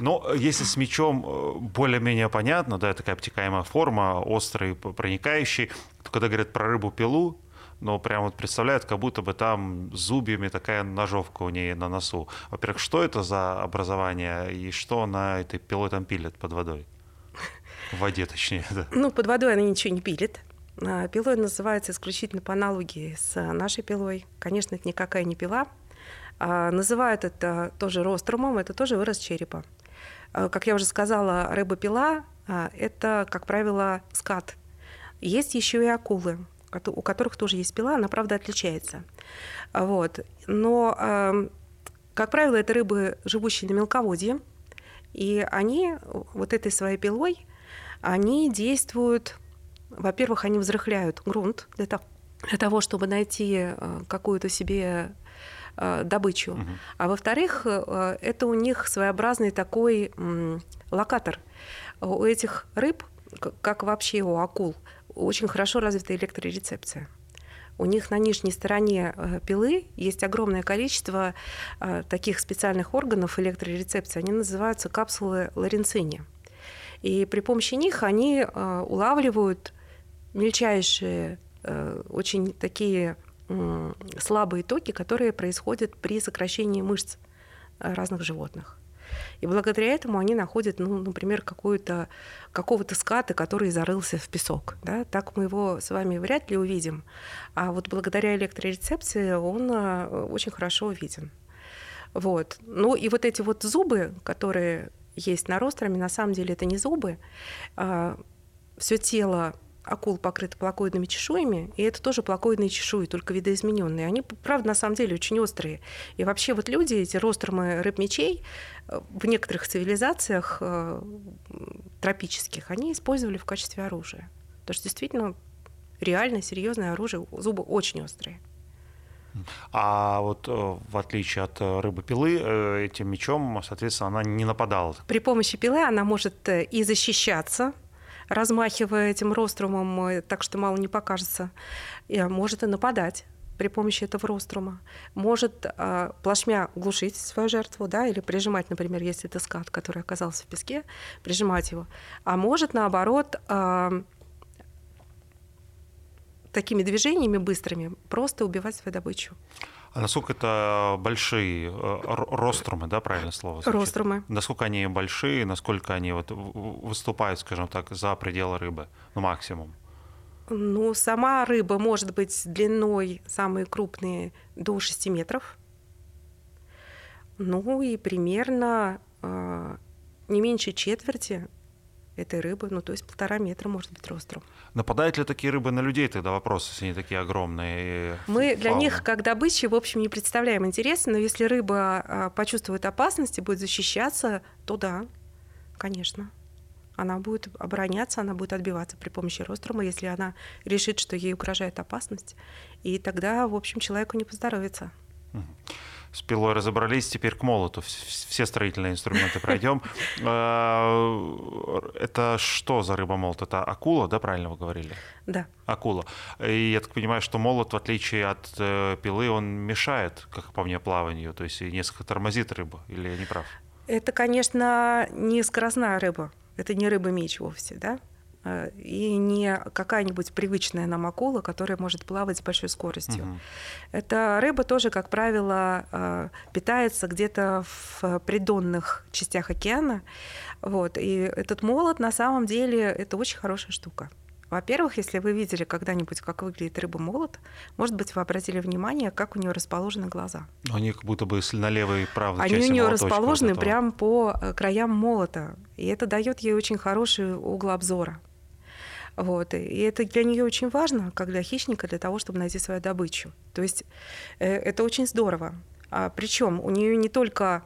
Но 0.00 0.32
если 0.34 0.64
с 0.64 0.76
мечом 0.76 1.24
э, 1.24 1.52
более-менее 1.60 2.28
понятно, 2.28 2.78
да, 2.78 2.94
такая 2.94 3.14
обтекаемая 3.14 3.62
форма, 3.62 4.20
острый, 4.20 4.74
проникающий, 4.74 5.70
то 6.02 6.10
когда 6.10 6.26
говорят 6.26 6.52
про 6.52 6.66
рыбу-пилу, 6.66 7.38
но 7.80 7.98
прям 7.98 8.24
вот 8.24 8.34
представляют, 8.34 8.84
как 8.84 8.98
будто 8.98 9.22
бы 9.22 9.32
там 9.32 9.90
зубьями 9.94 10.48
такая 10.48 10.82
ножовка 10.82 11.44
у 11.44 11.48
нее 11.50 11.74
на 11.74 11.88
носу. 11.88 12.28
Во-первых, 12.50 12.78
что 12.78 13.02
это 13.02 13.22
за 13.22 13.62
образование 13.62 14.52
и 14.52 14.70
что 14.70 15.06
на 15.06 15.40
этой 15.40 15.58
пилой 15.58 15.90
там 15.90 16.04
пилят 16.04 16.36
под 16.36 16.52
водой? 16.52 16.86
В 17.92 17.98
воде, 17.98 18.26
точнее, 18.26 18.64
да. 18.70 18.86
Ну, 18.92 19.10
под 19.10 19.26
водой 19.26 19.54
она 19.54 19.62
ничего 19.62 19.94
не 19.94 20.00
пилит. 20.00 20.40
А, 20.82 21.08
пилой 21.08 21.36
называется 21.36 21.92
исключительно 21.92 22.40
по 22.40 22.52
аналогии 22.52 23.16
с 23.18 23.40
нашей 23.40 23.82
пилой. 23.82 24.26
Конечно, 24.38 24.74
это 24.74 24.86
никакая 24.88 25.24
не 25.24 25.34
пила. 25.34 25.66
А, 26.38 26.70
называют 26.70 27.24
это 27.24 27.72
тоже 27.78 28.02
рострумом, 28.02 28.58
это 28.58 28.72
тоже 28.72 28.96
вырос 28.96 29.18
черепа. 29.18 29.64
А, 30.32 30.48
как 30.48 30.66
я 30.66 30.74
уже 30.74 30.84
сказала, 30.84 31.48
рыба-пила– 31.50 32.24
это, 32.46 33.26
как 33.30 33.46
правило, 33.46 34.02
скат. 34.12 34.56
Есть 35.20 35.54
еще 35.54 35.84
и 35.84 35.88
акулы 35.88 36.38
у 36.86 37.02
которых 37.02 37.36
тоже 37.36 37.56
есть 37.56 37.74
пила, 37.74 37.96
она, 37.96 38.06
правда, 38.06 38.36
отличается. 38.36 39.02
Вот. 39.72 40.20
Но, 40.46 41.50
как 42.14 42.30
правило, 42.30 42.54
это 42.54 42.74
рыбы, 42.74 43.18
живущие 43.24 43.68
на 43.68 43.74
мелководье, 43.74 44.38
и 45.12 45.44
они 45.50 45.96
вот 46.04 46.52
этой 46.52 46.70
своей 46.70 46.96
пилой, 46.96 47.44
они 48.00 48.50
действуют, 48.50 49.36
во-первых, 49.90 50.44
они 50.44 50.58
взрыхляют 50.58 51.22
грунт 51.24 51.68
для 51.76 51.86
того, 51.86 52.04
для 52.48 52.58
того 52.58 52.80
чтобы 52.80 53.06
найти 53.06 53.56
э, 53.56 54.00
какую-то 54.08 54.48
себе 54.48 55.14
э, 55.76 56.02
добычу. 56.04 56.52
Угу. 56.52 56.60
А 56.98 57.08
во-вторых, 57.08 57.62
э, 57.64 58.18
это 58.20 58.46
у 58.46 58.54
них 58.54 58.88
своеобразный 58.88 59.50
такой 59.50 60.12
локатор. 60.90 61.38
У 62.00 62.24
этих 62.24 62.66
рыб, 62.74 63.04
как 63.60 63.82
вообще 63.82 64.22
у 64.22 64.36
акул, 64.38 64.74
очень 65.14 65.48
хорошо 65.48 65.80
развита 65.80 66.14
электрорецепция. 66.14 67.08
У 67.78 67.86
них 67.86 68.10
на 68.10 68.18
нижней 68.18 68.52
стороне 68.52 69.14
пилы 69.46 69.86
есть 69.96 70.22
огромное 70.22 70.62
количество 70.62 71.34
таких 72.10 72.38
специальных 72.38 72.92
органов 72.92 73.38
электрорецепции. 73.38 74.20
Они 74.20 74.32
называются 74.32 74.90
капсулы 74.90 75.50
ларинцини. 75.54 76.22
И 77.02 77.24
при 77.24 77.40
помощи 77.40 77.74
них 77.74 78.02
они 78.02 78.44
э, 78.46 78.84
улавливают 78.86 79.72
мельчайшие, 80.34 81.38
очень 82.08 82.54
такие 82.54 83.16
слабые 84.18 84.62
токи, 84.62 84.92
которые 84.92 85.32
происходят 85.32 85.94
при 85.96 86.20
сокращении 86.20 86.80
мышц 86.80 87.18
разных 87.80 88.22
животных. 88.22 88.80
И 89.40 89.46
благодаря 89.46 89.92
этому 89.94 90.18
они 90.18 90.34
находят, 90.34 90.78
ну, 90.78 90.98
например, 90.98 91.42
какую-то, 91.42 92.08
какого-то 92.52 92.94
ската, 92.94 93.34
который 93.34 93.70
зарылся 93.70 94.18
в 94.18 94.28
песок. 94.28 94.76
Да? 94.82 95.04
Так 95.04 95.36
мы 95.36 95.44
его 95.44 95.80
с 95.80 95.90
вами 95.90 96.18
вряд 96.18 96.50
ли 96.50 96.56
увидим. 96.56 97.04
А 97.54 97.72
вот 97.72 97.88
благодаря 97.88 98.36
электрорецепции 98.36 99.32
он 99.32 99.70
э, 99.70 100.06
очень 100.06 100.52
хорошо 100.52 100.92
виден. 100.92 101.30
Вот. 102.12 102.58
Ну 102.62 102.94
и 102.94 103.08
вот 103.08 103.24
эти 103.24 103.42
вот 103.42 103.62
зубы, 103.62 104.14
которые 104.24 104.90
есть 105.16 105.48
на 105.48 105.58
ростроме, 105.58 105.98
на 105.98 106.08
самом 106.08 106.32
деле 106.32 106.54
это 106.54 106.64
не 106.64 106.76
зубы. 106.76 107.18
А, 107.76 108.18
Все 108.78 108.96
тело 108.96 109.54
акул 109.82 110.18
покрыты 110.18 110.56
плакоидными 110.56 111.06
чешуями, 111.06 111.72
и 111.76 111.82
это 111.82 112.00
тоже 112.02 112.22
плакоидные 112.22 112.68
чешуи, 112.68 113.06
только 113.06 113.34
видоизмененные. 113.34 114.06
Они, 114.06 114.22
правда, 114.22 114.68
на 114.68 114.74
самом 114.74 114.94
деле 114.94 115.14
очень 115.14 115.40
острые. 115.40 115.80
И 116.16 116.24
вообще 116.24 116.54
вот 116.54 116.68
люди, 116.68 116.94
эти 116.94 117.16
ростромы 117.16 117.82
рыб-мечей, 117.82 118.44
э, 118.88 119.00
в 119.10 119.26
некоторых 119.26 119.66
цивилизациях 119.66 120.58
э, 120.60 121.02
тропических, 122.00 122.70
они 122.70 122.92
использовали 122.92 123.38
в 123.38 123.44
качестве 123.44 123.84
оружия. 123.84 124.30
Потому 124.60 124.74
что 124.74 124.84
действительно 124.84 125.34
реально 126.00 126.42
серьезное 126.42 126.92
оружие, 126.92 127.26
зубы 127.32 127.62
очень 127.62 128.02
острые. 128.02 128.40
А 129.72 130.20
вот 130.20 130.48
э, 130.48 130.52
в 130.52 130.96
отличие 130.96 131.44
от 131.44 131.60
рыбы 131.60 132.02
пилы, 132.02 132.84
этим 132.84 133.08
мечом, 133.08 133.60
соответственно, 133.62 134.08
она 134.08 134.22
не 134.22 134.44
нападала. 134.44 134.94
При 135.06 135.18
помощи 135.18 135.56
пилы 135.56 135.82
она 135.82 136.04
может 136.04 136.48
и 136.48 136.82
защищаться, 136.82 137.72
размахивая 138.30 139.10
этим 139.10 139.32
рострумом 139.34 140.06
э, 140.06 140.22
так, 140.22 140.42
что 140.42 140.56
мало 140.56 140.76
не 140.76 140.88
покажется, 140.88 141.50
и 142.08 142.22
может 142.22 142.62
и 142.62 142.66
нападать 142.66 143.26
при 143.58 143.68
помощи 143.68 144.04
этого 144.04 144.26
рострума. 144.28 144.80
Может 145.14 145.66
э, 145.66 146.10
плашмя 146.22 146.70
глушить 146.74 147.16
свою 147.16 147.50
жертву, 147.50 147.88
да, 147.88 148.06
или 148.06 148.20
прижимать, 148.20 148.70
например, 148.70 149.02
если 149.02 149.28
это 149.28 149.38
скат, 149.38 149.68
который 149.68 150.00
оказался 150.00 150.44
в 150.44 150.46
песке, 150.46 150.84
прижимать 151.22 151.72
его. 151.72 151.86
А 152.24 152.38
может, 152.38 152.72
наоборот, 152.72 153.38
э, 153.48 154.02
такими 156.52 156.82
движениями 156.82 157.38
быстрыми 157.38 157.92
просто 158.08 158.44
убивать 158.44 158.74
свою 158.74 158.92
добычу. 158.92 159.34
А 159.92 160.00
насколько 160.00 160.32
это 160.32 160.96
большие 161.00 161.70
э, 161.70 162.00
рострумы, 162.04 162.86
да, 162.86 163.00
правильное 163.00 163.32
слово? 163.32 163.60
Звучит? 163.62 163.80
Рострумы. 163.80 164.22
Насколько 164.28 164.66
они 164.66 164.86
большие, 164.86 165.44
насколько 165.44 165.94
они 165.94 166.12
вот 166.12 166.30
выступают, 166.30 167.40
скажем 167.40 167.66
так, 167.66 167.90
за 167.90 168.14
пределы 168.14 168.58
рыбы, 168.58 168.86
ну, 169.16 169.20
максимум? 169.20 169.74
Ну, 170.48 170.94
сама 170.94 171.44
рыба 171.44 171.78
может 171.78 172.14
быть 172.14 172.42
длиной, 172.44 173.20
самые 173.26 173.66
крупные, 173.66 174.32
до 174.54 174.78
6 174.78 175.08
метров. 175.08 175.58
Ну 177.38 177.82
и 177.82 177.96
примерно 177.96 179.00
э, 179.22 179.76
не 180.28 180.40
меньше 180.40 180.72
четверти 180.72 181.48
этой 182.16 182.40
рыбы, 182.40 182.68
ну 182.70 182.80
то 182.80 182.92
есть 182.92 183.04
полтора 183.06 183.38
метра 183.38 183.68
может 183.68 183.92
быть 183.92 184.06
ростром. 184.08 184.42
Нападают 184.74 185.18
ли 185.18 185.24
такие 185.24 185.52
рыбы 185.52 185.70
на 185.70 185.80
людей 185.80 186.08
тогда 186.08 186.30
вопрос, 186.30 186.68
если 186.70 186.86
они 186.86 186.94
такие 186.94 187.20
огромные? 187.20 188.18
Мы 188.26 188.56
для 188.56 188.72
них 188.72 189.02
как 189.02 189.22
добычи, 189.22 189.66
в 189.66 189.74
общем, 189.74 190.00
не 190.00 190.08
представляем 190.08 190.66
интереса, 190.66 191.10
но 191.10 191.18
если 191.18 191.44
рыба 191.44 192.04
а, 192.06 192.30
почувствует 192.30 192.84
опасность 192.84 193.38
и 193.38 193.40
будет 193.40 193.58
защищаться, 193.58 194.42
то 194.66 194.76
да, 194.76 195.06
конечно. 195.78 196.30
Она 196.96 197.18
будет 197.18 197.48
обороняться, 197.58 198.20
она 198.20 198.34
будет 198.34 198.52
отбиваться 198.52 198.96
при 198.98 199.08
помощи 199.08 199.40
рострума, 199.42 199.82
если 199.82 200.06
она 200.06 200.34
решит, 200.64 200.98
что 200.98 201.16
ей 201.16 201.32
угрожает 201.32 201.78
опасность. 201.78 202.36
И 202.82 202.98
тогда, 202.98 203.48
в 203.48 203.54
общем, 203.54 203.80
человеку 203.80 204.18
не 204.18 204.24
поздоровится 204.24 204.92
с 206.12 206.22
пилой 206.22 206.54
разобрались, 206.54 207.08
теперь 207.08 207.34
к 207.34 207.42
молоту. 207.42 207.82
Все 207.82 208.46
строительные 208.46 208.92
инструменты 208.92 209.40
пройдем. 209.40 209.82
А, 210.24 211.90
это 212.00 212.36
что 212.38 212.82
за 212.82 212.96
рыба-молот? 212.96 213.42
Это 213.42 213.62
акула, 213.62 214.08
да, 214.08 214.18
правильно 214.18 214.50
вы 214.50 214.56
говорили? 214.56 214.94
Да. 215.26 215.46
Акула. 215.66 216.04
И 216.40 216.72
я 216.72 216.80
так 216.80 216.90
понимаю, 216.90 217.22
что 217.22 217.38
молот, 217.38 217.72
в 217.72 217.76
отличие 217.76 218.26
от 218.26 218.52
э, 218.58 218.96
пилы, 219.02 219.30
он 219.30 219.44
мешает, 219.44 220.26
как 220.30 220.52
по 220.52 220.64
мне, 220.64 220.80
плаванию, 220.80 221.32
то 221.32 221.44
есть 221.44 221.60
несколько 221.60 222.04
тормозит 222.04 222.52
рыбу, 222.52 222.80
или 222.88 223.08
я 223.08 223.16
не 223.16 223.26
прав? 223.26 223.46
Это, 223.86 224.12
конечно, 224.12 225.08
не 225.12 225.42
скоростная 225.42 225.98
рыба. 225.98 226.32
Это 226.56 226.74
не 226.74 226.88
рыба-меч 226.88 227.40
вовсе, 227.40 227.76
да? 227.76 227.98
Э, 228.42 228.70
и 228.78 229.16
не 229.16 229.56
какая-нибудь 229.72 230.32
привычная 230.32 230.86
нам 230.86 231.06
акула, 231.06 231.42
которая 231.42 231.76
может 231.78 232.04
плавать 232.04 232.38
с 232.38 232.42
большой 232.42 232.68
скоростью. 232.68 233.24
Угу. 233.24 233.38
Эта 233.92 234.38
рыба 234.40 234.64
тоже, 234.64 234.90
как 234.90 235.10
правило, 235.10 235.86
э, 235.92 236.28
питается 236.52 237.06
где-то 237.06 237.64
в 237.66 238.20
придонных 238.20 239.04
частях 239.12 239.50
океана. 239.50 240.02
Вот. 240.62 240.96
И 240.96 241.16
этот 241.16 241.62
молот 241.62 241.98
на 241.98 242.12
самом 242.12 242.46
деле 242.46 242.80
это 242.80 243.16
очень 243.16 243.38
хорошая 243.38 243.72
штука. 243.72 244.10
Во-первых, 244.48 244.96
если 244.96 245.20
вы 245.20 245.32
видели 245.32 245.62
когда-нибудь, 245.62 246.20
как 246.20 246.42
выглядит 246.42 246.76
рыба-молот, 246.80 247.38
может 247.76 247.94
быть, 247.94 248.16
вы 248.16 248.22
обратили 248.22 248.58
внимание, 248.58 249.12
как 249.12 249.36
у 249.36 249.38
нее 249.38 249.52
расположены 249.52 250.08
глаза. 250.08 250.48
Они 250.72 250.90
как 250.90 251.04
будто 251.04 251.24
бы 251.24 251.40
на 251.52 251.70
левой 251.70 252.02
и 252.02 252.06
правой 252.06 252.42
Они 252.42 252.56
у 252.56 252.72
нее 252.72 252.88
расположены 252.88 253.54
вот 253.54 253.60
прямо 253.60 253.92
по 253.92 254.36
э, 254.40 254.52
краям 254.52 254.90
молота. 254.90 255.54
И 255.76 255.86
это 255.86 256.06
дает 256.06 256.40
ей 256.40 256.54
очень 256.54 256.78
хороший 256.78 257.34
угол 257.34 257.70
обзора. 257.70 258.20
Вот. 259.20 259.52
И 259.52 259.78
это 259.80 260.04
для 260.04 260.24
нее 260.24 260.44
очень 260.44 260.70
важно, 260.70 261.10
как 261.14 261.28
для 261.28 261.42
хищника, 261.42 261.86
для 261.86 261.98
того, 261.98 262.18
чтобы 262.18 262.38
найти 262.38 262.58
свою 262.58 262.80
добычу. 262.80 263.32
То 263.52 263.60
есть 263.60 263.84
э, 264.38 264.46
это 264.48 264.82
очень 264.82 265.06
здорово. 265.06 265.54
А, 265.90 266.08
причем 266.08 266.58
у 266.60 266.70
нее 266.70 266.96
не 266.96 267.10
только 267.10 267.64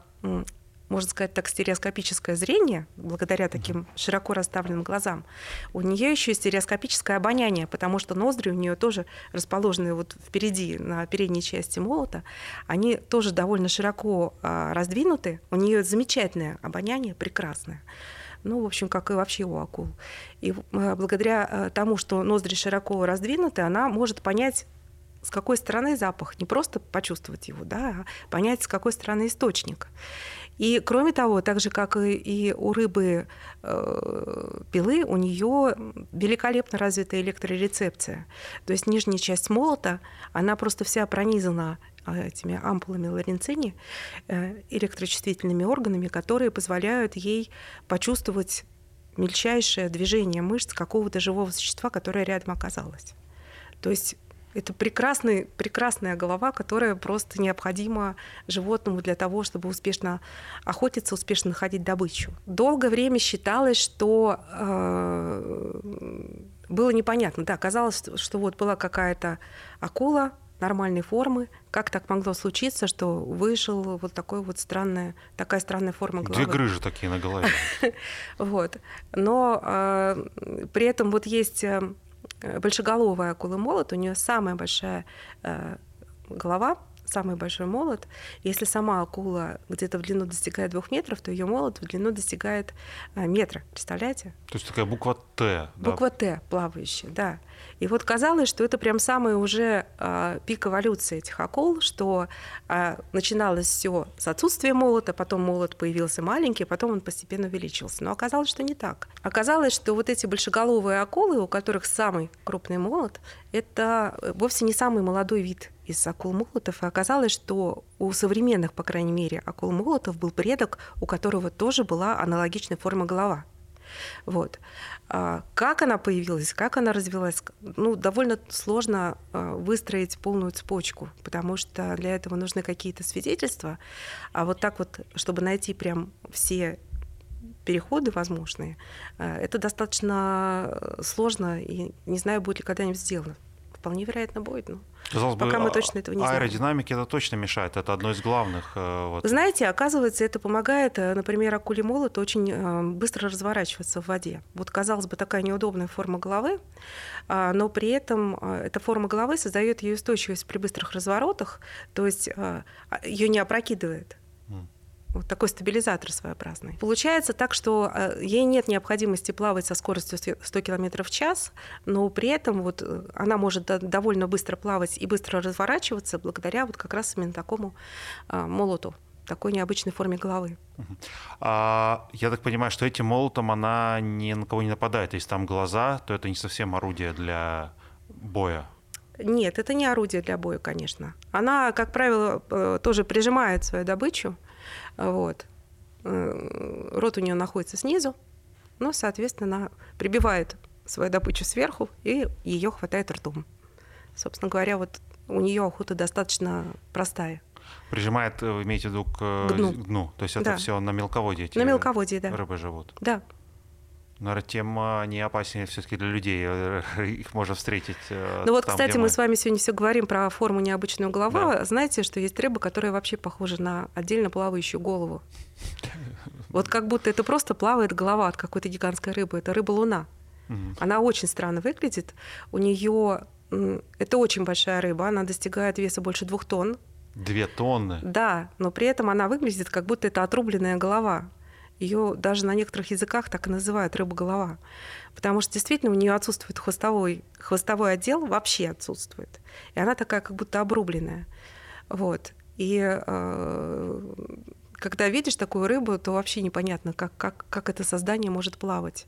можно 0.89 1.09
сказать 1.09 1.33
так, 1.33 1.47
стереоскопическое 1.47 2.35
зрение, 2.35 2.87
благодаря 2.95 3.47
таким 3.49 3.87
широко 3.95 4.33
расставленным 4.33 4.83
глазам, 4.83 5.25
у 5.73 5.81
нее 5.81 6.11
еще 6.11 6.31
и 6.31 6.35
стереоскопическое 6.35 7.17
обоняние, 7.17 7.67
потому 7.67 7.97
что 7.97 8.15
ноздри 8.15 8.51
у 8.51 8.53
нее 8.53 8.75
тоже 8.75 9.05
расположены 9.31 9.93
вот 9.93 10.15
впереди, 10.27 10.77
на 10.77 11.05
передней 11.07 11.41
части 11.41 11.79
молота, 11.79 12.23
они 12.67 12.97
тоже 12.97 13.31
довольно 13.31 13.67
широко 13.67 14.35
а, 14.41 14.73
раздвинуты, 14.73 15.39
у 15.49 15.55
нее 15.55 15.83
замечательное 15.83 16.59
обоняние, 16.61 17.15
прекрасное 17.15 17.81
ну, 18.45 18.61
в 18.61 18.65
общем, 18.65 18.87
как 18.87 19.11
и 19.11 19.13
вообще 19.13 19.43
у 19.43 19.57
акул. 19.57 19.89
И 20.39 20.51
э, 20.51 20.95
благодаря 20.95 21.47
э, 21.49 21.69
тому, 21.73 21.97
что 21.97 22.23
ноздри 22.23 22.55
широко 22.55 23.05
раздвинуты, 23.05 23.61
она 23.63 23.89
может 23.89 24.21
понять, 24.21 24.67
с 25.21 25.31
какой 25.31 25.57
стороны 25.57 25.97
запах, 25.97 26.39
не 26.39 26.45
просто 26.45 26.79
почувствовать 26.79 27.47
его, 27.47 27.65
да, 27.65 27.89
а 27.89 28.29
понять, 28.29 28.61
с 28.61 28.67
какой 28.67 28.91
стороны 28.91 29.27
источник. 29.27 29.87
И 30.59 30.79
кроме 30.79 31.11
того, 31.11 31.41
так 31.41 31.59
же 31.59 31.69
как 31.69 31.97
и 31.97 32.53
у 32.55 32.71
рыбы 32.71 33.27
э, 33.63 34.61
пилы, 34.71 35.03
у 35.03 35.17
нее 35.17 35.75
великолепно 36.11 36.77
развитая 36.77 37.21
электрорецепция. 37.21 38.27
То 38.65 38.71
есть 38.71 38.87
нижняя 38.87 39.17
часть 39.17 39.49
молота, 39.49 39.99
она 40.31 40.55
просто 40.55 40.85
вся 40.85 41.05
пронизана 41.07 41.77
этими 42.05 42.59
ампулами 42.61 43.07
ларинцини, 43.07 43.75
э, 44.27 44.61
электрочувствительными 44.69 45.63
органами, 45.63 46.07
которые 46.07 46.51
позволяют 46.51 47.15
ей 47.15 47.49
почувствовать 47.87 48.65
мельчайшее 49.17 49.89
движение 49.89 50.41
мышц 50.41 50.73
какого-то 50.73 51.19
живого 51.19 51.51
существа, 51.51 51.89
которое 51.89 52.25
рядом 52.25 52.53
оказалось. 52.53 53.13
То 53.81 53.89
есть 53.89 54.15
это 54.55 54.73
прекрасный, 54.73 55.45
прекрасная 55.45 56.15
голова, 56.15 56.53
которая 56.53 56.95
просто 56.95 57.41
необходима 57.41 58.15
животному 58.47 59.01
для 59.01 59.15
того, 59.15 59.43
чтобы 59.43 59.67
успешно 59.67 60.21
охотиться, 60.63 61.13
успешно 61.13 61.49
находить 61.49 61.83
добычу. 61.83 62.31
Долгое 62.45 62.89
время 62.89 63.19
считалось, 63.19 63.75
что 63.75 64.39
э, 64.49 65.81
было 66.69 66.89
непонятно. 66.91 67.43
Да, 67.43 67.57
казалось, 67.57 68.03
что 68.15 68.39
вот 68.39 68.55
была 68.55 68.77
какая-то 68.77 69.39
акула, 69.81 70.31
нормальной 70.59 71.01
формы. 71.01 71.49
Как 71.71 71.89
так 71.89 72.09
могло 72.09 72.33
случиться, 72.33 72.87
что 72.87 73.19
вышел 73.19 73.97
вот 73.97 74.13
такой 74.13 74.41
вот 74.41 74.59
странная, 74.59 75.15
такая 75.35 75.59
странная 75.59 75.93
форма 75.93 76.21
головы? 76.21 76.43
Две 76.43 76.51
грыжи 76.51 76.79
такие 76.79 77.09
на 77.09 77.19
голове. 77.19 77.49
Вот. 78.37 78.77
Но 79.13 79.61
э, 79.63 80.25
при 80.73 80.85
этом 80.85 81.11
вот 81.11 81.25
есть 81.25 81.63
э, 81.63 81.81
большеголовая 82.41 83.31
акула 83.31 83.57
молот, 83.57 83.93
у 83.93 83.95
нее 83.95 84.15
самая 84.15 84.55
большая 84.55 85.05
э, 85.43 85.77
голова, 86.29 86.77
самый 87.15 87.37
большой 87.37 87.65
молот. 87.65 88.09
Если 88.43 88.65
сама 88.65 89.01
акула 89.01 89.61
где-то 89.69 89.99
в 89.99 90.01
длину 90.01 90.25
достигает 90.25 90.71
двух 90.71 90.91
метров, 90.91 91.21
то 91.21 91.31
ее 91.31 91.45
молот 91.45 91.79
в 91.79 91.85
длину 91.87 92.11
достигает 92.11 92.73
а, 93.15 93.25
метра. 93.25 93.63
Представляете? 93.71 94.33
То 94.47 94.55
есть 94.55 94.67
такая 94.67 94.83
буква 94.83 95.17
Т. 95.37 95.69
Буква 95.77 96.09
да? 96.09 96.15
Т 96.15 96.41
плавающая, 96.49 97.09
да. 97.09 97.39
И 97.79 97.87
вот 97.87 98.03
казалось, 98.03 98.49
что 98.49 98.65
это 98.65 98.77
прям 98.77 98.99
самый 98.99 99.35
уже 99.35 99.85
э, 99.97 100.39
пик 100.45 100.67
эволюции 100.67 101.19
этих 101.19 101.39
акул, 101.39 101.79
что 101.79 102.27
э, 102.67 102.97
начиналось 103.13 103.67
все 103.67 104.07
с 104.17 104.27
отсутствия 104.27 104.73
молота, 104.73 105.13
потом 105.13 105.41
молот 105.41 105.77
появился 105.77 106.21
маленький, 106.21 106.65
потом 106.65 106.91
он 106.91 107.01
постепенно 107.01 107.47
увеличился. 107.47 108.03
Но 108.03 108.11
оказалось, 108.11 108.49
что 108.49 108.61
не 108.61 108.75
так. 108.75 109.07
Оказалось, 109.21 109.71
что 109.71 109.93
вот 109.93 110.09
эти 110.09 110.25
большеголовые 110.25 110.99
акулы, 110.99 111.39
у 111.39 111.47
которых 111.47 111.85
самый 111.85 112.29
крупный 112.43 112.77
молот, 112.77 113.21
это 113.53 114.17
вовсе 114.35 114.65
не 114.65 114.73
самый 114.73 115.01
молодой 115.01 115.41
вид 115.41 115.71
из 115.85 116.05
акул-молотов, 116.05 116.83
и 116.83 116.85
оказалось, 116.85 117.31
что 117.31 117.83
у 117.99 118.11
современных, 118.11 118.73
по 118.73 118.83
крайней 118.83 119.11
мере, 119.11 119.41
акул-молотов 119.45 120.17
был 120.17 120.31
предок, 120.31 120.77
у 121.01 121.05
которого 121.05 121.49
тоже 121.49 121.83
была 121.83 122.19
аналогичная 122.19 122.77
форма 122.77 123.05
голова. 123.05 123.45
Вот. 124.25 124.59
А 125.07 125.43
как 125.53 125.81
она 125.81 125.97
появилась, 125.97 126.53
как 126.53 126.77
она 126.77 126.93
развилась, 126.93 127.43
ну, 127.61 127.95
довольно 127.95 128.39
сложно 128.49 129.17
а, 129.31 129.55
выстроить 129.55 130.17
полную 130.17 130.51
цепочку, 130.51 131.09
потому 131.23 131.57
что 131.57 131.95
для 131.95 132.15
этого 132.15 132.35
нужны 132.35 132.61
какие-то 132.61 133.03
свидетельства. 133.03 133.77
А 134.33 134.45
вот 134.45 134.59
так 134.59 134.79
вот, 134.79 135.01
чтобы 135.15 135.41
найти 135.41 135.73
прям 135.73 136.11
все 136.31 136.79
переходы 137.65 138.11
возможные, 138.11 138.77
а, 139.17 139.37
это 139.37 139.57
достаточно 139.59 140.97
сложно, 141.01 141.61
и 141.61 141.93
не 142.05 142.17
знаю, 142.17 142.41
будет 142.41 142.59
ли 142.59 142.63
когда-нибудь 142.63 142.99
сделано. 142.99 143.35
Вполне 143.85 144.03
вероятно, 144.03 144.41
будет, 144.41 144.69
но 144.69 144.79
Казалось 145.11 145.37
Пока 145.37 145.59
бы, 145.59 145.65
мы 145.65 145.69
точно 145.69 145.99
этого 145.99 146.15
не 146.15 146.21
знаем. 146.21 146.41
Аэродинамике 146.41 146.95
это 146.95 147.05
точно 147.05 147.35
мешает. 147.35 147.77
Это 147.77 147.93
одно 147.93 148.09
из 148.09 148.19
главных. 148.19 148.71
Э, 148.73 149.09
вот. 149.09 149.23
Знаете, 149.23 149.67
оказывается, 149.67 150.25
это 150.25 150.39
помогает, 150.39 150.97
э, 150.97 151.13
например, 151.13 151.53
акуле 151.53 151.83
молот 151.83 152.17
очень 152.17 152.49
э, 152.51 152.81
быстро 152.81 153.29
разворачиваться 153.29 154.01
в 154.01 154.07
воде. 154.07 154.41
Вот, 154.55 154.71
казалось 154.71 155.05
бы, 155.05 155.15
такая 155.17 155.43
неудобная 155.43 155.85
форма 155.85 156.17
головы, 156.17 156.59
а, 157.27 157.53
но 157.53 157.69
при 157.69 157.89
этом 157.89 158.37
эта 158.37 158.79
форма 158.79 159.07
головы 159.07 159.37
создает 159.37 159.83
ее 159.83 159.93
устойчивость 159.93 160.47
при 160.47 160.57
быстрых 160.57 160.93
разворотах, 160.93 161.59
то 161.93 162.07
есть 162.07 162.27
а, 162.35 162.63
ее 163.03 163.29
не 163.29 163.37
опрокидывает 163.37 164.17
вот 165.15 165.27
такой 165.27 165.49
стабилизатор 165.49 166.11
своеобразный. 166.11 166.77
Получается 166.79 167.33
так, 167.33 167.53
что 167.53 167.91
э, 167.93 168.19
ей 168.21 168.43
нет 168.43 168.67
необходимости 168.67 169.31
плавать 169.31 169.65
со 169.65 169.75
скоростью 169.75 170.37
100 170.41 170.61
км 170.61 171.03
в 171.03 171.09
час, 171.09 171.53
но 171.85 172.09
при 172.09 172.29
этом 172.29 172.61
вот 172.61 172.81
э, 172.81 173.03
она 173.13 173.37
может 173.37 173.65
довольно 173.65 174.27
быстро 174.27 174.55
плавать 174.55 174.97
и 174.97 175.05
быстро 175.05 175.41
разворачиваться 175.41 176.19
благодаря 176.19 176.65
вот 176.65 176.77
как 176.77 176.93
раз 176.93 177.15
именно 177.17 177.33
такому 177.33 177.73
а, 178.27 178.47
молоту 178.47 178.93
такой 179.25 179.53
необычной 179.53 179.91
форме 179.91 180.17
головы. 180.17 180.57
А, 181.39 182.07
я 182.13 182.29
так 182.29 182.41
понимаю, 182.41 182.69
что 182.69 182.85
этим 182.85 183.07
молотом 183.07 183.49
она 183.51 183.99
ни 183.99 184.33
на 184.33 184.45
кого 184.45 184.61
не 184.61 184.69
нападает. 184.69 185.13
Если 185.13 185.27
там 185.27 185.45
глаза, 185.45 185.99
то 186.05 186.13
это 186.13 186.29
не 186.29 186.35
совсем 186.35 186.75
орудие 186.75 187.13
для 187.13 187.73
боя. 188.09 188.67
Нет, 189.17 189.59
это 189.59 189.73
не 189.73 189.85
орудие 189.85 190.21
для 190.21 190.37
боя, 190.37 190.59
конечно. 190.59 191.13
Она, 191.31 191.71
как 191.71 191.91
правило, 191.91 192.43
э, 192.49 192.79
тоже 192.83 193.03
прижимает 193.03 193.63
свою 193.63 193.85
добычу, 193.85 194.35
вот. 194.97 195.45
Э, 196.03 196.89
рот 196.91 197.17
у 197.17 197.21
нее 197.21 197.33
находится 197.33 197.77
снизу, 197.77 198.15
но, 198.79 198.93
соответственно, 198.93 199.55
она 199.55 199.69
прибивает 199.97 200.55
свою 200.85 201.09
добычу 201.09 201.43
сверху, 201.43 201.89
и 202.03 202.27
ее 202.43 202.71
хватает 202.71 203.09
ртом. 203.11 203.45
Собственно 204.15 204.49
говоря, 204.49 204.77
вот 204.77 205.01
у 205.27 205.39
нее 205.41 205.65
охота 205.65 205.95
достаточно 205.95 206.65
простая. 206.93 207.41
Прижимает, 207.89 208.41
вы 208.41 208.63
имеете 208.63 208.89
в 208.89 208.91
виду 208.91 209.05
к, 209.05 209.47
к 209.49 209.53
дну. 209.55 209.73
дну. 209.73 210.11
То 210.17 210.23
есть 210.23 210.35
это 210.35 210.51
да. 210.51 210.57
все 210.57 210.79
на 210.79 210.91
мелководье 210.91 211.49
на 211.55 211.63
мелководье, 211.63 212.19
да. 212.19 212.35
рыбы 212.35 212.57
живут. 212.57 212.93
Да. 213.01 213.21
Наверное, 214.19 214.43
тем 214.43 215.09
не 215.09 215.19
опаснее 215.19 215.65
все-таки 215.65 215.97
для 215.97 216.07
людей. 216.07 216.45
Э, 216.47 216.81
их 217.05 217.33
можно 217.33 217.53
встретить. 217.53 217.97
Э, 218.09 218.43
ну 218.45 218.53
вот, 218.53 218.65
там, 218.65 218.75
кстати, 218.75 218.95
мы... 218.95 219.03
мы 219.03 219.09
с 219.09 219.17
вами 219.17 219.35
сегодня 219.35 219.59
все 219.59 219.73
говорим 219.73 220.07
про 220.07 220.29
форму 220.29 220.61
необычную 220.61 221.11
головы. 221.11 221.39
Да. 221.39 221.65
Знаете, 221.65 222.01
что 222.03 222.19
есть 222.19 222.39
рыба, 222.39 222.59
которая 222.59 222.91
вообще 222.93 223.17
похожа 223.17 223.61
на 223.61 223.89
отдельно 223.93 224.29
плавающую 224.29 224.79
голову. 224.79 225.21
Вот 226.49 226.69
как 226.69 226.87
будто 226.87 227.09
это 227.09 227.23
просто 227.25 227.53
плавает 227.53 227.91
голова 227.91 228.29
от 228.29 228.37
какой-то 228.37 228.69
гигантской 228.69 229.11
рыбы. 229.11 229.39
Это 229.39 229.53
рыба-луна. 229.53 230.05
Она 230.79 230.99
очень 230.99 231.27
странно 231.27 231.59
выглядит. 231.59 232.13
У 232.51 232.57
нее 232.57 233.25
это 233.99 234.17
очень 234.17 234.43
большая 234.43 234.81
рыба, 234.81 235.07
она 235.07 235.23
достигает 235.23 235.77
веса 235.77 236.01
больше 236.01 236.25
двух 236.25 236.45
тонн. 236.45 236.77
Две 237.13 237.47
тонны? 237.47 237.99
Да, 238.01 238.49
но 238.57 238.71
при 238.71 238.87
этом 238.87 239.09
она 239.09 239.27
выглядит, 239.27 239.69
как 239.69 239.85
будто 239.85 240.07
это 240.07 240.23
отрубленная 240.23 240.77
голова. 240.77 241.29
Ее 241.79 242.13
даже 242.15 242.45
на 242.45 242.55
некоторых 242.55 242.91
языках 242.91 243.29
так 243.29 243.47
и 243.47 243.49
называют 243.49 243.95
рыба-голова. 243.95 244.57
Потому 245.13 245.41
что 245.41 245.53
действительно 245.53 245.91
у 245.91 245.95
нее 245.95 246.13
отсутствует 246.13 246.59
хвостовой, 246.59 247.23
хвостовой 247.37 247.93
отдел, 247.93 248.25
вообще 248.25 248.69
отсутствует. 248.69 249.41
И 249.75 249.79
она 249.79 249.95
такая 249.95 250.21
как 250.21 250.35
будто 250.35 250.61
обрубленная. 250.61 251.27
Вот. 251.89 252.33
И 252.57 252.79
э, 252.81 254.01
когда 254.73 255.09
видишь 255.09 255.35
такую 255.35 255.67
рыбу, 255.67 255.97
то 255.99 256.11
вообще 256.11 256.41
непонятно, 256.41 256.93
как, 256.93 257.11
как, 257.17 257.45
как 257.49 257.69
это 257.69 257.83
создание 257.83 258.31
может 258.31 258.57
плавать 258.57 259.07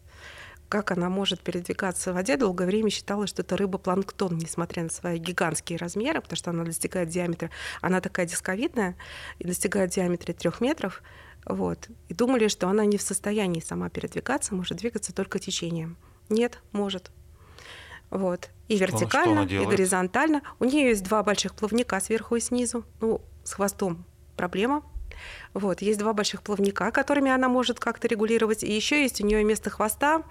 как 0.69 0.91
она 0.91 1.09
может 1.09 1.41
передвигаться 1.41 2.11
в 2.11 2.15
воде. 2.15 2.37
Долгое 2.37 2.65
время 2.65 2.89
считалось, 2.89 3.29
что 3.29 3.41
это 3.41 3.55
рыба-планктон, 3.55 4.37
несмотря 4.37 4.83
на 4.83 4.89
свои 4.89 5.17
гигантские 5.17 5.77
размеры, 5.77 6.21
потому 6.21 6.37
что 6.37 6.49
она 6.51 6.63
достигает 6.63 7.09
диаметра, 7.09 7.49
она 7.81 8.01
такая 8.01 8.25
дисковидная 8.25 8.95
и 9.39 9.45
достигает 9.45 9.91
диаметра 9.91 10.33
трех 10.33 10.59
метров. 10.61 11.01
Вот. 11.47 11.89
И 12.09 12.13
думали, 12.13 12.49
что 12.49 12.67
она 12.67 12.85
не 12.85 12.97
в 12.97 13.01
состоянии 13.01 13.61
сама 13.61 13.89
передвигаться, 13.89 14.53
может 14.53 14.77
двигаться 14.77 15.13
только 15.13 15.39
течением. 15.39 15.95
Нет, 16.29 16.59
может. 16.73 17.11
Вот. 18.09 18.49
И 18.67 18.77
вертикально, 18.77 19.45
и 19.45 19.65
горизонтально. 19.65 20.41
У 20.59 20.65
нее 20.65 20.89
есть 20.89 21.03
два 21.03 21.23
больших 21.23 21.55
плавника 21.55 21.99
сверху 22.01 22.35
и 22.35 22.41
снизу. 22.41 22.83
Ну, 22.99 23.21
с 23.45 23.53
хвостом 23.53 24.03
проблема. 24.35 24.83
Вот. 25.53 25.81
Есть 25.81 25.99
два 25.99 26.11
больших 26.11 26.41
плавника, 26.43 26.91
которыми 26.91 27.31
она 27.31 27.47
может 27.47 27.79
как-то 27.79 28.09
регулировать. 28.09 28.63
И 28.63 28.73
еще 28.73 29.01
есть 29.01 29.21
у 29.21 29.25
нее 29.25 29.41
вместо 29.41 29.69
хвоста 29.69 30.23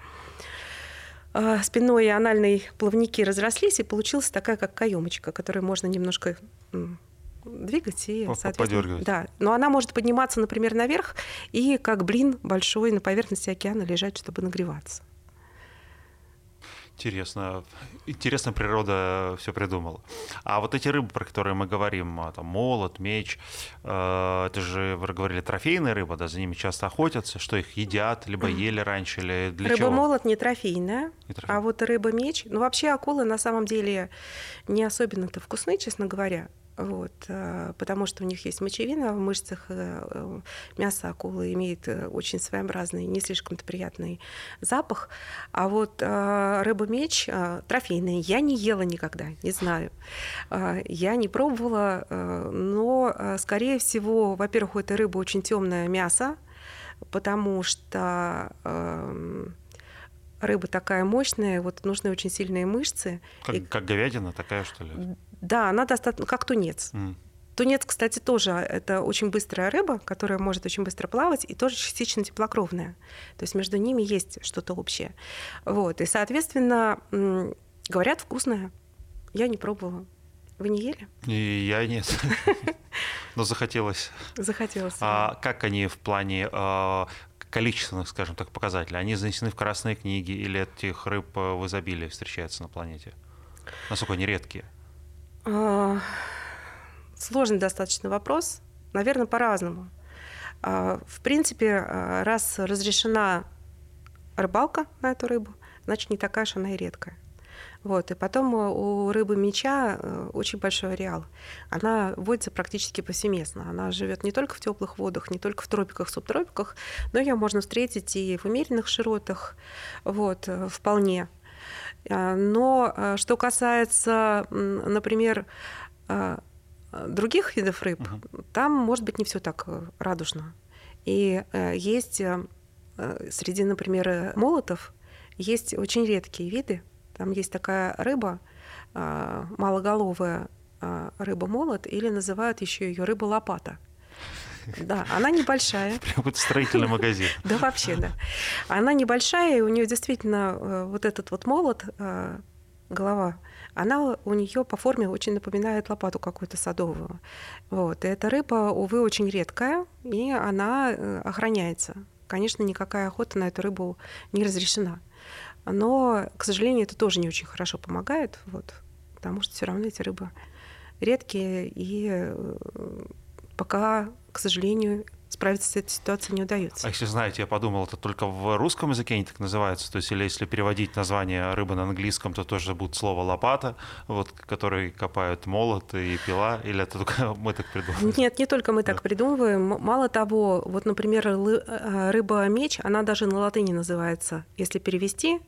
э, 1.33 1.59
спинной 1.63 2.05
и 2.05 2.09
анальный 2.09 2.69
плавники 2.77 3.23
разрослись, 3.23 3.79
и 3.79 3.83
получилась 3.83 4.29
такая, 4.29 4.55
как 4.55 4.75
каемочка, 4.75 5.31
которую 5.31 5.65
можно 5.65 5.87
немножко 5.87 6.37
двигать 7.47 8.09
и, 8.09 8.29
соответственно... 8.35 8.99
Да, 8.99 9.27
но 9.39 9.53
она 9.53 9.69
может 9.69 9.93
подниматься, 9.93 10.39
например, 10.39 10.73
наверх 10.73 11.15
и 11.51 11.77
как 11.77 12.05
блин 12.05 12.37
большой 12.43 12.91
на 12.91 12.99
поверхности 12.99 13.49
океана 13.49 13.83
лежать, 13.83 14.17
чтобы 14.17 14.41
нагреваться. 14.41 15.03
Интересно. 16.97 17.63
Интересно 18.07 18.53
природа 18.53 19.35
все 19.37 19.53
придумала. 19.53 20.01
А 20.43 20.59
вот 20.59 20.73
эти 20.73 20.87
рыбы, 20.87 21.09
про 21.09 21.25
которые 21.25 21.53
мы 21.53 21.67
говорим, 21.67 22.19
а, 22.19 22.31
там, 22.31 22.47
молот, 22.47 22.97
меч, 22.97 23.37
э, 23.83 24.45
это 24.47 24.61
же, 24.61 24.95
вы 24.97 25.13
говорили, 25.13 25.41
трофейная 25.41 25.93
рыба, 25.93 26.17
да, 26.17 26.27
за 26.27 26.39
ними 26.39 26.55
часто 26.55 26.87
охотятся, 26.87 27.37
что 27.37 27.55
их 27.55 27.77
едят, 27.77 28.25
либо 28.25 28.47
ели 28.47 28.79
раньше, 28.79 29.21
или 29.21 29.51
для 29.51 29.67
рыба 29.67 29.77
чего? 29.77 29.89
Рыба-молот 29.89 30.25
не 30.25 30.35
трофейная, 30.35 31.11
не 31.27 31.35
трофейная, 31.35 31.59
а 31.59 31.61
вот 31.61 31.83
рыба-меч, 31.83 32.45
ну 32.45 32.61
вообще 32.61 32.89
акулы 32.89 33.25
на 33.25 33.37
самом 33.37 33.65
деле 33.65 34.09
не 34.67 34.83
особенно-то 34.83 35.39
вкусны, 35.39 35.77
честно 35.77 36.07
говоря. 36.07 36.49
Вот, 36.77 37.11
э, 37.27 37.73
потому 37.79 38.05
что 38.05 38.23
у 38.23 38.27
них 38.27 38.45
есть 38.45 38.61
мочевина 38.61 39.11
в 39.11 39.19
мышцах, 39.19 39.65
э, 39.69 40.07
э, 40.11 40.41
мясо 40.77 41.09
акулы 41.09 41.51
имеет 41.53 41.87
очень 41.87 42.39
своеобразный, 42.39 43.07
не 43.07 43.19
слишком-то 43.19 43.65
приятный 43.65 44.19
запах. 44.61 45.09
А 45.51 45.69
вот 45.69 46.01
рыба-меч 46.01 47.29
трофейная 47.67 48.19
я 48.19 48.41
не 48.41 48.55
ела 48.55 48.83
никогда, 48.83 49.25
не 49.41 49.51
знаю. 49.51 49.91
Я 50.51 51.15
не 51.15 51.27
пробовала, 51.27 52.05
но, 52.09 53.35
скорее 53.39 53.79
всего, 53.79 54.35
во-первых, 54.35 54.75
у 54.75 54.79
этой 54.79 54.97
рыбы 54.97 55.19
очень 55.19 55.41
темное 55.41 55.87
мясо, 55.87 56.35
потому 57.11 57.63
что 57.63 58.51
эм, 58.63 59.55
рыба 60.39 60.67
такая 60.67 61.03
мощная, 61.03 61.61
вот 61.61 61.83
нужны 61.85 62.11
очень 62.11 62.29
сильные 62.29 62.65
мышцы. 62.65 63.21
Как, 63.43 63.55
и... 63.55 63.59
как 63.61 63.85
говядина 63.85 64.31
такая, 64.31 64.63
что 64.63 64.83
ли? 64.83 64.91
Да, 65.41 65.69
она 65.69 65.85
достаточно, 65.85 66.25
как 66.25 66.45
тунец. 66.45 66.91
Mm. 66.93 67.15
Тунец, 67.55 67.85
кстати, 67.85 68.19
тоже 68.19 68.51
это 68.51 69.01
очень 69.01 69.31
быстрая 69.31 69.71
рыба, 69.71 69.97
которая 69.97 70.37
может 70.37 70.65
очень 70.67 70.83
быстро 70.83 71.07
плавать 71.07 71.43
и 71.43 71.55
тоже 71.55 71.75
частично 71.75 72.23
теплокровная. 72.23 72.95
То 73.37 73.43
есть 73.43 73.55
между 73.55 73.77
ними 73.77 74.03
есть 74.03 74.37
что-то 74.45 74.73
общее. 74.73 75.15
Вот. 75.65 75.99
И, 75.99 76.05
соответственно, 76.05 76.99
говорят, 77.89 78.21
вкусная. 78.21 78.71
Я 79.33 79.47
не 79.47 79.57
пробовала. 79.57 80.05
Вы 80.59 80.69
не 80.69 80.81
ели? 80.81 81.07
И 81.25 81.67
я 81.67 81.85
нет. 81.87 82.05
Но 83.35 83.43
захотелось. 83.43 84.11
Захотелось. 84.35 84.95
А 85.01 85.35
как 85.41 85.63
они 85.63 85.87
в 85.87 85.97
плане 85.97 86.49
а, 86.51 87.07
количественных, 87.49 88.07
скажем 88.07 88.35
так, 88.35 88.51
показателей? 88.51 88.99
Они 88.99 89.15
занесены 89.15 89.51
в 89.51 89.55
красные 89.55 89.95
книги 89.95 90.31
или 90.31 90.61
этих 90.61 91.05
рыб 91.05 91.35
в 91.35 91.65
изобилии 91.65 92.07
встречаются 92.07 92.63
на 92.63 92.69
планете? 92.69 93.13
Насколько 93.89 94.13
они 94.13 94.25
редкие? 94.25 94.65
А, 95.45 95.99
сложный 97.15 97.57
достаточно 97.57 98.09
вопрос. 98.09 98.61
Наверное, 98.93 99.25
по-разному. 99.25 99.89
А, 100.61 100.99
в 101.07 101.21
принципе, 101.21 101.77
а, 101.77 102.23
раз 102.23 102.59
разрешена 102.59 103.45
рыбалка 104.35 104.85
на 105.01 105.11
эту 105.11 105.27
рыбу, 105.27 105.53
значит, 105.85 106.09
не 106.09 106.17
такая 106.17 106.43
уж 106.43 106.55
она 106.55 106.73
и 106.73 106.77
редкая. 106.77 107.17
Вот. 107.83 108.11
И 108.11 108.15
потом 108.15 108.55
э, 108.55 108.69
у 108.69 109.11
рыбы 109.11 109.35
меча 109.35 109.97
э, 109.99 110.29
очень 110.33 110.59
большой 110.59 110.93
ареал. 110.93 111.25
Она 111.69 112.13
водится 112.17 112.51
практически 112.51 113.01
повсеместно. 113.01 113.69
Она 113.69 113.91
живет 113.91 114.23
не 114.23 114.31
только 114.31 114.55
в 114.55 114.59
теплых 114.59 114.97
водах, 114.97 115.31
не 115.31 115.39
только 115.39 115.63
в 115.63 115.67
тропиках, 115.67 116.09
субтропиках, 116.09 116.75
но 117.13 117.19
ее 117.19 117.35
можно 117.35 117.61
встретить 117.61 118.15
и 118.15 118.37
в 118.37 118.45
умеренных 118.45 118.87
широтах, 118.87 119.55
вот, 120.03 120.47
э, 120.47 120.67
вполне. 120.69 121.29
Но 122.09 123.15
что 123.17 123.35
касается, 123.35 124.47
например, 124.51 125.45
других 126.91 127.57
видов 127.57 127.81
рыб, 127.81 127.99
угу. 127.99 128.43
там 128.53 128.71
может 128.71 129.03
быть 129.03 129.17
не 129.19 129.25
все 129.25 129.39
так 129.39 129.67
радужно. 129.99 130.53
И 131.03 131.43
есть 131.73 132.21
среди, 133.29 133.63
например, 133.65 134.31
молотов, 134.37 134.93
есть 135.37 135.73
очень 135.73 136.05
редкие 136.05 136.49
виды, 136.49 136.81
там 137.17 137.31
есть 137.31 137.51
такая 137.51 137.93
рыба, 137.97 138.39
а, 138.93 139.47
малоголовая 139.57 140.47
а, 140.81 141.11
рыба-молот, 141.17 141.87
или 141.87 142.09
называют 142.09 142.61
еще 142.61 142.89
ее 142.89 143.03
рыба-лопата. 143.03 143.77
Да, 144.79 145.05
она 145.15 145.31
небольшая. 145.31 145.99
Прям 145.99 146.23
вот 146.23 146.37
строительный 146.37 146.87
магазин. 146.87 147.27
Да, 147.43 147.57
вообще, 147.57 147.95
да. 147.95 148.11
Она 148.67 148.93
небольшая, 148.93 149.57
и 149.57 149.61
у 149.61 149.69
нее 149.69 149.85
действительно 149.85 150.57
э, 150.59 150.83
вот 150.85 151.05
этот 151.05 151.31
вот 151.31 151.45
молот, 151.45 151.85
э, 151.97 152.39
голова, 152.89 153.37
она 153.73 154.17
у 154.25 154.33
нее 154.33 154.65
по 154.65 154.75
форме 154.75 155.07
очень 155.07 155.33
напоминает 155.33 155.89
лопату 155.89 156.19
какую-то 156.19 156.57
садовую. 156.57 157.19
Вот. 157.69 158.03
И 158.05 158.07
эта 158.07 158.29
рыба, 158.29 158.71
увы, 158.71 159.01
очень 159.01 159.29
редкая, 159.29 159.85
и 160.03 160.31
она 160.31 160.91
э, 160.91 161.21
охраняется. 161.23 161.93
Конечно, 162.27 162.63
никакая 162.63 163.07
охота 163.07 163.37
на 163.39 163.47
эту 163.47 163.61
рыбу 163.61 163.97
не 164.31 164.43
разрешена. 164.43 164.99
Но, 165.71 166.29
к 166.37 166.43
сожалению, 166.43 166.83
это 166.83 166.95
тоже 166.95 167.19
не 167.19 167.27
очень 167.27 167.45
хорошо 167.45 167.77
помогает, 167.77 168.39
вот, 168.45 168.73
потому 169.15 169.41
что 169.41 169.53
все 169.53 169.65
равно 169.65 169.87
эти 169.87 170.01
рыбы 170.01 170.31
редкие, 170.99 171.71
и 171.73 172.33
пока, 173.55 174.09
к 174.31 174.39
сожалению, 174.39 175.05
справиться 175.29 175.69
с 175.69 175.75
этой 175.75 175.89
ситуацией 175.89 176.35
не 176.37 176.43
удается. 176.43 176.87
А 176.87 176.89
если 176.89 177.05
знаете, 177.05 177.41
я 177.41 177.47
подумал, 177.47 177.83
это 177.83 177.97
только 177.97 178.25
в 178.27 178.57
русском 178.57 178.91
языке 178.91 179.15
они 179.15 179.25
так 179.25 179.39
называются, 179.39 179.91
то 179.91 179.97
есть 179.97 180.11
или 180.11 180.23
если 180.23 180.45
переводить 180.45 180.95
название 180.95 181.53
рыбы 181.53 181.75
на 181.75 181.83
английском, 181.83 182.33
то 182.33 182.43
тоже 182.43 182.73
будет 182.73 182.95
слово 182.95 183.21
лопата, 183.21 183.75
вот, 184.07 184.31
который 184.31 184.91
копают 184.91 185.45
молот 185.45 185.93
и 185.93 186.17
пила, 186.25 186.61
или 186.63 186.81
это 186.81 186.99
только 186.99 187.33
мы 187.37 187.53
так 187.53 187.65
придумываем? 187.71 188.13
Нет, 188.17 188.39
не 188.39 188.45
только 188.45 188.71
мы 188.71 188.83
так 188.83 189.01
придумываем. 189.01 189.61
Мало 189.61 190.07
того, 190.09 190.63
вот, 190.65 190.85
например, 190.85 191.27
э, 191.27 192.11
рыба-меч, 192.11 192.79
она 192.83 193.03
даже 193.03 193.27
на 193.27 193.39
латыни 193.39 193.73
называется. 193.73 194.45
Если 194.55 194.79
перевести, 194.79 195.41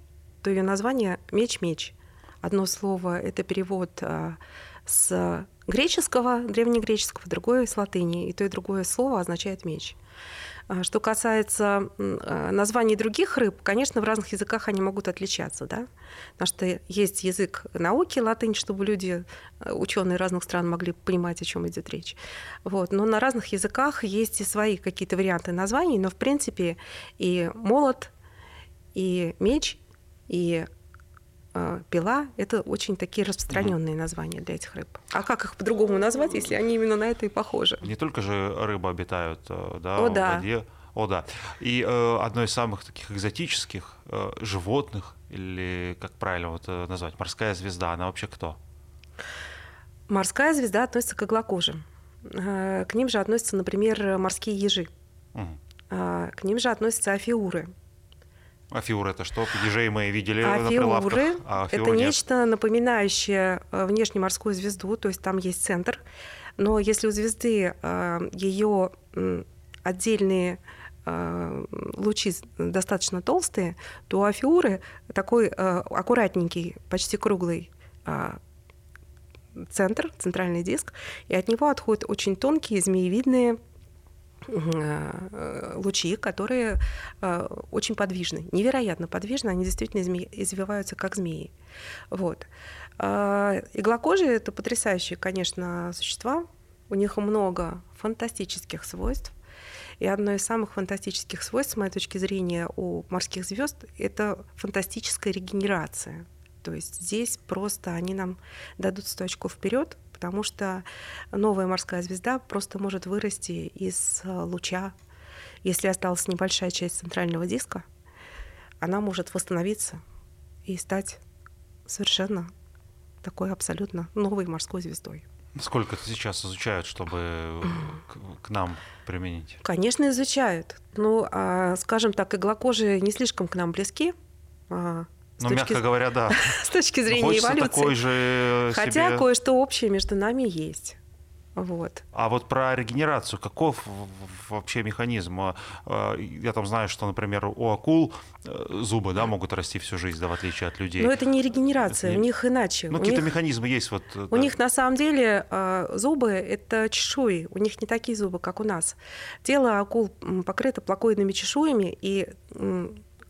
то 0.44 0.50
ее 0.50 0.64
название 0.64 1.20
«меч-меч». 1.32 1.94
Одно 2.42 2.66
слово— 2.66 3.20
это 3.22 3.44
перевод 3.44 3.92
а, 4.02 4.38
с 4.86 5.46
греческого, 5.68 6.40
древнегреческого, 6.40 7.28
другое 7.28 7.66
с 7.66 7.76
латыни. 7.78 8.30
И 8.30 8.34
то, 8.34 8.44
и 8.44 8.50
другое 8.50 8.84
слово 8.84 9.20
означает 9.20 9.66
меч. 9.66 9.96
А, 10.70 10.84
что 10.84 11.00
касается 11.00 11.90
а, 11.98 12.52
названий 12.52 12.96
других 12.96 13.38
рыб, 13.38 13.56
конечно, 13.62 14.02
в 14.02 14.04
разных 14.04 14.32
языках 14.32 14.68
они 14.68 14.82
могут 14.82 15.08
отличаться, 15.08 15.66
да? 15.66 15.88
потому 16.34 16.48
что 16.48 16.80
есть 16.88 17.24
язык 17.24 17.66
науки, 17.74 18.20
латынь, 18.20 18.54
чтобы 18.54 18.86
люди, 18.86 19.26
ученые 19.66 20.18
разных 20.18 20.44
стран 20.44 20.70
могли 20.70 20.94
понимать, 20.94 21.42
о 21.42 21.46
чем 21.46 21.68
идет 21.68 21.90
речь. 21.90 22.16
Вот. 22.64 22.92
Но 22.92 23.06
на 23.06 23.20
разных 23.20 23.48
языках 23.48 24.04
есть 24.04 24.42
и 24.42 24.44
свои 24.44 24.78
какие-то 24.78 25.18
варианты 25.18 25.52
названий, 25.52 26.00
но 26.00 26.10
в 26.10 26.16
принципе 26.16 26.78
и 27.18 27.52
молот, 27.54 28.12
и 28.94 29.36
меч, 29.40 29.78
и 30.30 30.66
э, 31.54 31.82
пила— 31.90 32.28
это 32.38 32.62
очень 32.62 32.96
такие 32.96 33.26
распространенные 33.26 33.94
угу. 33.96 34.02
названия 34.02 34.40
для 34.40 34.56
этих 34.56 34.76
рыб. 34.76 34.88
А 35.12 35.24
как 35.24 35.44
их 35.44 35.56
по-другому 35.56 35.98
назвать, 35.98 36.34
если 36.34 36.56
они 36.56 36.76
именно 36.76 36.96
на 36.96 37.10
это 37.10 37.26
и 37.26 37.30
похожи? 37.30 37.78
Не 37.82 37.96
только 37.96 38.22
же 38.22 38.56
рыбы 38.56 38.90
обитают 38.90 39.42
э, 39.50 39.80
да, 39.82 39.98
О, 39.98 40.10
в 40.10 40.14
да. 40.14 40.36
воде. 40.36 40.64
О, 40.94 41.08
да. 41.08 41.26
И 41.60 41.84
э, 41.86 42.18
одно 42.22 42.44
из 42.44 42.52
самых 42.52 42.86
таких 42.86 43.12
экзотических 43.12 43.96
э, 44.06 44.32
животных, 44.42 45.16
или 45.30 45.98
как 46.00 46.12
правильно 46.12 46.50
вот, 46.50 46.64
э, 46.68 46.86
назвать, 46.88 47.18
морская 47.20 47.54
звезда, 47.54 47.94
она 47.94 48.06
вообще 48.06 48.28
кто? 48.28 48.58
Морская 50.08 50.54
звезда 50.54 50.84
относится 50.84 51.16
к 51.16 51.24
иглокожим. 51.24 51.84
Э, 52.34 52.86
к 52.88 52.94
ним 52.94 53.10
же 53.10 53.20
относятся, 53.20 53.56
например, 53.56 54.18
морские 54.18 54.58
ежи. 54.58 54.88
Угу. 55.34 55.58
К 55.90 56.44
ним 56.44 56.60
же 56.60 56.70
относятся 56.70 57.14
афиуры. 57.14 57.68
Афиур 58.72 59.08
это 59.08 59.24
что? 59.24 59.48
Ежей 59.66 59.90
мы 59.90 60.12
видели 60.12 60.42
афиуры, 60.42 60.62
на 60.62 60.70
прилавках. 60.70 61.42
А 61.46 61.68
это 61.72 61.92
нет. 61.92 61.98
нечто 61.98 62.46
напоминающее 62.46 63.62
э, 63.72 63.86
внешне 63.86 64.22
морскую 64.22 64.54
звезду, 64.54 64.96
то 64.96 65.08
есть 65.08 65.22
там 65.22 65.38
есть 65.38 65.64
центр. 65.64 66.00
Но 66.58 66.78
если 66.78 67.08
у 67.08 67.12
звезды 67.12 67.74
э, 67.82 68.30
ее 68.34 68.92
отдельные 69.84 70.60
э, 71.06 71.66
лучи 71.98 72.34
достаточно 72.58 73.24
толстые, 73.24 73.76
то 74.08 74.20
у 74.20 74.24
афиуры 74.24 74.82
такой 75.14 75.48
аккуратненький, 75.48 76.76
почти 76.90 77.18
круглый 77.18 77.72
центр, 79.70 80.12
центральный 80.18 80.64
диск, 80.64 80.94
и 81.28 81.36
от 81.36 81.48
него 81.48 81.70
отходят 81.70 82.06
очень 82.08 82.36
тонкие 82.36 82.82
змеевидные 82.82 83.58
лучи, 85.76 86.16
которые 86.16 86.80
э, 87.22 87.48
очень 87.72 87.96
подвижны, 87.96 88.48
невероятно 88.52 89.08
подвижны, 89.08 89.50
они 89.50 89.66
действительно 89.66 90.02
извиваются 90.02 90.96
как 90.96 91.16
змеи. 91.16 91.52
Вот. 92.10 92.48
А, 92.98 93.62
иглокожие— 93.74 94.36
это 94.36 94.52
потрясающие, 94.52 95.18
конечно, 95.18 95.92
существа, 95.94 96.46
у 96.90 96.96
них 96.96 97.18
много 97.18 97.82
фантастических 97.96 98.84
свойств, 98.84 99.32
и 100.00 100.08
одно 100.08 100.34
из 100.34 100.44
самых 100.44 100.74
фантастических 100.74 101.44
свойств, 101.44 101.74
с 101.74 101.78
моей 101.78 101.92
точки 101.92 102.18
зрения, 102.18 102.68
у 102.76 103.04
морских 103.10 103.46
звезд 103.46 103.86
это 103.98 104.46
фантастическая 104.56 105.34
регенерация. 105.34 106.26
То 106.64 106.74
есть 106.74 107.02
здесь 107.02 107.38
просто 107.38 107.92
они 107.94 108.14
нам 108.14 108.38
дадут 108.78 109.08
сто 109.08 109.26
очков 109.26 109.54
вперед, 109.54 109.98
потому 110.20 110.44
что 110.44 110.84
новая 111.32 111.66
морская 111.66 112.02
звезда 112.02 112.40
просто 112.40 112.78
может 112.78 113.06
вырасти 113.06 113.72
из 113.74 114.22
э, 114.26 114.30
луча. 114.30 114.92
Если 115.64 115.88
осталась 115.88 116.28
небольшая 116.28 116.72
часть 116.72 117.00
центрального 117.00 117.48
диска, 117.48 117.86
она 118.82 119.00
может 119.00 119.34
восстановиться 119.34 120.02
и 120.66 120.76
стать 120.76 121.20
совершенно 121.86 122.50
такой 123.24 123.50
абсолютно 123.50 124.10
новой 124.14 124.46
морской 124.46 124.82
звездой. 124.82 125.24
Сколько 125.62 125.96
это 125.96 126.04
сейчас 126.06 126.44
изучают, 126.46 126.86
чтобы 126.86 127.64
к, 128.44 128.50
нам 128.50 128.76
применить? 129.06 129.58
Конечно, 129.62 130.10
изучают. 130.10 130.82
Ну, 130.98 131.26
а, 131.32 131.78
скажем 131.78 132.12
так, 132.12 132.36
иглокожие 132.36 133.00
не 133.00 133.14
слишком 133.14 133.48
к 133.48 133.56
нам 133.56 133.72
близки. 133.72 134.14
А, 135.42 135.50
ну, 135.50 135.56
мягко 135.56 135.82
говоря, 135.82 136.10
да. 136.10 136.32
с 136.64 136.70
точки 136.70 137.02
зрения 137.02 137.40
эволюции. 137.40 137.60
такой 137.60 137.96
же 137.96 138.72
Хотя 138.76 139.08
себе... 139.08 139.18
кое-что 139.18 139.54
общее 139.54 139.90
между 139.90 140.16
нами 140.16 140.44
есть. 140.46 140.98
Вот. 141.56 142.04
А 142.14 142.30
вот 142.30 142.48
про 142.48 142.76
регенерацию, 142.76 143.40
каков 143.40 143.84
вообще 144.50 144.84
механизм? 144.84 145.40
А, 145.42 145.56
а, 145.86 146.16
я 146.16 146.54
там 146.54 146.66
знаю, 146.66 146.88
что, 146.88 147.06
например, 147.06 147.46
у 147.46 147.70
акул 147.70 148.14
э, 148.46 148.66
зубы 148.82 149.14
да, 149.14 149.26
могут 149.26 149.52
расти 149.52 149.78
всю 149.80 149.98
жизнь, 149.98 150.20
да, 150.22 150.28
в 150.28 150.34
отличие 150.34 150.70
от 150.70 150.80
людей. 150.80 151.04
Но 151.04 151.12
это 151.12 151.26
не 151.26 151.42
регенерация, 151.42 152.12
это 152.12 152.18
не... 152.18 152.22
у 152.22 152.24
них 152.26 152.46
иначе. 152.46 152.90
Ну, 152.90 153.00
какие-то 153.00 153.22
них... 153.22 153.32
механизмы 153.32 153.68
есть. 153.68 153.92
Вот, 153.92 154.04
у 154.16 154.28
да. 154.28 154.38
них 154.38 154.58
на 154.58 154.70
самом 154.70 154.96
деле 154.96 155.46
зубы— 155.94 156.32
это 156.32 156.88
чешуи, 156.90 157.48
у 157.52 157.58
них 157.58 157.82
не 157.82 157.88
такие 157.88 158.18
зубы, 158.18 158.40
как 158.40 158.60
у 158.60 158.64
нас. 158.64 158.96
Тело 159.44 159.80
акул 159.80 160.10
покрыто 160.46 160.82
плакоидными 160.82 161.32
чешуями, 161.32 161.98
и 162.02 162.30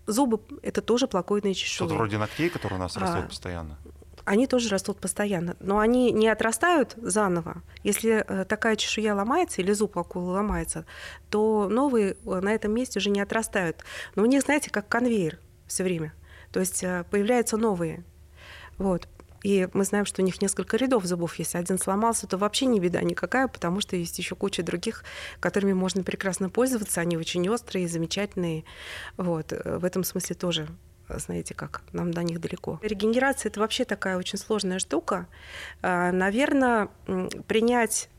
Зубы— 0.10 0.40
это 0.64 0.82
тоже 0.82 1.08
плакоидные 1.08 1.54
чешуи. 1.54 1.76
Что-то 1.76 1.94
вроде 1.94 2.18
ногтей, 2.18 2.50
которые 2.50 2.80
у 2.80 2.82
нас 2.82 2.98
а, 2.98 3.00
растут 3.00 3.28
постоянно. 3.28 3.78
Они 4.26 4.48
тоже 4.48 4.70
растут 4.70 5.00
постоянно, 5.00 5.56
но 5.60 5.78
они 5.78 6.12
не 6.12 6.28
отрастают 6.28 6.96
заново. 6.98 7.62
Если 7.84 8.26
э, 8.28 8.46
такая 8.46 8.76
чешуя 8.76 9.14
ломается 9.14 9.62
или 9.62 9.72
зуб 9.72 9.98
акулы 10.00 10.32
ломается, 10.32 10.86
то 11.30 11.68
новые 11.70 12.18
э, 12.26 12.40
на 12.40 12.54
этом 12.54 12.74
месте 12.74 12.98
уже 12.98 13.12
не 13.12 13.22
отрастают. 13.22 13.84
Но 14.16 14.24
у 14.24 14.26
них, 14.26 14.42
знаете, 14.42 14.72
как 14.72 14.88
конвейер 14.88 15.40
все 15.68 15.84
время. 15.84 16.14
То 16.52 16.60
есть 16.60 16.84
э, 16.84 17.06
появляются 17.12 17.58
новые. 17.58 18.04
Вот. 18.80 19.08
И 19.44 19.68
мы 19.74 19.84
знаем, 19.84 20.06
что 20.06 20.22
у 20.22 20.26
них 20.26 20.42
несколько 20.42 20.78
рядов 20.78 21.06
зубов. 21.06 21.36
Если 21.36 21.58
один 21.58 21.78
сломался, 21.78 22.28
то 22.28 22.38
вообще 22.38 22.66
не 22.66 22.80
беда 22.80 23.02
никакая, 23.02 23.48
потому 23.48 23.82
что 23.82 23.96
есть 23.96 24.18
еще 24.20 24.36
куча 24.36 24.64
других, 24.64 25.04
которыми 25.40 25.74
можно 25.74 26.04
прекрасно 26.04 26.50
пользоваться. 26.50 27.02
Они 27.02 27.18
очень 27.18 27.48
острые, 27.50 27.88
замечательные. 27.88 28.64
Вот. 29.18 29.52
В 29.52 29.86
этом 29.86 30.04
смысле 30.04 30.36
тоже 30.36 30.68
знаете 31.18 31.54
как, 31.54 31.82
нам 31.92 32.14
до 32.14 32.22
них 32.24 32.40
далеко. 32.40 32.80
Регенерация— 32.84 33.50
это 33.52 33.60
вообще 33.60 33.86
такая 33.86 34.18
очень 34.18 34.38
сложная 34.38 34.80
штука. 34.80 35.28
А, 35.82 36.12
Наверное, 36.12 36.90
принять 37.48 38.10
э, 38.18 38.19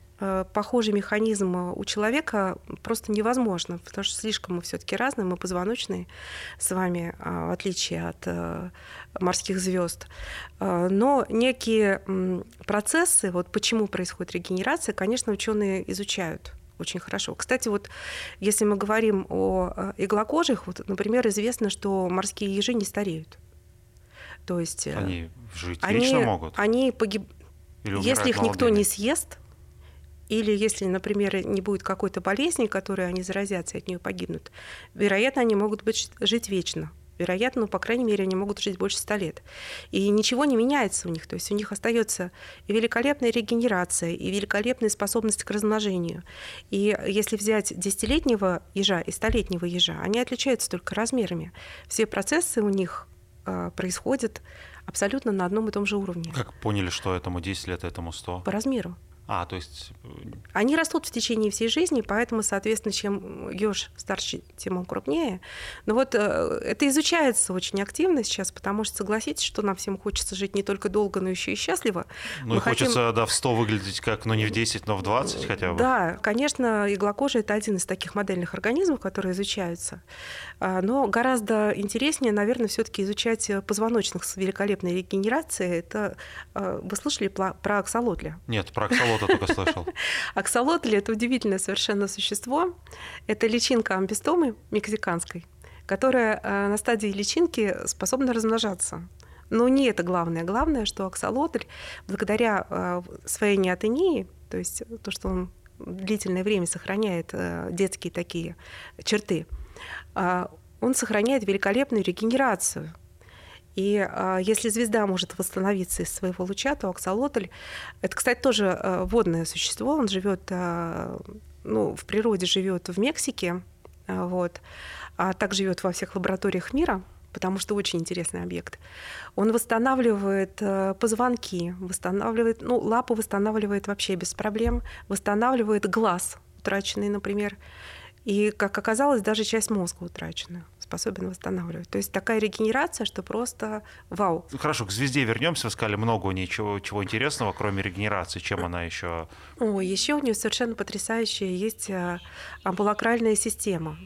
похожий 0.52 0.92
механизм 0.92 1.72
у 1.74 1.84
человека 1.84 2.58
просто 2.82 3.10
невозможно, 3.12 3.78
потому 3.78 4.04
что 4.04 4.20
слишком 4.20 4.56
мы 4.56 4.62
все-таки 4.62 4.96
разные, 4.96 5.24
мы 5.24 5.36
позвоночные 5.36 6.06
с 6.58 6.70
вами, 6.70 7.14
а, 7.18 7.48
в 7.48 7.50
отличие 7.52 8.08
от 8.08 8.26
э, 8.26 8.70
морских 9.18 9.58
звезд. 9.58 10.08
Э, 10.58 10.88
но 10.90 11.24
некие 11.28 12.02
процессы, 12.66 13.30
вот 13.30 13.50
почему 13.50 13.86
происходит 13.86 14.32
регенерация, 14.32 14.92
конечно, 14.92 15.32
ученые 15.32 15.90
изучают 15.90 16.52
очень 16.78 17.00
хорошо. 17.00 17.34
Кстати, 17.34 17.68
вот 17.68 17.90
если 18.40 18.64
мы 18.64 18.76
говорим 18.76 19.26
о 19.28 19.92
иглокожих, 19.98 20.66
вот, 20.66 20.86
например, 20.88 21.26
известно, 21.28 21.68
что 21.68 22.08
морские 22.08 22.54
ежи 22.54 22.72
не 22.72 22.84
стареют. 22.84 23.38
То 24.46 24.58
есть 24.58 24.86
они 24.86 25.30
жить 25.54 25.78
они, 25.82 26.00
вечно 26.00 26.20
могут. 26.20 26.58
Они 26.58 26.90
погиб... 26.90 27.22
Если 27.84 28.30
их 28.30 28.40
никто 28.40 28.68
не 28.68 28.84
съест, 28.84 29.39
или 30.30 30.52
если, 30.52 30.84
например, 30.84 31.44
не 31.44 31.60
будет 31.60 31.82
какой-то 31.82 32.20
болезни, 32.20 32.66
которой 32.66 33.08
они 33.08 33.22
заразятся 33.22 33.76
и 33.76 33.80
от 33.80 33.88
нее 33.88 33.98
погибнут, 33.98 34.52
вероятно, 34.94 35.42
они 35.42 35.56
могут 35.56 35.82
быть, 35.82 36.10
жить 36.20 36.48
вечно. 36.48 36.92
Вероятно, 37.18 37.62
ну, 37.62 37.68
по 37.68 37.78
крайней 37.78 38.04
мере, 38.04 38.24
они 38.24 38.34
могут 38.34 38.60
жить 38.60 38.78
больше 38.78 38.96
ста 38.96 39.18
лет. 39.18 39.42
И 39.90 40.08
ничего 40.08 40.46
не 40.46 40.56
меняется 40.56 41.06
у 41.06 41.10
них. 41.10 41.26
То 41.26 41.34
есть 41.34 41.50
у 41.52 41.54
них 41.54 41.70
остается 41.70 42.30
и 42.66 42.72
великолепная 42.72 43.30
регенерация, 43.30 44.12
и 44.12 44.30
великолепная 44.30 44.88
способность 44.88 45.44
к 45.44 45.50
размножению. 45.50 46.22
И 46.70 46.96
если 47.06 47.36
взять 47.36 47.78
десятилетнего 47.78 48.62
ежа 48.72 49.00
и 49.00 49.10
столетнего 49.10 49.66
ежа, 49.66 49.98
они 50.00 50.18
отличаются 50.18 50.70
только 50.70 50.94
размерами. 50.94 51.52
Все 51.88 52.06
процессы 52.06 52.62
у 52.62 52.70
них 52.70 53.06
э, 53.44 53.70
происходят 53.76 54.40
абсолютно 54.86 55.30
на 55.30 55.44
одном 55.44 55.68
и 55.68 55.72
том 55.72 55.84
же 55.84 55.98
уровне. 55.98 56.32
Как 56.34 56.54
поняли, 56.60 56.88
что 56.88 57.14
этому 57.14 57.40
10 57.40 57.66
лет, 57.66 57.84
этому 57.84 58.12
100? 58.12 58.40
По 58.40 58.50
размеру. 58.50 58.96
А, 59.32 59.46
то 59.46 59.54
есть... 59.54 59.92
Э, 60.02 60.08
Они 60.54 60.74
растут 60.74 61.06
в 61.06 61.12
течение 61.12 61.52
всей 61.52 61.68
жизни, 61.68 62.00
поэтому, 62.00 62.42
соответственно, 62.42 62.92
чем 62.92 63.48
еж 63.50 63.92
старше, 63.96 64.40
тем 64.56 64.76
он 64.76 64.84
крупнее. 64.84 65.40
Но 65.86 65.94
вот 65.94 66.16
э, 66.16 66.18
это 66.18 66.88
изучается 66.88 67.52
очень 67.52 67.80
активно 67.80 68.24
сейчас, 68.24 68.50
потому 68.50 68.82
что, 68.82 68.96
согласитесь, 68.96 69.44
что 69.44 69.62
нам 69.62 69.76
всем 69.76 69.98
хочется 69.98 70.34
жить 70.34 70.56
не 70.56 70.64
только 70.64 70.88
долго, 70.88 71.20
но 71.20 71.28
еще 71.28 71.52
и 71.52 71.54
счастливо. 71.54 72.06
Ну 72.44 72.56
и 72.56 72.58
хотим... 72.58 72.86
хочется, 72.86 73.12
да, 73.12 73.24
в 73.24 73.30
100 73.30 73.54
выглядеть 73.54 74.00
как, 74.00 74.26
ну 74.26 74.34
не 74.34 74.46
в 74.46 74.50
10, 74.50 74.88
но 74.88 74.96
в 74.96 75.02
20 75.04 75.46
хотя 75.46 75.74
бы. 75.74 75.78
Да, 75.78 76.18
конечно, 76.20 76.92
иглокожий– 76.92 77.40
это 77.42 77.54
один 77.54 77.76
из 77.76 77.86
таких 77.86 78.16
модельных 78.16 78.54
организмов, 78.54 78.98
которые 78.98 79.30
изучаются. 79.30 80.02
А, 80.58 80.82
но 80.82 81.06
гораздо 81.06 81.70
интереснее, 81.76 82.32
наверное, 82.32 82.66
все 82.66 82.82
таки 82.82 83.04
изучать 83.04 83.48
позвоночных 83.64 84.24
с 84.24 84.36
великолепной 84.36 84.96
регенерацией. 84.96 85.78
Это 85.78 86.16
э, 86.56 86.80
вы 86.82 86.96
слышали 86.96 87.28
про 87.28 87.78
аксолотля? 87.78 88.36
Нет, 88.48 88.72
про 88.72 88.86
аксолотля 88.86 89.19
аксолотля 89.20 89.38
только 89.38 89.54
слышал. 89.54 89.86
Аксолотли– 90.34 90.98
это 90.98 91.12
удивительное 91.12 91.58
совершенно 91.58 92.08
существо. 92.08 92.74
Это 93.26 93.46
личинка 93.46 93.96
амбистомы 93.96 94.54
мексиканской, 94.70 95.46
которая 95.86 96.40
э, 96.42 96.68
на 96.68 96.76
стадии 96.76 97.08
личинки 97.08 97.76
способна 97.86 98.32
размножаться. 98.32 99.08
Но 99.50 99.68
не 99.68 99.86
это 99.86 100.02
главное. 100.02 100.44
Главное, 100.44 100.84
что 100.84 101.06
аксолотль, 101.06 101.64
благодаря 102.06 102.66
э, 102.68 103.02
своей 103.24 103.56
неотении, 103.56 104.26
то 104.48 104.58
есть 104.58 104.82
то, 105.02 105.10
что 105.10 105.28
он 105.28 105.50
длительное 105.78 106.44
время 106.44 106.66
сохраняет 106.66 107.30
э, 107.32 107.68
детские 107.72 108.12
такие 108.12 108.56
черты, 109.02 109.46
он 110.14 110.94
сохраняет 110.94 111.46
великолепную 111.46 112.04
регенерацию. 112.04 112.94
И 113.76 113.98
а, 113.98 114.38
если 114.38 114.68
звезда 114.68 115.06
может 115.06 115.38
восстановиться 115.38 116.02
из 116.02 116.12
своего 116.12 116.44
луча, 116.44 116.74
то 116.74 116.88
аксолотль 116.88 117.46
это, 118.02 118.16
кстати, 118.16 118.40
тоже 118.40 118.70
а, 118.70 119.04
водное 119.04 119.44
существо. 119.44 119.94
Он 119.94 120.08
живет, 120.08 120.42
а, 120.50 121.18
ну, 121.64 121.94
в 121.94 122.04
природе 122.04 122.46
живет 122.46 122.88
в 122.88 122.98
Мексике, 122.98 123.62
а, 124.06 124.26
вот, 124.26 124.60
а 125.16 125.32
так 125.32 125.54
живет 125.54 125.82
во 125.82 125.92
всех 125.92 126.14
лабораториях 126.14 126.72
мира 126.72 127.02
потому 127.32 127.60
что 127.60 127.76
очень 127.76 128.00
интересный 128.00 128.42
объект. 128.42 128.80
Он 129.36 129.52
восстанавливает 129.52 130.58
а, 130.60 130.94
позвонки, 130.94 131.76
восстанавливает, 131.78 132.60
ну, 132.60 132.76
лапу 132.76 133.14
восстанавливает 133.14 133.86
вообще 133.86 134.16
без 134.16 134.34
проблем, 134.34 134.82
восстанавливает 135.08 135.88
глаз 135.88 136.38
утраченный, 136.58 137.08
например, 137.08 137.56
и, 138.24 138.50
как 138.50 138.76
оказалось, 138.76 139.22
даже 139.22 139.44
часть 139.44 139.70
мозга 139.70 140.04
утрачена 140.04 140.64
способен 140.91 141.28
восстанавливать. 141.30 141.88
То 141.88 141.99
есть 141.99 142.11
такая 142.11 142.41
регенерация, 142.41 143.05
что 143.05 143.22
просто 143.22 143.82
вау. 144.09 144.45
Ну, 144.51 144.59
хорошо, 144.59 144.86
к 144.86 144.91
звезде 144.91 145.22
вернемся. 145.22 145.68
Вы 145.68 145.70
сказали 145.70 145.95
много 145.95 146.26
у 146.26 146.32
нее 146.32 146.49
чего, 146.49 146.80
чего 146.80 147.05
интересного, 147.05 147.53
кроме 147.53 147.80
регенерации. 147.80 148.41
Чем 148.41 148.64
она 148.64 148.82
еще? 148.82 149.28
О, 149.61 149.80
еще 149.80 150.14
у 150.14 150.22
нее 150.22 150.34
совершенно 150.34 150.74
потрясающая 150.74 151.49
есть 151.49 151.88
э, 151.91 152.18
амбулакральная 152.64 153.36
система. 153.36 153.99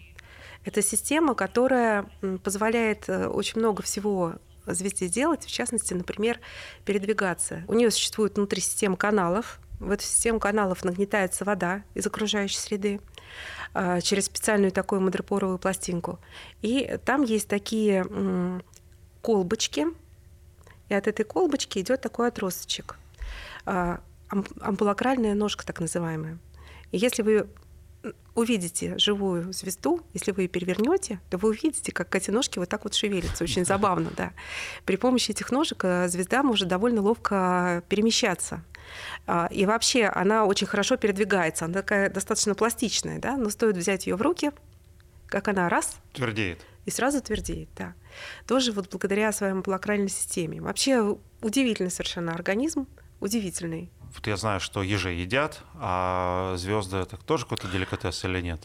Это 0.65 0.83
система, 0.83 1.35
которая 1.35 2.07
позволяет 2.43 3.09
э, 3.09 3.29
очень 3.29 3.61
много 3.61 3.83
всего 3.83 4.35
звезде 4.67 5.09
делать, 5.09 5.45
в 5.45 5.51
частности, 5.51 5.95
например, 5.95 6.39
передвигаться. 6.85 7.65
У 7.67 7.75
нее 7.75 7.91
существует 7.91 8.37
внутри 8.37 8.61
система 8.61 8.97
каналов. 8.97 9.59
В 9.81 9.91
эту 9.91 10.05
систему 10.05 10.39
каналов 10.39 10.85
нагнетается 10.85 11.45
вода 11.45 11.83
из 11.95 12.07
окружающей 12.07 12.59
среды. 12.59 13.01
А, 13.73 14.01
через 14.01 14.27
специальную 14.27 14.73
такую 14.73 15.01
мадропоровую 15.01 15.59
пластинку. 15.59 16.19
И 16.63 16.99
там 17.05 17.23
есть 17.23 17.49
такие 17.49 18.07
колбочки, 19.21 19.87
и 20.89 20.95
от 20.95 21.07
этой 21.07 21.25
колбочки 21.25 21.79
идет 21.79 22.01
такой 22.01 22.29
отросточек. 22.29 22.97
А, 23.67 24.01
амбулакральная 24.61 25.35
ножка, 25.35 25.67
так 25.67 25.81
называемая. 25.81 26.39
И 26.93 26.99
если 26.99 27.23
вы 27.23 27.49
увидите 28.35 28.99
живую 28.99 29.53
звезду, 29.53 30.03
если 30.13 30.33
вы 30.33 30.43
ее 30.43 30.49
перевернете, 30.49 31.21
то 31.31 31.39
вы 31.39 31.51
увидите, 31.51 31.93
как 31.93 32.15
эти 32.15 32.31
ножки 32.31 32.59
вот 32.59 32.69
так 32.69 32.85
вот 32.85 32.95
шевелятся. 32.95 33.45
Очень 33.45 33.65
забавно, 33.65 34.11
да. 34.17 34.33
При 34.85 34.97
помощи 34.97 35.31
этих 35.31 35.51
ножек 35.51 35.85
э, 35.85 36.09
звезда 36.09 36.43
может 36.43 36.69
довольно 36.69 37.01
ловко 37.01 37.83
перемещаться. 37.89 38.63
А, 39.27 39.49
и 39.51 39.67
вообще 39.67 40.07
она 40.07 40.45
очень 40.45 40.67
хорошо 40.67 40.97
передвигается. 40.97 41.65
Она 41.65 41.75
такая 41.75 42.11
достаточно 42.11 42.55
пластичная, 42.55 43.19
да, 43.19 43.37
но 43.37 43.51
стоит 43.51 43.77
взять 43.77 44.07
ее 44.07 44.17
в 44.17 44.23
руки, 44.23 44.51
как 45.27 45.49
она 45.49 45.69
раз... 45.69 45.97
Твердеет. 46.13 46.65
И 46.87 46.91
сразу 46.91 47.23
твердеет, 47.23 47.71
да. 47.77 47.95
Тоже 48.47 48.73
вот 48.73 48.91
благодаря 48.91 49.33
своей 49.33 49.55
молокральной 49.55 50.11
системе. 50.11 50.61
Вообще 50.61 51.17
удивительный 51.41 51.91
совершенно 51.91 52.35
организм, 52.35 52.87
удивительный. 53.21 53.91
Вот 54.15 54.27
я 54.27 54.37
знаю, 54.37 54.61
что 54.61 54.83
ежи 54.83 55.11
едят, 55.11 55.63
а 55.75 56.55
звезды 56.57 56.99
это 56.99 57.17
тоже 57.17 57.45
какой-то 57.45 57.69
деликатес 57.69 58.25
или 58.25 58.41
нет? 58.41 58.61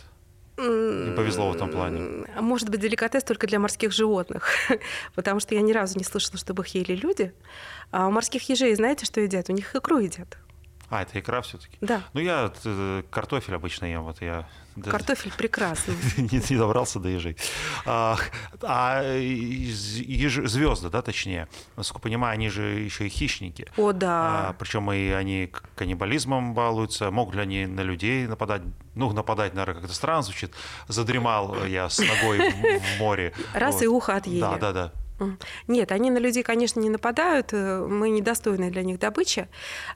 Не 0.60 1.16
повезло 1.16 1.52
в 1.52 1.56
этом 1.56 1.70
плане. 1.70 2.26
Может 2.40 2.70
быть, 2.70 2.80
деликатес 2.80 3.24
только 3.24 3.48
для 3.48 3.60
морских 3.60 3.92
животных, 3.92 4.50
потому 5.16 5.40
что 5.40 5.56
я 5.56 5.62
ни 5.62 5.72
разу 5.72 5.98
не 5.98 6.04
слышала, 6.04 6.38
чтобы 6.38 6.64
их 6.64 6.76
ели 6.76 6.96
люди. 6.96 7.34
А 7.92 8.08
у 8.08 8.12
морских 8.12 8.48
ежей, 8.50 8.76
знаете, 8.76 9.06
что 9.06 9.22
едят? 9.22 9.50
У 9.50 9.54
них 9.54 9.76
икру 9.76 10.00
едят. 10.00 10.38
А, 10.90 11.04
это 11.04 11.20
икра 11.20 11.42
все-таки? 11.42 11.78
Да. 11.82 12.02
Ну, 12.14 12.20
я 12.20 12.52
э, 12.66 13.04
картофель 13.10 13.56
обычно 13.56 13.86
ем. 13.86 14.04
Вот 14.04 14.22
я 14.22 14.48
Картофель 14.84 15.32
прекрасный. 15.36 15.96
не, 16.18 16.42
не 16.50 16.58
добрался 16.58 17.00
до 17.00 17.10
ежей. 17.10 17.38
А, 17.86 18.18
а 18.62 19.04
еж, 19.04 20.50
звезды, 20.50 20.90
да, 20.90 21.02
точнее, 21.02 21.48
насколько 21.76 22.04
понимаю, 22.04 22.34
они 22.34 22.50
же 22.50 22.64
еще 22.64 23.08
и 23.08 23.10
хищники. 23.10 23.68
О, 23.78 23.92
да. 23.92 24.50
А, 24.50 24.56
причем 24.58 24.92
и 24.92 25.10
они 25.10 25.52
каннибализмом 25.76 26.54
балуются. 26.54 27.12
Могут 27.12 27.36
ли 27.36 27.42
они 27.42 27.66
на 27.66 27.82
людей 27.82 28.28
нападать? 28.28 28.62
Ну, 28.96 29.12
нападать, 29.12 29.54
наверное, 29.54 29.82
как-то 29.82 29.94
странно 29.94 30.24
звучит. 30.24 30.54
Задремал 30.88 31.66
я 31.66 31.90
с 31.90 32.00
ногой 32.00 32.52
в 32.52 33.00
море. 33.00 33.34
Раз 33.54 33.76
вот. 33.76 33.84
и 33.84 33.88
ухо 33.88 34.16
отъели. 34.16 34.42
Да, 34.42 34.58
да, 34.58 34.72
да. 34.72 34.94
Нет, 35.68 35.92
они 35.92 36.12
на 36.12 36.18
людей, 36.18 36.44
конечно, 36.44 36.80
не 36.80 36.90
нападают. 36.90 37.50
Э, 37.54 37.86
мы 37.86 38.10
недостойны 38.10 38.72
для 38.72 38.84
них 38.84 39.00
добыча. 39.00 39.48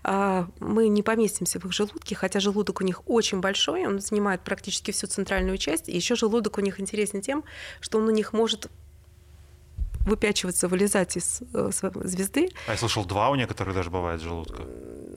А, 0.04 0.48
мы 0.60 0.88
не 0.88 1.04
поместимся 1.04 1.60
в 1.60 1.66
их 1.66 1.74
желудке, 1.74 2.16
хотя 2.16 2.40
желудок 2.40 2.82
у 2.82 2.84
них 2.84 3.08
очень 3.08 3.40
большой, 3.40 3.86
он 3.86 4.00
занимает 4.00 4.42
практически 4.42 4.92
всю 4.92 5.08
центральную 5.08 5.58
часть. 5.58 5.90
И 5.90 5.96
еще 5.96 6.16
желудок 6.16 6.58
у 6.58 6.62
них 6.62 6.80
интересен 6.80 7.22
тем, 7.22 7.44
что 7.80 7.98
он 7.98 8.08
у 8.08 8.12
них 8.12 8.34
может 8.34 8.70
выпячиваться, 10.06 10.68
вылезать 10.68 11.16
из 11.18 11.42
э, 11.54 11.72
звезды. 11.72 12.50
А 12.68 12.72
я 12.72 12.78
слышал, 12.78 13.06
два 13.06 13.30
у 13.30 13.36
некоторых 13.36 13.74
даже 13.74 13.90
бывает 13.90 14.22
желудка. 14.22 14.64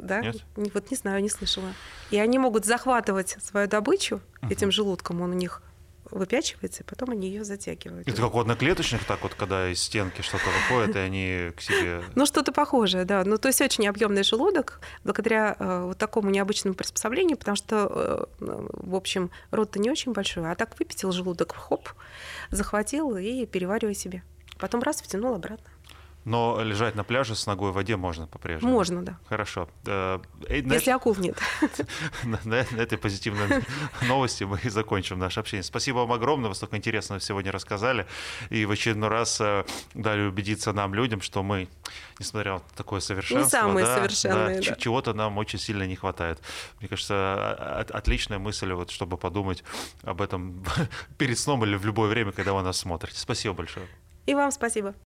Да? 0.00 0.20
Нет? 0.20 0.44
Вот 0.54 0.90
не 0.90 0.96
знаю, 0.96 1.22
не 1.22 1.28
слышала. 1.28 1.72
И 2.10 2.18
они 2.18 2.38
могут 2.38 2.64
захватывать 2.64 3.36
свою 3.42 3.66
добычу 3.66 4.20
uh-huh. 4.40 4.52
этим 4.52 4.70
желудком, 4.70 5.20
он 5.20 5.30
у 5.30 5.34
них 5.34 5.62
выпячивается, 6.10 6.82
и 6.82 6.86
потом 6.86 7.10
они 7.10 7.28
ее 7.28 7.44
затягивают. 7.44 8.08
Это 8.08 8.20
как 8.20 8.34
у 8.34 8.40
одноклеточных, 8.40 9.04
так 9.04 9.22
вот, 9.22 9.34
когда 9.34 9.68
из 9.68 9.82
стенки 9.82 10.22
что-то 10.22 10.44
выходит, 10.44 10.96
и 10.96 10.98
они 10.98 11.52
к 11.56 11.60
себе... 11.60 12.02
Ну, 12.14 12.26
что-то 12.26 12.52
похожее, 12.52 13.04
да. 13.04 13.24
Ну, 13.24 13.38
то 13.38 13.48
есть 13.48 13.60
очень 13.60 13.86
объемный 13.86 14.22
желудок, 14.22 14.80
благодаря 15.04 15.56
э, 15.58 15.84
вот 15.86 15.98
такому 15.98 16.30
необычному 16.30 16.74
приспособлению, 16.74 17.36
потому 17.36 17.56
что, 17.56 18.28
э, 18.40 18.68
в 18.72 18.94
общем, 18.94 19.30
рот-то 19.50 19.78
не 19.78 19.90
очень 19.90 20.12
большой, 20.12 20.50
а 20.50 20.54
так 20.54 20.78
выпятил 20.78 21.12
желудок, 21.12 21.54
хоп, 21.54 21.88
захватил 22.50 23.16
и 23.16 23.46
переваривай 23.46 23.94
себе. 23.94 24.22
Потом 24.58 24.82
раз, 24.82 25.02
втянул 25.02 25.34
обратно. 25.34 25.66
Но 26.26 26.60
лежать 26.60 26.96
на 26.96 27.04
пляже 27.04 27.36
с 27.36 27.46
ногой 27.46 27.70
в 27.70 27.74
воде 27.74 27.96
можно 27.96 28.26
по-прежнему? 28.26 28.72
Можно, 28.72 29.02
да. 29.02 29.16
Хорошо. 29.28 29.68
Э, 29.86 30.18
Если 30.48 30.90
акул 30.90 31.14
нет. 31.14 31.38
На 32.44 32.56
этой 32.56 32.98
позитивной 32.98 33.62
новости 34.08 34.42
мы 34.42 34.58
и 34.64 34.68
закончим 34.68 35.20
наше 35.20 35.38
общение. 35.38 35.62
Спасибо 35.62 35.98
вам 35.98 36.12
огромное, 36.12 36.48
вы 36.48 36.56
столько 36.56 36.76
интересного 36.76 37.20
сегодня 37.20 37.52
рассказали. 37.52 38.06
И 38.50 38.66
в 38.66 38.72
очередной 38.72 39.08
раз 39.08 39.40
э, 39.40 39.64
дали 39.94 40.22
убедиться 40.22 40.72
нам, 40.72 40.94
людям, 40.94 41.20
что 41.20 41.44
мы, 41.44 41.68
несмотря 42.18 42.54
на 42.54 42.62
такое 42.76 42.98
совершенство, 42.98 43.44
не 43.44 43.48
самые 43.48 43.86
да, 43.86 43.96
совершенные, 43.96 44.60
да, 44.62 44.70
да. 44.70 44.76
чего-то 44.76 45.14
нам 45.14 45.38
очень 45.38 45.60
сильно 45.60 45.84
не 45.84 45.94
хватает. 45.94 46.40
Мне 46.80 46.88
кажется, 46.88 47.86
отличная 47.88 48.40
мысль, 48.40 48.72
вот, 48.72 48.90
чтобы 48.90 49.16
подумать 49.16 49.62
об 50.02 50.20
этом 50.20 50.64
перед 51.18 51.38
сном 51.38 51.64
или 51.64 51.76
в 51.76 51.86
любое 51.86 52.08
время, 52.08 52.32
когда 52.32 52.52
вы 52.52 52.62
нас 52.62 52.78
смотрите. 52.78 53.16
Спасибо 53.20 53.54
большое. 53.54 53.86
И 54.26 54.34
вам 54.34 54.50
спасибо. 54.50 54.92